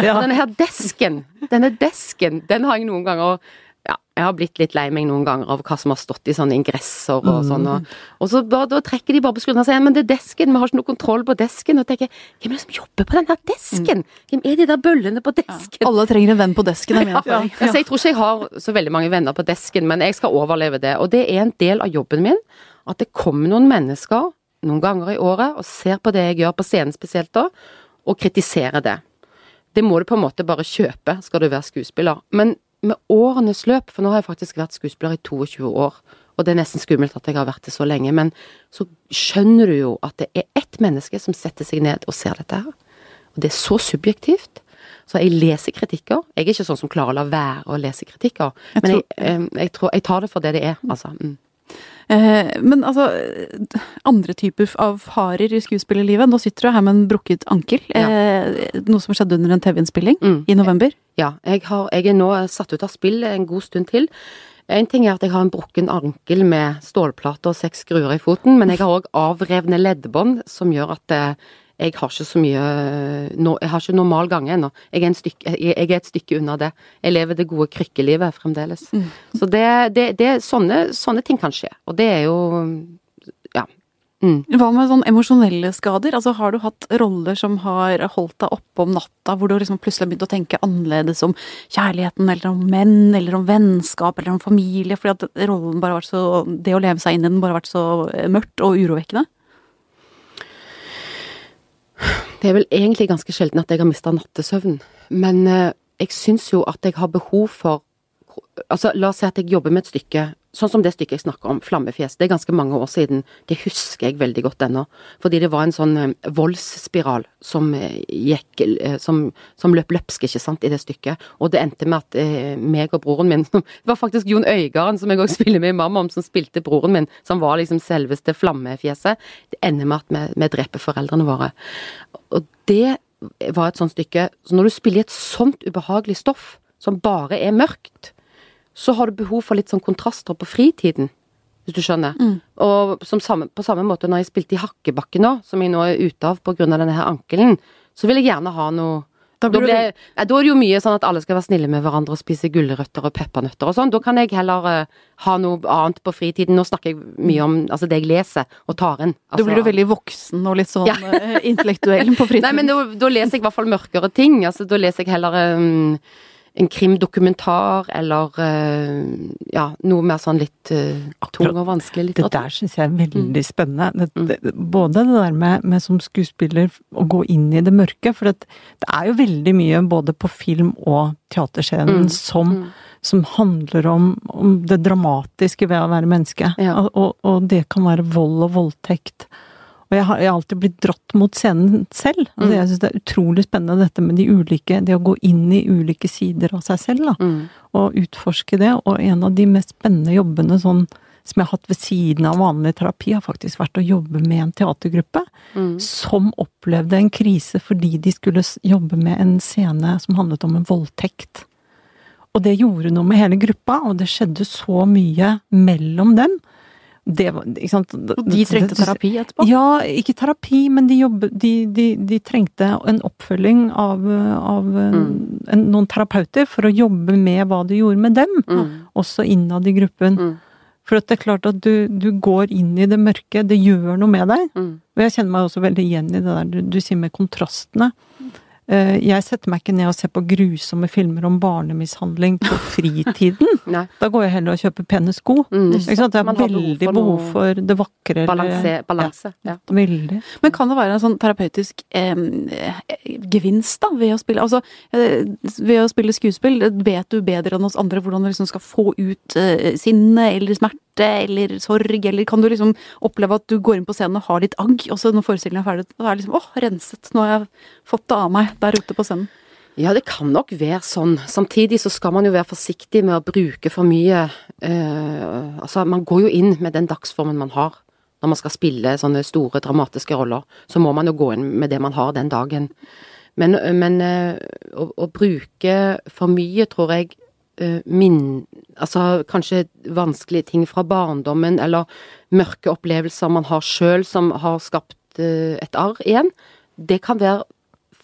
Ja. 0.03 0.18
Denne 0.26 0.36
her 0.36 0.51
desken, 0.60 1.22
denne 1.51 1.70
desken, 1.80 2.41
den 2.49 2.68
har 2.68 2.82
jeg 2.82 2.89
noen 2.89 3.06
ganger 3.08 3.39
ja, 3.86 3.95
jeg 4.17 4.25
har 4.25 4.33
blitt 4.38 4.59
litt 4.61 4.73
lei 4.77 4.86
meg 4.93 5.05
noen 5.09 5.25
ganger 5.27 5.49
av 5.53 5.61
hva 5.67 5.75
som 5.77 5.91
har 5.93 5.99
stått 6.01 6.31
i 6.31 6.33
sånne 6.33 6.55
ingresser 6.57 7.21
og 7.21 7.45
sånn. 7.45 7.67
Og, 7.69 7.89
og 8.23 8.31
så 8.31 8.41
bare, 8.49 8.69
da 8.71 8.79
trekker 8.86 9.13
de 9.13 9.21
bare 9.21 9.38
på 9.38 9.43
skuldrene 9.43 9.65
og 9.65 9.69
sier 9.69 9.83
men 9.86 9.95
det 9.95 10.05
er 10.05 10.11
desken, 10.15 10.53
vi 10.53 10.61
har 10.61 10.71
ikke 10.71 10.79
noe 10.79 10.88
kontroll 10.88 11.25
på 11.27 11.36
desken. 11.38 11.81
Og 11.81 11.88
tenker 11.89 12.09
hvem 12.09 12.49
er 12.49 12.55
det 12.55 12.61
som 12.63 12.75
jobber 12.79 13.09
på 13.09 13.17
den 13.19 13.29
der 13.29 13.41
desken? 13.51 14.05
Hvem 14.31 14.41
er 14.41 14.61
de 14.61 14.69
der 14.71 14.81
bøllene 14.88 15.25
på 15.25 15.36
desken? 15.38 15.86
Alle 15.89 16.07
trenger 16.09 16.33
en 16.33 16.41
venn 16.41 16.55
på 16.57 16.65
desken, 16.65 17.01
er 17.01 17.09
min 17.09 17.19
Ja, 17.19 17.25
ja. 17.27 17.41
altså, 17.43 17.75
jeg 17.77 17.89
tror 17.89 18.01
ikke 18.01 18.13
jeg 18.13 18.19
har 18.21 18.47
så 18.65 18.75
veldig 18.75 18.95
mange 18.95 19.11
venner 19.13 19.38
på 19.38 19.45
desken, 19.45 19.89
men 19.91 20.05
jeg 20.05 20.17
skal 20.17 20.33
overleve 20.38 20.81
det. 20.81 20.95
Og 21.01 21.11
det 21.13 21.25
er 21.27 21.43
en 21.43 21.53
del 21.61 21.83
av 21.86 21.93
jobben 21.93 22.25
min 22.25 22.41
at 22.86 23.01
det 23.01 23.11
kommer 23.17 23.49
noen 23.51 23.69
mennesker 23.69 24.31
noen 24.65 24.81
ganger 24.81 25.13
i 25.13 25.21
året 25.21 25.59
og 25.59 25.67
ser 25.67 25.99
på 26.01 26.13
det 26.15 26.29
jeg 26.31 26.41
gjør 26.43 26.55
på 26.57 26.65
scenen 26.65 26.95
spesielt 26.95 27.31
da, 27.36 27.47
og 28.05 28.17
kritiserer 28.21 28.81
det. 28.86 28.99
Det 29.75 29.83
må 29.83 29.99
du 29.99 30.07
på 30.07 30.15
en 30.15 30.23
måte 30.23 30.45
bare 30.47 30.65
kjøpe, 30.65 31.17
skal 31.25 31.43
du 31.43 31.49
være 31.51 31.67
skuespiller. 31.67 32.21
Men 32.31 32.55
med 32.91 32.97
årenes 33.11 33.65
løp, 33.69 33.91
for 33.93 34.05
nå 34.05 34.11
har 34.13 34.21
jeg 34.21 34.29
faktisk 34.29 34.57
vært 34.59 34.75
skuespiller 34.77 35.17
i 35.17 35.21
22 35.25 35.69
år, 35.69 35.97
og 36.36 36.43
det 36.45 36.51
er 36.51 36.59
nesten 36.59 36.81
skummelt 36.83 37.15
at 37.15 37.27
jeg 37.29 37.38
har 37.38 37.47
vært 37.47 37.63
det 37.67 37.73
så 37.73 37.86
lenge, 37.88 38.11
men 38.11 38.33
så 38.73 38.86
skjønner 39.13 39.71
du 39.71 39.75
jo 39.77 39.93
at 40.03 40.17
det 40.19 40.27
er 40.36 40.47
ett 40.59 40.79
menneske 40.83 41.19
som 41.21 41.33
setter 41.38 41.63
seg 41.67 41.81
ned 41.86 42.03
og 42.09 42.13
ser 42.17 42.36
dette 42.41 42.59
her. 42.65 42.73
Og 43.36 43.39
det 43.43 43.51
er 43.51 43.55
så 43.55 43.77
subjektivt. 43.79 44.61
Så 45.07 45.19
jeg 45.21 45.31
leser 45.38 45.71
kritikker. 45.75 46.23
Jeg 46.36 46.43
er 46.43 46.49
ikke 46.51 46.65
sånn 46.65 46.79
som 46.81 46.89
klarer 46.91 47.13
å 47.13 47.17
la 47.19 47.23
være 47.29 47.63
å 47.71 47.77
lese 47.79 48.05
kritikker. 48.09 48.51
Jeg 48.73 48.83
men 48.83 48.91
jeg, 48.91 49.01
tror- 49.05 49.25
eh, 49.29 49.47
jeg, 49.63 49.71
tror, 49.77 49.89
jeg 49.93 50.03
tar 50.03 50.21
det 50.25 50.29
for 50.31 50.39
det 50.45 50.53
det 50.57 50.63
er, 50.65 50.77
altså. 50.89 51.11
Mm. 51.21 51.38
Eh, 52.07 52.51
men 52.61 52.84
altså, 52.86 53.07
andre 54.05 54.34
typer 54.38 54.70
av 54.82 54.99
farer 55.01 55.53
i 55.53 55.61
skuespillerlivet. 55.63 56.30
Nå 56.30 56.38
sitter 56.41 56.68
du 56.68 56.76
her 56.76 56.86
med 56.86 56.95
en 56.95 57.07
brukket 57.09 57.45
ankel. 57.51 57.82
Ja. 57.89 58.07
noe 58.86 59.01
som 59.01 59.16
skjedde 59.18 59.39
under 59.39 59.55
en 59.55 59.63
TV-innspilling 59.63 60.20
Mm. 60.22 60.43
i 60.47 60.55
november. 60.55 60.91
Ja, 61.18 61.34
jeg, 61.45 61.63
har, 61.66 61.89
jeg 61.91 62.07
er 62.07 62.13
nå 62.13 62.30
satt 62.51 62.74
ut 62.74 62.84
av 62.84 62.91
spill 62.93 63.24
en 63.24 63.45
god 63.49 63.63
stund 63.63 63.88
til. 63.89 64.07
En 64.68 64.88
ting 64.89 65.05
er 65.05 65.13
at 65.13 65.22
jeg 65.22 65.32
har 65.32 65.41
en 65.45 65.51
brukken 65.53 65.89
ankel 65.93 66.43
med 66.43 66.82
stålplater 66.82 67.51
og 67.51 67.55
seks 67.55 67.84
skruer 67.86 68.13
i 68.16 68.22
foten, 68.22 68.57
men 68.57 68.70
jeg 68.70 68.80
har 68.82 68.99
òg 68.99 69.05
avrevne 69.13 69.78
leddbånd 69.78 70.41
som 70.49 70.72
gjør 70.74 70.95
at 70.97 71.11
eh, 71.13 71.36
jeg 71.76 71.95
har 71.97 72.11
ikke 72.11 72.28
så 72.28 72.39
mye 72.39 72.65
no, 73.36 73.55
Jeg 73.59 73.71
har 73.71 73.84
ikke 73.84 73.97
normal 73.97 74.30
gange 74.32 74.53
ennå. 74.55 74.71
Jeg, 74.95 75.15
jeg, 75.43 75.73
er 75.76 75.95
et 75.97 76.07
stykke 76.07 76.39
unna 76.39 76.55
det. 76.59 76.71
Jeg 77.03 77.15
lever 77.15 77.36
det 77.36 77.49
gode 77.51 77.67
krykkelivet 77.73 78.38
fremdeles. 78.38 78.88
Så 79.36 79.49
det, 79.51 79.67
det, 79.95 80.13
det 80.19 80.38
sånne, 80.45 80.88
sånne 80.95 81.26
ting 81.26 81.39
kan 81.41 81.55
skje. 81.55 81.71
Og 81.89 81.97
det 81.99 82.11
er 82.19 82.23
jo 82.30 82.38
Ja. 83.55 83.65
Mm. 84.23 84.39
Hva 84.57 84.69
med 84.73 84.88
sånn 84.89 85.03
emosjonelle 85.05 85.69
skader? 85.76 86.15
Altså, 86.15 86.32
Har 86.34 86.55
du 86.55 86.61
hatt 86.63 86.88
roller 87.01 87.36
som 87.38 87.59
har 87.61 87.99
holdt 88.15 88.38
deg 88.41 88.55
oppe 88.55 88.86
om 88.86 88.95
natta, 88.95 89.36
hvor 89.36 89.51
du 89.51 89.57
liksom 89.59 89.78
plutselig 89.78 90.05
har 90.05 90.11
begynt 90.13 90.26
å 90.26 90.32
tenke 90.32 90.61
annerledes 90.65 91.21
om 91.28 91.36
kjærligheten, 91.67 92.32
eller 92.32 92.49
om 92.49 92.63
menn, 92.71 93.13
eller 93.13 93.36
om 93.36 93.45
vennskap, 93.45 94.17
eller 94.17 94.38
om 94.38 94.41
familie, 94.41 94.97
fordi 94.97 95.13
at 95.17 95.47
rollen 95.51 95.84
bare 95.84 95.97
har 95.97 96.01
vært 96.01 96.13
så 96.13 96.23
Det 96.47 96.73
å 96.73 96.82
leve 96.82 97.03
seg 97.03 97.19
inn 97.19 97.28
i 97.28 97.30
den 97.30 97.41
bare 97.43 97.53
har 97.53 97.61
vært 97.61 97.73
så 97.73 97.86
eh, 98.15 98.32
mørkt 98.32 98.63
og 98.63 98.80
urovekkende? 98.80 99.28
Det 102.41 102.50
er 102.50 102.58
vel 102.58 102.68
egentlig 102.72 103.08
ganske 103.10 103.34
sjelden 103.34 103.62
at 103.62 103.72
jeg 103.72 103.82
har 103.82 103.89
mista 103.89 104.12
nattesøvn, 104.14 104.80
men 105.10 105.48
eh, 105.48 105.72
jeg 106.00 106.12
syns 106.14 106.52
jo 106.54 106.64
at 106.68 106.84
jeg 106.84 106.93
har 106.98 107.08
behov 107.08 107.48
for 107.50 107.84
Altså, 108.71 108.91
la 108.95 109.09
oss 109.11 109.19
si 109.21 109.27
at 109.27 109.38
jeg 109.39 109.51
jobber 109.51 109.73
med 109.73 109.83
et 109.83 109.89
stykke, 109.91 110.21
sånn 110.55 110.71
som 110.71 110.83
det 110.83 110.93
stykket 110.95 111.17
jeg 111.17 111.23
snakker 111.25 111.51
om, 111.51 111.59
'Flammefjes'. 111.59 112.15
Det 112.17 112.25
er 112.25 112.31
ganske 112.31 112.53
mange 112.55 112.77
år 112.79 112.88
siden. 112.88 113.23
Det 113.47 113.57
husker 113.65 114.07
jeg 114.07 114.19
veldig 114.19 114.43
godt 114.45 114.63
ennå. 114.63 114.86
Fordi 115.19 115.39
det 115.39 115.51
var 115.51 115.63
en 115.63 115.75
sånn 115.75 115.97
eh, 115.97 116.31
voldsspiral 116.31 117.25
som 117.41 117.73
eh, 117.73 118.01
gikk 118.07 118.63
eh, 118.63 118.97
som, 118.97 119.33
som 119.59 119.75
løp 119.75 119.91
løpsk, 119.91 120.23
ikke 120.23 120.39
sant, 120.39 120.63
i 120.63 120.71
det 120.71 120.79
stykket. 120.79 121.19
Og 121.39 121.51
det 121.51 121.61
endte 121.61 121.86
med 121.86 121.99
at 121.99 122.57
meg 122.57 122.95
og 122.95 123.03
broren 123.03 123.29
min 123.29 123.45
Det 123.51 123.91
var 123.91 123.99
faktisk 123.99 124.27
Jon 124.27 124.47
Øigarden, 124.47 124.97
som 124.97 125.11
jeg 125.11 125.19
òg 125.19 125.29
spiller 125.29 125.59
med 125.59 125.75
i 125.75 125.77
Mamma 125.77 125.99
om, 125.99 126.09
som 126.09 126.23
spilte 126.23 126.63
broren 126.63 126.95
min, 126.95 127.07
som 127.27 127.43
var 127.43 127.59
liksom 127.59 127.79
selveste 127.83 128.33
flammefjeset. 128.33 129.19
Det 129.51 129.59
ender 129.61 129.86
med 129.86 130.03
at 130.03 130.09
vi, 130.09 130.41
vi 130.41 130.51
dreper 130.55 130.79
foreldrene 130.79 131.27
våre. 131.27 131.51
Og 132.31 132.47
det 132.71 132.97
var 133.55 133.69
et 133.69 133.79
sånt 133.79 133.93
stykke 133.93 134.29
Så 134.45 134.55
når 134.55 134.67
du 134.67 134.73
spiller 134.73 135.01
i 135.01 135.05
et 135.05 135.13
sånt 135.13 135.63
ubehagelig 135.65 136.19
stoff, 136.19 136.57
som 136.81 136.99
bare 137.01 137.39
er 137.41 137.55
mørkt, 137.55 138.14
så 138.76 138.93
har 138.97 139.07
du 139.11 139.23
behov 139.23 139.45
for 139.47 139.55
litt 139.57 139.71
sånn 139.71 139.84
kontraster 139.84 140.36
på 140.36 140.47
fritiden. 140.49 141.09
Hvis 141.65 141.80
du 141.80 141.82
skjønner. 141.82 142.13
Og 142.61 143.01
som 143.07 143.17
samme, 143.23 143.47
på 143.49 143.63
samme 143.65 143.82
måte 143.88 144.05
når 144.11 144.21
jeg 144.21 144.28
spilte 144.30 144.53
i 144.53 144.61
Hakkebakken 144.61 145.23
nå, 145.26 145.32
som 145.47 145.63
jeg 145.63 145.71
nå 145.73 145.82
er 145.82 145.97
ute 145.97 146.30
av 146.30 146.38
pga. 146.45 146.67
denne 146.67 146.93
her 146.93 147.07
ankelen, 147.09 147.55
så 147.97 148.05
vil 148.05 148.19
jeg 148.21 148.28
gjerne 148.30 148.51
ha 148.53 148.67
noe 148.76 149.03
Da 149.41 149.49
da, 149.51 149.59
nei, 149.59 149.91
da 150.15 150.21
er 150.23 150.28
det 150.30 150.47
jo 150.47 150.55
mye 150.55 150.78
sånn 150.80 150.95
at 150.95 151.03
alle 151.03 151.19
skal 151.21 151.36
være 151.36 151.45
snille 151.49 151.67
med 151.69 151.82
hverandre 151.84 152.13
og 152.15 152.19
spise 152.21 152.47
gulrøtter 152.49 153.03
og 153.03 153.13
peppernøtter 153.13 153.67
og 153.67 153.76
sånn. 153.76 153.91
Da 153.91 153.99
kan 154.01 154.17
jeg 154.17 154.32
heller 154.32 154.67
uh, 154.86 155.01
ha 155.26 155.34
noe 155.41 155.59
annet 155.69 155.99
på 156.05 156.13
fritiden. 156.15 156.55
Nå 156.55 156.63
snakker 156.65 156.93
jeg 156.93 157.01
mye 157.19 157.41
om 157.43 157.57
altså, 157.65 157.89
det 157.89 157.99
jeg 157.99 158.07
leser 158.13 158.45
og 158.69 158.78
tar 158.80 159.03
inn. 159.03 159.11
Da 159.13 159.36
Altså, 159.36 159.47
blir 159.49 159.59
du 159.59 159.67
veldig 159.67 159.88
voksen 159.91 160.47
og 160.47 160.55
litt 160.61 160.71
sånn 160.71 160.88
Ja. 160.88 160.95
eh, 161.19 161.41
intellektuell 161.51 162.13
på 162.15 162.30
fritiden. 162.30 162.45
Nei, 162.47 162.53
men 162.61 162.71
da, 162.71 162.78
da 162.95 163.11
leser 163.11 163.36
jeg 163.38 163.43
i 163.43 163.45
hvert 163.49 163.57
fall 163.57 163.69
mørkere 163.73 164.09
ting. 164.13 164.39
Altså, 164.47 164.65
da 164.69 164.80
leser 164.80 165.03
jeg 165.03 165.13
heller 165.17 165.36
um, 165.57 165.99
en 166.56 166.70
krimdokumentar, 166.72 167.89
eller 167.91 168.32
uh, 168.39 169.32
ja, 169.51 169.66
noe 169.84 170.06
mer 170.08 170.22
sånn 170.24 170.39
litt 170.39 170.72
uh, 170.72 171.01
tung 171.36 171.51
og 171.51 171.66
vanskelig 171.68 172.14
Det 172.16 172.30
der 172.32 172.53
syns 172.53 172.78
jeg 172.78 172.86
er 172.88 172.93
veldig 172.95 173.43
spennende. 173.43 174.08
Det, 174.16 174.38
det, 174.43 174.53
både 174.56 175.03
det 175.03 175.18
der 175.18 175.36
med, 175.36 175.66
med 175.68 175.84
som 175.84 175.99
skuespiller 175.99 176.72
å 176.95 177.03
gå 177.12 177.26
inn 177.32 177.49
i 177.51 177.64
det 177.66 177.74
mørke, 177.76 178.14
for 178.16 178.32
det, 178.32 178.47
det 178.80 178.88
er 178.88 179.10
jo 179.12 179.18
veldig 179.20 179.56
mye 179.58 179.84
både 179.91 180.16
på 180.16 180.32
film 180.32 180.74
og 180.88 181.16
teaterscenen 181.36 182.06
Mm. 182.06 182.10
som, 182.10 182.53
Mm. 182.56 182.66
som 183.01 183.24
handler 183.36 183.88
om, 183.88 184.06
om 184.28 184.56
det 184.66 184.80
dramatiske 184.84 185.68
ved 185.68 185.82
å 185.82 185.89
være 185.91 186.08
menneske. 186.10 186.53
Ja. 186.58 186.80
Og, 186.82 186.89
og, 186.95 187.12
og 187.24 187.49
det 187.51 187.66
kan 187.70 187.84
være 187.84 188.06
vold 188.16 188.47
og 188.47 188.56
voldtekt. 188.56 189.28
Og 189.91 189.97
jeg 189.99 190.03
har, 190.05 190.17
jeg 190.17 190.29
har 190.31 190.36
alltid 190.39 190.59
blitt 190.59 190.77
dratt 190.81 191.13
mot 191.13 191.31
scenen 191.38 191.86
selv. 191.93 192.25
Altså, 192.38 192.49
Mm. 192.49 192.55
Jeg 192.55 192.67
syns 192.69 192.79
det 192.81 192.89
er 192.91 192.99
utrolig 192.99 193.43
spennende 193.45 193.77
dette 193.83 194.01
med 194.01 194.15
de 194.17 194.25
ulike 194.27 194.79
Det 194.83 194.95
å 194.95 195.03
gå 195.03 195.15
inn 195.21 195.51
i 195.53 195.67
ulike 195.69 196.09
sider 196.09 196.49
av 196.55 196.61
seg 196.63 196.79
selv, 196.79 197.05
da 197.05 197.13
Mm. 197.19 197.49
og 197.73 197.93
utforske 197.93 198.57
det. 198.57 198.73
Og 198.86 198.99
en 198.99 199.23
av 199.23 199.36
de 199.36 199.45
mest 199.45 199.73
spennende 199.77 200.13
jobbene 200.15 200.57
sånn, 200.59 200.88
som 201.23 201.39
jeg 201.41 201.45
har 201.47 201.57
hatt 201.57 201.67
ved 201.67 201.77
siden 201.77 202.25
av 202.25 202.38
vanlig 202.38 202.75
terapi, 202.75 203.13
har 203.13 203.21
faktisk 203.21 203.57
vært 203.57 203.77
å 203.81 203.86
jobbe 203.88 204.25
med 204.27 204.39
en 204.41 204.51
teatergruppe 204.51 205.23
Mm. 205.55 205.79
som 205.81 206.31
opplevde 206.38 206.93
en 206.93 207.09
krise 207.09 207.59
fordi 207.61 207.99
de 207.99 208.11
skulle 208.11 208.41
jobbe 208.63 208.95
med 208.97 209.19
en 209.21 209.39
scene 209.39 209.99
som 210.01 210.15
handlet 210.15 210.43
om 210.43 210.55
en 210.55 210.63
voldtekt. 210.65 211.45
Og 212.36 212.41
det 212.43 212.57
gjorde 212.59 212.91
noe 212.91 213.03
med 213.05 213.17
hele 213.17 213.38
gruppa, 213.39 213.81
og 213.86 213.97
det 213.97 214.07
skjedde 214.07 214.45
så 214.45 214.86
mye 214.86 215.39
mellom 215.53 216.15
dem. 216.15 216.39
Det 217.06 217.28
var? 217.36 217.43
De 217.45 218.45
trengte 218.49 218.74
terapi 218.76 219.12
etterpå? 219.22 219.45
Ja, 219.45 219.80
ikke 219.86 220.16
terapi, 220.18 220.64
men 220.74 220.88
de, 220.89 220.95
jobbet, 221.03 221.36
de, 221.38 221.51
de, 221.70 221.86
de 222.01 222.18
trengte 222.20 222.72
en 222.89 222.97
oppfølging 223.06 223.68
av, 223.72 224.01
av 224.10 224.66
Mm. 224.66 225.12
en, 225.53 225.66
noen 225.72 225.86
terapeuter 225.88 226.47
for 226.49 226.66
å 226.66 226.74
jobbe 226.74 227.14
med 227.18 227.45
hva 227.47 227.62
det 227.68 227.78
gjorde 227.78 228.01
med 228.01 228.16
dem, 228.18 228.34
Mm. 228.47 228.72
også 228.95 229.24
innad 229.24 229.68
i 229.68 229.74
gruppen. 229.78 230.18
Mm. 230.18 230.34
For 230.86 230.99
det 230.99 231.12
er 231.12 231.22
klart 231.22 231.45
at 231.45 231.62
du, 231.62 231.88
du 231.88 232.12
går 232.22 232.49
inn 232.53 232.78
i 232.78 232.86
det 232.89 232.97
mørke, 232.99 233.41
det 233.45 233.58
gjør 233.58 233.97
noe 233.97 234.10
med 234.10 234.28
deg. 234.28 234.49
Mm. 234.56 234.74
Og 234.97 235.01
jeg 235.06 235.12
kjenner 235.16 235.32
meg 235.32 235.45
også 235.49 235.62
veldig 235.62 235.86
igjen 235.86 236.10
i 236.10 236.20
det 236.20 236.24
der 236.26 236.45
du, 236.45 236.62
du 236.62 236.80
sier 236.82 236.97
med 236.97 237.12
kontrastene. 237.14 237.91
Eh, 238.68 238.95
Jeg 239.05 239.22
setter 239.24 239.51
meg 239.53 239.61
ikke 239.61 239.76
ned 239.78 239.89
og 239.91 239.95
ser 239.97 240.09
på 240.09 240.24
grusomme 240.26 240.88
filmer 240.89 241.26
om 241.28 241.39
barnemishandling 241.41 242.39
på 242.41 242.57
fritiden. 242.76 243.51
Da 244.01 244.07
går 244.11 244.26
jeg 244.26 244.32
heller 244.36 244.55
og 244.55 244.61
kjøper 244.61 244.86
pene 244.89 245.13
sko. 245.16 245.36
Mm. 245.51 245.72
Ikke 245.78 245.97
sant? 245.99 246.13
Det 246.13 246.20
er 246.22 246.26
Man 246.28 246.38
har 246.39 246.47
behov 246.49 246.63
veldig 246.66 246.88
for 246.88 246.97
behov 246.97 247.32
for 247.34 247.61
det 247.70 247.78
vakre. 247.80 248.26
Balanse. 248.30 248.74
balanse 248.88 249.32
ja. 249.45 249.55
Ja, 249.55 249.57
veldig. 249.74 250.20
Men 250.43 250.53
kan 250.55 250.70
det 250.72 250.78
være 250.78 250.95
en 250.97 251.03
sånn 251.03 251.18
terapeutisk 251.22 251.84
eh, 251.95 252.13
gevinst 253.34 253.82
da, 253.84 253.91
ved 253.97 254.16
å 254.16 254.22
spille 254.22 254.43
Altså, 254.45 254.61
eh, 254.93 255.26
ved 255.66 255.82
å 255.82 255.89
spille 255.91 256.13
skuespill, 256.16 256.59
vet 256.86 257.09
du 257.13 257.22
bedre 257.26 257.57
enn 257.57 257.68
oss 257.68 257.78
andre 257.80 258.01
hvordan 258.03 258.26
du 258.26 258.30
liksom 258.32 258.49
skal 258.49 258.63
få 258.63 258.91
ut 258.97 259.38
eh, 259.39 259.74
sinne 259.82 260.30
eller 260.36 260.57
smerte 260.57 260.82
eller 261.26 261.57
sorg, 261.59 262.05
eller 262.07 262.24
kan 262.28 262.39
du 262.43 262.47
liksom 262.47 262.70
oppleve 263.03 263.36
at 263.36 263.47
du 263.51 263.57
går 263.59 263.82
inn 263.82 263.88
på 263.88 263.95
scenen 263.97 264.22
og 264.22 264.30
har 264.30 264.43
litt 264.45 264.55
agg, 264.61 264.86
og 264.93 264.99
så 265.01 265.11
når 265.11 265.26
forestillingen 265.28 265.59
er 265.66 265.68
ferdig, 265.68 265.88
da 265.97 266.05
er 266.07 266.13
det 266.16 266.22
liksom 266.24 266.38
åh, 266.39 266.45
renset, 266.63 267.09
nå 267.11 267.26
har 267.26 267.34
jeg 267.34 267.49
fått 267.91 268.05
det 268.07 268.16
av 268.16 268.32
meg 268.32 268.53
der 268.62 268.78
ute 268.78 268.95
på 268.97 269.06
scenen. 269.06 269.28
Ja, 269.76 269.91
det 269.91 270.06
kan 270.08 270.30
nok 270.32 270.53
være 270.56 270.80
sånn. 270.88 271.18
Samtidig 271.28 271.82
så 271.84 271.89
skal 271.91 272.14
man 272.16 272.24
jo 272.24 272.32
være 272.32 272.47
forsiktig 272.47 273.01
med 273.03 273.18
å 273.18 273.24
bruke 273.26 273.72
for 273.72 273.84
mye 273.88 274.22
eh, 274.64 275.26
Altså, 275.60 275.84
man 275.84 276.06
går 276.08 276.22
jo 276.26 276.32
inn 276.32 276.56
med 276.64 276.78
den 276.78 276.88
dagsformen 276.88 277.36
man 277.41 277.51
har. 277.51 277.82
Når 278.24 278.32
man 278.32 278.39
skal 278.39 278.53
spille 278.53 278.93
sånne 278.97 279.24
store, 279.28 279.60
dramatiske 279.60 280.16
roller, 280.16 280.45
så 280.72 280.80
må 280.80 280.93
man 280.95 281.10
jo 281.10 281.16
gå 281.20 281.34
inn 281.36 281.49
med 281.60 281.74
det 281.74 281.82
man 281.84 281.95
har 281.97 282.16
den 282.16 282.32
dagen. 282.32 282.70
Men, 283.36 283.58
men 283.76 283.99
eh, 284.03 284.39
å, 284.72 284.88
å 284.95 285.10
bruke 285.12 285.76
for 286.08 286.32
mye, 286.32 286.68
tror 286.72 286.93
jeg 286.95 287.12
eh, 287.60 287.82
min, 287.84 288.45
altså 288.80 289.26
kanskje 289.28 289.66
vanskelige 289.91 290.53
ting 290.53 290.64
fra 290.70 290.86
barndommen, 290.88 291.60
eller 291.60 291.89
mørke 292.32 292.72
opplevelser 292.72 293.34
man 293.34 293.47
har 293.51 293.66
sjøl 293.66 294.08
som 294.08 294.32
har 294.39 294.64
skapt 294.64 295.20
eh, 295.20 295.60
et 295.60 295.76
arr 295.76 295.99
igjen, 296.08 296.32
det 296.80 297.01
kan 297.03 297.20
være 297.20 297.43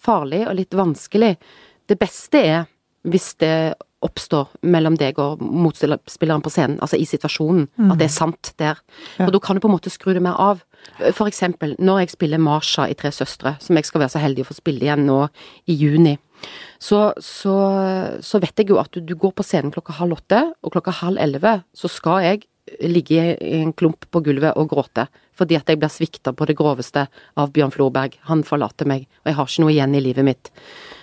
farlig 0.02 0.44
og 0.48 0.56
litt 0.58 0.76
vanskelig. 0.76 1.36
Det 1.88 1.98
beste 2.00 2.42
er 2.42 2.68
hvis 3.08 3.32
det 3.42 3.54
oppstår 4.02 4.50
mellom 4.66 4.96
deg 4.98 5.18
og 5.22 5.42
motspilleren 5.42 6.42
på 6.42 6.50
scenen, 6.50 6.80
altså 6.82 6.98
i 6.98 7.06
situasjonen, 7.06 7.68
at 7.86 8.00
det 8.00 8.08
er 8.08 8.14
sant 8.14 8.50
der. 8.58 8.80
Ja. 9.16 9.24
For 9.24 9.34
da 9.34 9.40
kan 9.42 9.56
du 9.56 9.62
på 9.62 9.70
en 9.70 9.76
måte 9.76 9.92
skru 9.94 10.10
det 10.16 10.22
mer 10.24 10.38
av. 10.42 10.64
For 11.14 11.30
eksempel, 11.30 11.76
når 11.78 12.02
jeg 12.02 12.14
spiller 12.16 12.42
Marsha 12.42 12.88
i 12.90 12.96
Tre 12.98 13.12
søstre, 13.14 13.54
som 13.62 13.78
jeg 13.78 13.86
skal 13.86 14.02
være 14.02 14.14
så 14.16 14.22
heldig 14.22 14.42
å 14.42 14.50
få 14.50 14.58
spille 14.58 14.82
igjen 14.86 15.06
nå 15.06 15.20
i 15.70 15.78
juni, 15.78 16.16
så, 16.82 17.12
så, 17.22 17.56
så 18.18 18.40
vet 18.42 18.58
jeg 18.58 18.72
jo 18.72 18.80
at 18.82 18.90
du, 18.90 18.98
du 19.06 19.14
går 19.14 19.34
på 19.38 19.46
scenen 19.46 19.70
klokka 19.74 19.94
halv 20.00 20.18
åtte, 20.18 20.42
og 20.62 20.74
klokka 20.74 20.94
halv 21.04 21.22
elleve 21.22 21.60
så 21.78 21.90
skal 21.90 22.24
jeg 22.26 22.42
ligge 22.82 23.22
i 23.38 23.60
en 23.60 23.72
klump 23.74 24.06
på 24.10 24.22
gulvet 24.26 24.58
og 24.58 24.70
gråte, 24.70 25.06
fordi 25.42 25.58
at 25.58 25.68
jeg 25.68 25.80
blir 25.82 25.92
svikta 25.92 26.32
på 26.36 26.46
det 26.48 26.56
groveste 26.58 27.06
av 27.38 27.52
Bjørn 27.54 27.74
Florberg. 27.74 28.16
Han 28.30 28.44
forlater 28.46 28.88
meg, 28.88 29.08
og 29.22 29.32
jeg 29.32 29.38
har 29.38 29.50
ikke 29.50 29.64
noe 29.64 29.74
igjen 29.74 29.98
i 29.98 30.04
livet 30.04 30.26
mitt. 30.26 30.52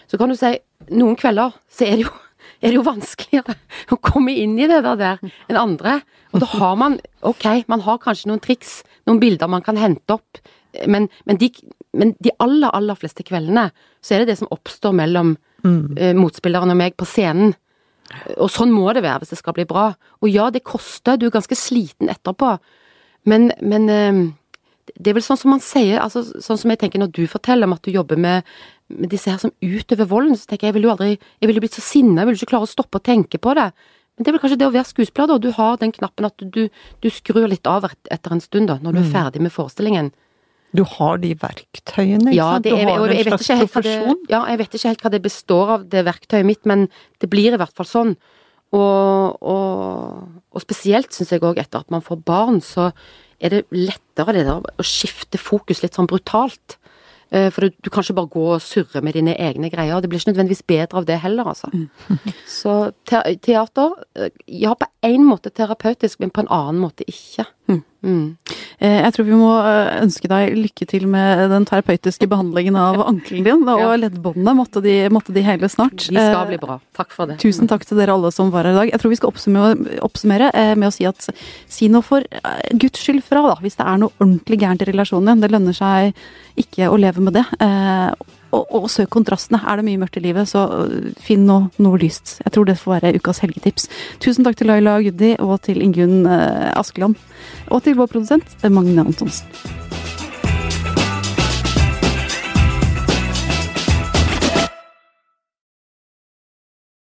Så 0.09 0.17
kan 0.17 0.31
du 0.31 0.37
si, 0.39 0.55
noen 0.95 1.17
kvelder 1.19 1.53
så 1.69 1.85
er 1.85 1.99
det 1.99 2.07
jo, 2.07 2.13
er 2.63 2.71
det 2.71 2.79
jo 2.79 2.85
vanskeligere 2.87 3.57
å 3.93 3.99
komme 4.01 4.35
inn 4.39 4.55
i 4.59 4.69
det 4.69 4.81
der 4.87 5.19
enn 5.21 5.59
andre. 5.59 5.99
Og 6.33 6.43
da 6.43 6.49
har 6.55 6.79
man, 6.79 6.97
ok, 7.25 7.45
man 7.71 7.83
har 7.85 8.01
kanskje 8.01 8.31
noen 8.31 8.41
triks, 8.43 8.79
noen 9.09 9.21
bilder 9.21 9.51
man 9.51 9.65
kan 9.65 9.79
hente 9.79 10.17
opp, 10.17 10.41
men, 10.85 11.07
men, 11.25 11.39
de, 11.41 11.49
men 11.97 12.13
de 12.21 12.33
aller, 12.37 12.69
aller 12.69 12.97
fleste 12.97 13.25
kveldene 13.25 13.69
så 14.05 14.15
er 14.15 14.21
det 14.21 14.33
det 14.33 14.41
som 14.43 14.51
oppstår 14.53 14.93
mellom 14.95 15.33
eh, 15.65 16.13
motspilleren 16.17 16.69
og 16.71 16.77
meg 16.77 16.95
på 16.99 17.07
scenen. 17.09 17.55
Og 18.37 18.49
sånn 18.53 18.71
må 18.73 18.89
det 18.93 19.03
være 19.05 19.23
hvis 19.23 19.33
det 19.33 19.39
skal 19.41 19.55
bli 19.57 19.65
bra. 19.69 19.89
Og 20.21 20.29
ja, 20.31 20.49
det 20.53 20.65
koster, 20.67 21.17
du 21.17 21.27
er 21.27 21.33
ganske 21.33 21.57
sliten 21.57 22.09
etterpå, 22.13 22.55
men, 23.29 23.51
men 23.61 23.85
eh, 23.93 24.19
det 24.99 25.11
er 25.11 25.17
vel 25.19 25.25
sånn 25.25 25.37
som 25.39 25.51
man 25.53 25.61
sier, 25.63 25.99
altså 26.01 26.23
sånn 26.41 26.57
som 26.59 26.71
jeg 26.73 26.79
tenker 26.81 26.99
når 27.03 27.11
du 27.13 27.23
forteller 27.29 27.69
om 27.69 27.75
at 27.77 27.85
du 27.85 27.91
jobber 27.93 28.17
med, 28.19 28.43
med 28.89 29.11
disse 29.13 29.29
her 29.29 29.37
som 29.41 29.53
utøver 29.61 30.07
volden, 30.09 30.35
så 30.39 30.49
tenker 30.49 30.65
jeg 30.67 30.73
jeg 30.73 30.77
ville 30.79 30.89
jo 30.89 30.95
aldri, 30.95 31.11
jeg 31.39 31.51
ville 31.51 31.61
blitt 31.63 31.77
så 31.77 31.83
sinna, 31.85 32.23
jeg 32.23 32.29
ville 32.31 32.41
ikke 32.41 32.51
klare 32.55 32.67
å 32.67 32.73
stoppe 32.73 32.97
å 32.99 33.05
tenke 33.05 33.37
på 33.41 33.53
det. 33.59 33.67
Men 34.17 34.25
det 34.25 34.31
er 34.31 34.35
vel 34.35 34.41
kanskje 34.43 34.57
det 34.59 34.67
å 34.67 34.73
være 34.73 34.89
skuespiller, 34.89 35.29
da. 35.31 35.37
Du 35.45 35.51
har 35.55 35.77
den 35.79 35.93
knappen 35.95 36.25
at 36.27 36.41
du, 36.55 36.65
du 37.05 37.07
skrur 37.13 37.45
litt 37.47 37.69
av 37.69 37.85
et- 37.87 38.09
etter 38.11 38.33
en 38.35 38.41
stund, 38.43 38.67
da, 38.67 38.79
når 38.83 38.97
du 38.97 38.99
er 39.05 39.11
ferdig 39.13 39.43
med 39.45 39.53
forestillingen. 39.55 40.09
Du 40.75 40.83
har 40.85 41.21
de 41.21 41.31
verktøyene, 41.39 42.27
ikke 42.29 42.35
Ja, 42.35 42.49
sant? 42.57 42.65
Du 42.67 42.75
har 42.75 43.13
en 43.13 43.23
slags 43.29 43.47
det, 43.47 43.55
profesjon. 43.71 44.19
ja, 44.29 44.41
jeg 44.51 44.57
vet 44.59 44.75
ikke 44.75 44.89
helt 44.91 45.05
hva 45.05 45.11
det 45.15 45.21
består 45.23 45.71
av, 45.77 45.85
det 45.89 46.03
verktøyet 46.05 46.45
mitt, 46.45 46.65
men 46.69 46.89
det 47.23 47.29
blir 47.31 47.53
i 47.55 47.61
hvert 47.61 47.73
fall 47.77 47.87
sånn. 47.89 48.11
Og, 48.75 49.39
og, 49.41 50.27
og 50.53 50.61
spesielt 50.61 51.13
syns 51.15 51.31
jeg 51.33 51.41
òg 51.41 51.57
etter 51.61 51.81
at 51.81 51.89
man 51.93 52.05
får 52.05 52.21
barn, 52.25 52.59
så 52.61 52.91
er 53.41 53.55
det 53.55 53.65
lettere 53.73 54.35
det 54.35 54.45
der 54.45 54.61
å 54.61 54.85
skifte 54.85 55.39
fokus 55.41 55.81
litt 55.81 55.97
sånn 55.97 56.09
brutalt. 56.09 56.77
Eh, 57.31 57.49
For 57.53 57.65
du, 57.65 57.75
du 57.81 57.89
kan 57.89 58.03
ikke 58.03 58.17
bare 58.19 58.33
gå 58.33 58.45
og 58.55 58.63
surre 58.65 59.01
med 59.05 59.17
dine 59.17 59.35
egne 59.39 59.69
greier. 59.73 60.01
Det 60.01 60.09
blir 60.11 60.21
ikke 60.21 60.33
nødvendigvis 60.33 60.65
bedre 60.69 61.01
av 61.01 61.07
det 61.09 61.19
heller, 61.23 61.49
altså. 61.51 61.69
Så 62.59 62.77
te 63.09 63.21
teater, 63.45 63.95
eh, 64.17 64.33
ja 64.65 64.75
på 64.77 64.89
en 65.07 65.25
måte 65.27 65.53
terapeutisk, 65.53 66.19
men 66.21 66.33
på 66.33 66.45
en 66.45 66.51
annen 66.53 66.81
måte 66.81 67.07
ikke. 67.09 67.47
Mm. 67.69 67.83
Eh, 68.01 69.01
Jeg 69.03 69.11
tror 69.13 69.25
vi 69.27 69.35
må 69.35 69.49
eh, 69.59 70.01
ønske 70.05 70.29
deg 70.31 70.53
lykke 70.55 70.87
til 70.87 71.05
med 71.11 71.49
den 71.51 71.65
terapeutiske 71.67 72.27
behandlingen 72.31 72.77
av 72.79 73.01
ankelen 73.05 73.43
din, 73.43 73.63
og 73.67 73.79
Ja. 73.81 73.95
leddbåndene. 73.97 74.53
Måtte 74.55 74.81
de, 74.81 75.09
måtte 75.09 75.33
de 75.35 75.41
hele 75.43 75.67
snart. 75.67 75.97
De 76.07 76.15
skal 76.15 76.45
Eh, 76.45 76.47
bli 76.47 76.57
bra. 76.57 76.79
Takk 76.95 77.11
for 77.11 77.25
det. 77.27 77.37
Tusen 77.39 77.67
takk 77.67 77.83
til 77.85 77.97
dere 77.97 78.13
alle 78.15 78.31
som 78.31 78.51
var 78.51 78.63
her 78.63 78.71
i 78.71 78.75
dag. 78.79 78.91
Jeg 78.91 78.99
tror 79.01 79.09
vi 79.09 79.15
skal 79.19 79.31
oppsummere, 79.33 79.99
oppsummere 80.01 80.75
med 80.77 80.87
å 80.87 80.93
si 80.93 81.05
at 81.05 81.27
si 81.67 81.87
noe 81.89 82.01
for 82.01 82.23
guds 82.73 82.99
skyld 83.03 83.21
fra, 83.23 83.41
da, 83.41 83.55
hvis 83.61 83.75
det 83.75 83.85
er 83.85 83.97
noe 83.97 84.11
ordentlig 84.21 84.59
gærent 84.59 84.81
i 84.81 84.91
relasjonen 84.93 85.25
din. 85.35 85.41
Det 85.41 85.51
lønner 85.51 85.75
seg 85.75 86.13
ikke 86.57 86.87
å 86.89 86.97
leve 86.97 87.19
med 87.19 87.33
det. 87.33 87.45
Og, 88.55 88.63
og 88.73 88.87
søk 88.89 89.11
kontrastene. 89.13 89.61
Er 89.61 89.77
det 89.77 89.85
mye 89.85 89.99
mørkt 90.01 90.17
i 90.17 90.23
livet, 90.23 90.49
så 90.49 90.65
øh, 90.87 91.11
finn 91.21 91.45
noe, 91.49 91.69
noe 91.77 91.99
lyst. 92.01 92.39
Jeg 92.45 92.55
tror 92.55 92.69
det 92.69 92.79
får 92.81 92.95
være 92.97 93.19
ukas 93.19 93.43
helgetips. 93.45 93.89
Tusen 94.23 94.47
takk 94.47 94.57
til 94.57 94.71
Laila 94.71 94.97
Guddi 95.05 95.35
og 95.37 95.59
til 95.67 95.83
Ingunn 95.85 96.25
eh, 96.25 96.71
Askeland. 96.73 97.19
Og 97.69 97.85
til 97.85 97.99
vår 97.99 98.09
produsent 98.09 98.57
Magne 98.65 99.05
Antonsen. 99.05 99.88